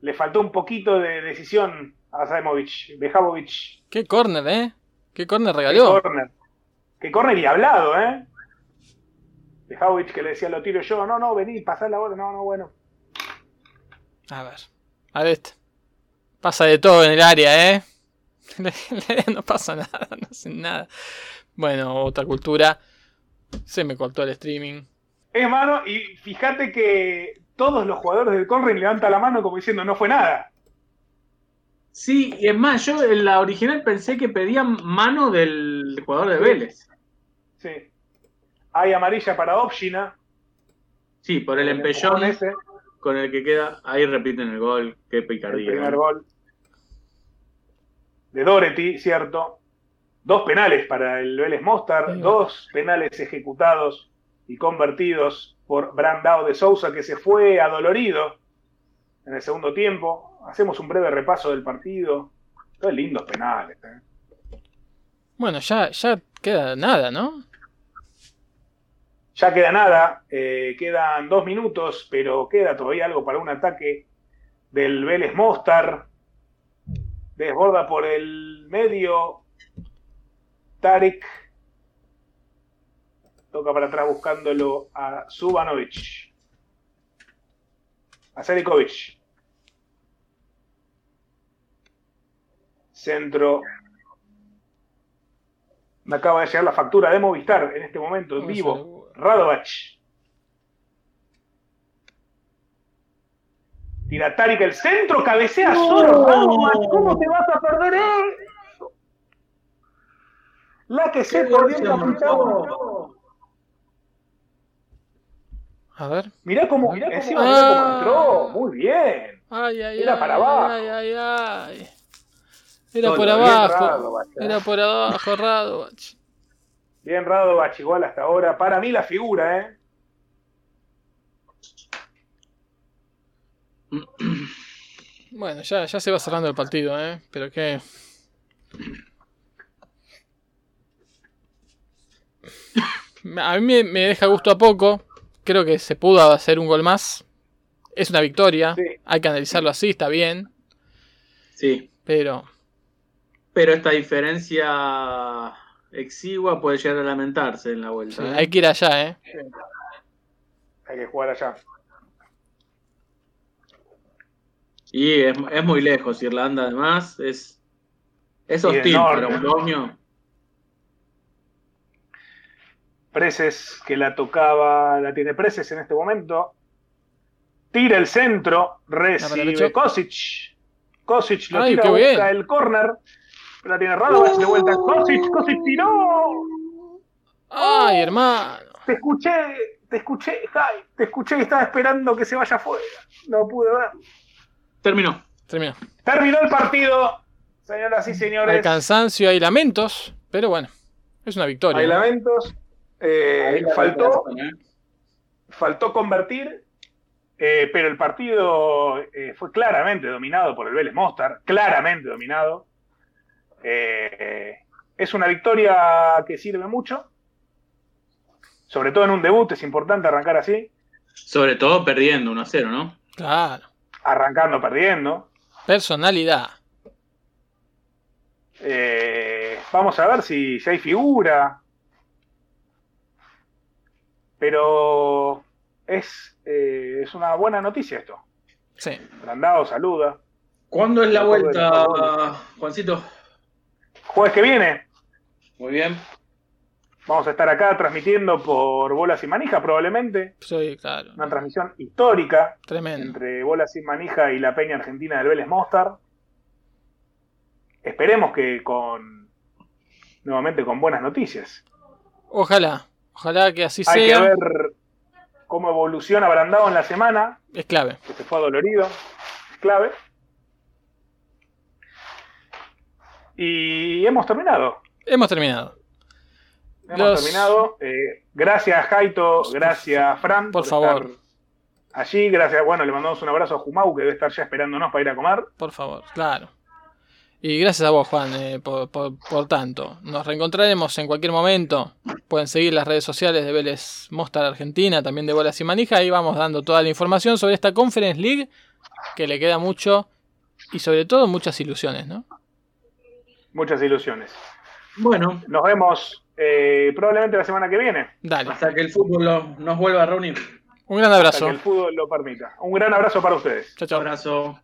Le 0.00 0.12
faltó 0.12 0.40
un 0.40 0.50
poquito 0.50 0.98
de 0.98 1.22
decisión 1.22 1.94
a 2.10 2.26
Saimovic. 2.26 2.98
Bejabovic. 2.98 3.84
Qué 3.88 4.04
córner, 4.06 4.48
¿eh? 4.48 4.72
Qué 5.14 5.24
córner 5.24 5.54
Qué 5.54 5.58
regaló. 5.58 6.02
Qué 7.00 7.12
corner 7.12 7.38
y 7.38 7.46
hablado, 7.46 7.96
¿eh? 7.96 8.26
Bejabovic 9.68 10.12
que 10.12 10.22
le 10.22 10.30
decía, 10.30 10.48
lo 10.48 10.62
tiro 10.62 10.80
yo. 10.80 11.06
No, 11.06 11.18
no, 11.18 11.34
vení, 11.34 11.60
pasá 11.60 11.88
la 11.88 11.98
bola. 11.98 12.16
No, 12.16 12.32
no, 12.32 12.44
bueno. 12.44 12.72
A 14.30 14.42
ver. 14.42 14.60
A 15.12 15.22
ver 15.22 15.32
este. 15.32 15.50
Pasa 16.40 16.64
de 16.64 16.78
todo 16.78 17.04
en 17.04 17.12
el 17.12 17.22
área, 17.22 17.74
¿eh? 17.74 17.82
no 19.34 19.42
pasa 19.42 19.74
nada, 19.74 20.08
no 20.10 20.28
hacen 20.30 20.60
nada. 20.60 20.88
Bueno, 21.54 22.04
otra 22.04 22.24
cultura. 22.24 22.78
Se 23.64 23.84
me 23.84 23.96
cortó 23.96 24.22
el 24.22 24.30
streaming. 24.30 24.82
Es 25.32 25.48
mano, 25.48 25.86
y 25.86 26.16
fíjate 26.16 26.72
que 26.72 27.42
todos 27.56 27.86
los 27.86 27.98
jugadores 27.98 28.34
del 28.34 28.46
Conring 28.46 28.78
levantan 28.78 29.10
la 29.10 29.18
mano 29.18 29.42
como 29.42 29.56
diciendo, 29.56 29.84
no 29.84 29.94
fue 29.94 30.08
nada. 30.08 30.50
Sí, 31.92 32.34
y 32.38 32.48
es 32.48 32.56
más, 32.56 32.84
yo 32.84 33.02
en 33.02 33.24
la 33.24 33.40
original 33.40 33.82
pensé 33.82 34.18
que 34.18 34.28
pedían 34.28 34.76
mano 34.84 35.30
del 35.30 36.02
jugador 36.04 36.28
de 36.28 36.38
Vélez. 36.38 36.88
Sí. 37.56 37.70
Hay 38.78 38.92
amarilla 38.92 39.36
para 39.36 39.58
Opshina. 39.58 40.16
Sí, 41.22 41.40
por 41.40 41.58
el 41.58 41.68
empujón 41.68 42.22
empellón 42.22 42.24
ese, 42.24 42.52
con 43.00 43.16
el 43.16 43.30
que 43.30 43.42
queda, 43.42 43.80
ahí 43.84 44.04
repiten 44.06 44.48
el 44.50 44.58
gol. 44.58 44.96
Qué 45.10 45.18
el 45.18 45.26
picardía. 45.26 45.70
primer 45.70 45.96
gol. 45.96 46.24
De 48.32 48.44
Doherty, 48.44 48.98
¿cierto? 48.98 49.58
Dos 50.22 50.42
penales 50.42 50.86
para 50.86 51.20
el 51.20 51.38
Vélez 51.38 51.62
Mostar, 51.62 52.12
Sí. 52.14 52.20
dos 52.20 52.68
penales 52.72 53.18
ejecutados 53.18 54.10
y 54.46 54.56
convertidos 54.56 55.56
por 55.66 55.94
Brandao 55.94 56.44
de 56.46 56.54
Sousa, 56.54 56.92
que 56.92 57.02
se 57.02 57.16
fue 57.16 57.60
adolorido 57.60 58.36
en 59.24 59.34
el 59.34 59.42
segundo 59.42 59.72
tiempo. 59.72 60.38
Hacemos 60.48 60.78
un 60.80 60.88
breve 60.88 61.10
repaso 61.10 61.50
del 61.50 61.62
partido. 61.62 62.30
Qué 62.80 62.92
lindos 62.92 63.22
penales. 63.24 63.78
¿eh? 63.82 64.58
Bueno, 65.38 65.58
ya, 65.60 65.90
ya 65.90 66.20
queda 66.42 66.76
nada, 66.76 67.10
¿no? 67.10 67.42
Ya 69.36 69.52
queda 69.52 69.70
nada, 69.70 70.24
eh, 70.30 70.74
quedan 70.78 71.28
dos 71.28 71.44
minutos, 71.44 72.08
pero 72.10 72.48
queda 72.48 72.74
todavía 72.74 73.04
algo 73.04 73.22
para 73.22 73.36
un 73.36 73.50
ataque 73.50 74.06
del 74.70 75.04
Vélez 75.04 75.34
Mostar. 75.34 76.06
Desborda 77.36 77.86
por 77.86 78.06
el 78.06 78.66
medio 78.70 79.42
Tarek. 80.80 81.22
Toca 83.52 83.74
para 83.74 83.88
atrás 83.88 84.08
buscándolo 84.08 84.88
a 84.94 85.26
Subanovic. 85.28 86.32
A 88.36 88.42
Selikovic. 88.42 89.18
Centro. 92.90 93.60
Me 96.04 96.16
acaba 96.16 96.40
de 96.40 96.46
llegar 96.46 96.64
la 96.64 96.72
factura 96.72 97.10
de 97.10 97.18
Movistar 97.18 97.76
en 97.76 97.82
este 97.82 97.98
momento, 97.98 98.38
en 98.38 98.46
vivo. 98.46 98.95
Radovac. 99.16 99.66
Tira 104.08 104.36
Tarik 104.36 104.60
el 104.60 104.74
centro, 104.74 105.24
cabecea 105.24 105.74
solo. 105.74 106.26
Radovac, 106.26 106.88
¿Cómo 106.90 107.18
te 107.18 107.28
vas 107.28 107.48
a 107.52 107.60
perder 107.60 107.94
eso? 107.94 108.92
La 110.88 111.10
que 111.10 111.24
se 111.24 111.42
perdió 111.44 111.66
el 111.66 111.82
capitán. 111.82 112.38
A 115.98 116.08
ver. 116.08 116.30
Mirá 116.44 116.68
cómo, 116.68 116.94
encima 116.94 117.40
cómo- 117.40 117.50
mirá 117.50 117.68
cómo 117.68 117.80
Ah. 117.82 117.96
entró. 117.98 118.48
Muy 118.50 118.76
bien. 118.76 119.42
Ay, 119.48 119.80
ay, 119.82 120.02
Era 120.02 120.12
ay, 120.14 120.20
para 120.20 120.34
abajo. 120.34 120.66
Ay, 120.72 120.88
ay, 120.88 121.12
ay. 121.16 121.88
Era 122.92 123.08
Todo 123.08 123.16
por 123.16 123.28
abajo. 123.28 124.20
Eh. 124.20 124.44
Era 124.44 124.60
por 124.60 124.80
abajo, 124.80 125.36
Radovach. 125.36 126.14
Bien 127.06 127.24
Radovac 127.24 127.78
igual 127.78 128.02
hasta 128.02 128.22
ahora. 128.22 128.58
Para 128.58 128.80
mí 128.80 128.90
la 128.90 129.04
figura, 129.04 129.60
¿eh? 129.60 129.76
Bueno, 135.30 135.62
ya, 135.62 135.84
ya 135.84 136.00
se 136.00 136.10
va 136.10 136.18
cerrando 136.18 136.48
el 136.48 136.54
partido, 136.54 136.98
¿eh? 136.98 137.20
Pero 137.30 137.50
que. 137.50 137.78
A 143.38 143.58
mí 143.58 143.60
me, 143.60 143.84
me 143.84 144.00
deja 144.00 144.26
gusto 144.26 144.50
a 144.50 144.58
poco. 144.58 145.04
Creo 145.44 145.64
que 145.64 145.78
se 145.78 145.94
pudo 145.94 146.32
hacer 146.32 146.58
un 146.58 146.66
gol 146.66 146.82
más. 146.82 147.24
Es 147.94 148.10
una 148.10 148.20
victoria. 148.20 148.74
Sí. 148.74 148.82
Hay 149.04 149.20
que 149.20 149.28
analizarlo 149.28 149.68
así, 149.70 149.90
está 149.90 150.08
bien. 150.08 150.48
Sí, 151.54 151.90
Pero. 152.04 152.44
pero 153.52 153.72
esta 153.74 153.90
diferencia 153.90 155.54
exigua 155.92 156.60
puede 156.60 156.78
llegar 156.78 156.98
a 156.98 157.02
lamentarse 157.02 157.72
en 157.72 157.80
la 157.80 157.90
vuelta. 157.90 158.22
sí, 158.22 158.28
¿eh? 158.28 158.34
hay 158.36 158.48
que 158.48 158.58
ir 158.58 158.66
allá, 158.66 159.08
¿eh? 159.08 159.16
Hay 160.86 160.98
que 160.98 161.06
jugar 161.06 161.30
allá. 161.30 161.56
Y 164.92 165.20
es, 165.22 165.36
es 165.50 165.64
muy 165.64 165.80
lejos, 165.80 166.22
Irlanda 166.22 166.64
además 166.64 167.18
es, 167.20 167.60
es 168.46 168.64
hostil 168.64 168.94
para 168.94 169.26
Boloño. 169.26 169.98
Preces 173.12 173.80
que 173.86 173.96
la 173.96 174.14
tocaba, 174.14 175.00
la 175.00 175.12
tiene 175.12 175.34
Preces 175.34 175.70
en 175.72 175.80
este 175.80 175.94
momento. 175.94 176.52
Tira 177.72 177.98
el 177.98 178.06
centro, 178.06 178.80
para 178.88 179.08
recibe. 179.08 179.72
Kosic. 179.72 180.54
Kosic 181.04 181.50
lo 181.50 181.62
Ay, 181.62 181.76
tira, 181.76 181.90
busca 181.90 182.30
el 182.30 182.46
córner. 182.46 182.92
La 183.66 183.78
tiene 183.78 183.96
Radovac 183.96 184.36
de 184.36 184.44
vuelta. 184.44 184.72
Kosic, 184.74 185.30
Kosic 185.30 185.62
tiró. 185.64 185.88
¡Ay, 187.50 188.00
hermano! 188.00 188.58
Te 188.84 188.92
escuché, 188.94 189.30
te 189.88 189.96
escuché, 189.98 190.42
Jai, 190.52 190.84
te 190.96 191.04
escuché 191.04 191.38
y 191.38 191.42
estaba 191.42 191.62
esperando 191.62 192.14
que 192.16 192.24
se 192.24 192.36
vaya 192.36 192.56
afuera. 192.56 192.84
No 193.28 193.46
pude 193.48 193.70
ver. 193.72 193.90
Terminó. 194.82 195.22
Terminó. 195.46 195.74
Terminó 196.04 196.38
el 196.40 196.48
partido, 196.48 197.18
señoras 197.62 198.06
y 198.06 198.10
Hay 198.10 198.16
señores. 198.16 198.62
cansancio, 198.62 199.28
hay 199.30 199.40
lamentos. 199.40 200.14
Pero 200.30 200.48
bueno, 200.48 200.68
es 201.24 201.36
una 201.36 201.46
victoria. 201.46 201.80
Hay 201.80 201.86
lamentos. 201.86 202.54
Eh, 203.00 203.64
faltó, 203.74 204.24
faltó 205.50 205.92
convertir, 205.92 206.64
eh, 207.38 207.68
pero 207.72 207.88
el 207.88 207.96
partido 207.96 208.98
eh, 209.12 209.34
fue 209.36 209.50
claramente 209.52 210.06
dominado 210.06 210.54
por 210.54 210.68
el 210.68 210.74
Vélez 210.74 210.94
Mostar, 210.94 211.40
claramente 211.44 212.08
dominado. 212.08 212.66
Eh, 213.68 214.60
es 214.96 215.12
una 215.12 215.26
victoria 215.26 216.24
que 216.24 216.38
sirve 216.38 216.68
mucho, 216.68 217.10
sobre 218.68 218.92
todo 218.92 219.04
en 219.04 219.10
un 219.10 219.22
debut, 219.22 219.50
es 219.50 219.62
importante 219.64 220.06
arrancar 220.06 220.36
así, 220.36 220.70
Sobre 221.14 221.56
todo 221.56 221.84
perdiendo 221.84 222.30
1 222.30 222.40
a 222.42 222.44
0, 222.44 222.68
¿no? 222.70 222.96
Claro. 223.16 223.64
arrancando 224.04 224.60
perdiendo. 224.60 225.30
Personalidad. 225.66 226.50
Eh, 228.60 229.58
vamos 229.72 229.98
a 229.98 230.06
ver 230.06 230.22
si, 230.22 230.60
si 230.60 230.70
hay 230.70 230.78
figura. 230.78 231.60
Pero 234.38 235.42
es, 235.88 236.36
eh, 236.44 237.00
es 237.02 237.14
una 237.14 237.34
buena 237.34 237.60
noticia 237.60 237.98
esto. 237.98 238.20
Sí. 238.76 238.92
Brandao 239.22 239.66
saluda. 239.66 240.18
¿Cuándo 240.68 241.02
es 241.02 241.10
la 241.10 241.24
vuelta. 241.24 241.86
Juancito? 242.58 243.02
Jueves 244.16 244.32
que 244.32 244.40
viene 244.40 244.86
Muy 245.58 245.72
bien. 245.72 245.94
vamos 247.06 247.26
a 247.26 247.32
estar 247.32 247.46
acá 247.50 247.76
transmitiendo 247.76 248.42
por 248.42 248.94
Bolas 248.94 249.22
y 249.22 249.26
Manija 249.26 249.60
probablemente. 249.62 250.36
Sí, 250.40 250.74
claro. 250.80 251.12
Una 251.14 251.28
transmisión 251.28 251.74
histórica 251.76 252.56
Tremendo. 252.66 253.04
entre 253.08 253.44
Bolas 253.44 253.76
y 253.76 253.82
Manija 253.82 254.32
y 254.32 254.38
la 254.38 254.54
Peña 254.54 254.76
Argentina 254.76 255.18
del 255.18 255.28
Vélez 255.28 255.46
Mostar. 255.46 255.96
Esperemos 257.82 258.32
que 258.32 258.62
con 258.64 259.28
nuevamente 260.24 260.64
con 260.64 260.80
buenas 260.80 261.02
noticias. 261.02 261.62
Ojalá. 262.30 262.86
Ojalá 263.12 263.52
que 263.52 263.64
así 263.64 263.82
Hay 263.86 264.06
que 264.06 264.08
sea. 264.14 264.20
ver 264.22 264.36
cómo 265.46 265.68
evoluciona 265.68 266.26
Brandao 266.28 266.68
en 266.68 266.74
la 266.74 266.82
semana, 266.84 267.38
Es 267.52 267.66
clave. 267.66 267.98
que 268.06 268.14
se 268.14 268.24
fue 268.24 268.38
adolorido, 268.38 268.86
es 269.52 269.58
clave. 269.60 269.90
Y 273.36 274.06
hemos 274.06 274.26
terminado. 274.26 274.78
Hemos 275.04 275.28
terminado. 275.28 275.74
Hemos 276.88 276.98
Los- 276.98 277.22
terminado. 277.24 277.76
Eh, 277.80 278.24
gracias, 278.34 278.86
Jaito. 278.86 279.42
Gracias, 279.52 280.20
Fran. 280.20 280.50
Por 280.52 280.64
favor. 280.64 281.02
estar 281.06 281.16
Allí, 281.92 282.28
gracias. 282.28 282.64
Bueno, 282.64 282.84
le 282.84 282.92
mandamos 282.92 283.20
un 283.22 283.28
abrazo 283.30 283.54
a 283.56 283.58
Jumau, 283.58 283.94
que 283.94 284.02
debe 284.02 284.12
estar 284.14 284.30
ya 284.30 284.42
esperándonos 284.42 284.92
para 284.92 285.02
ir 285.02 285.08
a 285.08 285.16
comer. 285.16 285.44
Por 285.56 285.72
favor, 285.72 286.04
claro. 286.12 286.50
Y 287.40 287.58
gracias 287.58 287.86
a 287.86 287.90
vos, 287.90 288.06
Juan, 288.08 288.34
eh, 288.34 288.60
por, 288.60 288.90
por- 288.90 289.18
por 289.18 289.46
tanto. 289.48 289.98
Nos 290.02 290.26
reencontraremos 290.26 290.96
en 290.98 291.06
cualquier 291.06 291.32
momento. 291.32 291.92
Pueden 292.28 292.48
seguir 292.48 292.74
las 292.74 292.86
redes 292.86 293.04
sociales 293.04 293.44
de 293.44 293.52
Vélez 293.52 294.08
Mostar 294.10 294.44
Argentina, 294.44 295.02
también 295.02 295.26
de 295.26 295.32
Bolas 295.32 295.60
y 295.60 295.64
Manija. 295.64 295.96
Ahí 295.96 296.10
vamos 296.10 296.36
dando 296.36 296.62
toda 296.62 296.82
la 296.82 296.88
información 296.88 297.38
sobre 297.38 297.54
esta 297.54 297.72
Conference 297.72 298.20
League, 298.20 298.48
que 299.14 299.26
le 299.26 299.38
queda 299.38 299.58
mucho 299.58 300.08
y 300.72 300.78
sobre 300.80 301.04
todo 301.04 301.26
muchas 301.26 301.58
ilusiones, 301.60 302.06
¿no? 302.06 302.24
Muchas 303.56 303.82
ilusiones. 303.82 304.32
Bueno, 304.98 305.42
Nos 305.48 305.62
vemos 305.62 306.24
eh, 306.36 306.92
probablemente 306.94 307.36
la 307.38 307.44
semana 307.44 307.68
que 307.68 307.78
viene, 307.78 308.10
Dale. 308.22 308.50
hasta 308.50 308.72
que 308.74 308.82
el 308.82 308.90
fútbol 308.90 309.24
lo- 309.24 309.42
nos 309.58 309.78
vuelva 309.78 310.02
a 310.02 310.06
reunir. 310.06 310.34
Un 310.86 310.98
gran 310.98 311.10
hasta 311.10 311.16
abrazo. 311.16 311.44
que 311.46 311.50
el 311.52 311.58
fútbol 311.58 311.94
lo 311.94 312.08
permita. 312.08 312.54
Un 312.60 312.72
gran 312.74 312.92
abrazo 312.94 313.20
para 313.20 313.34
ustedes. 313.34 313.74
Chao, 313.76 313.88
chao. 313.88 313.98
Abrazo. 314.00 314.60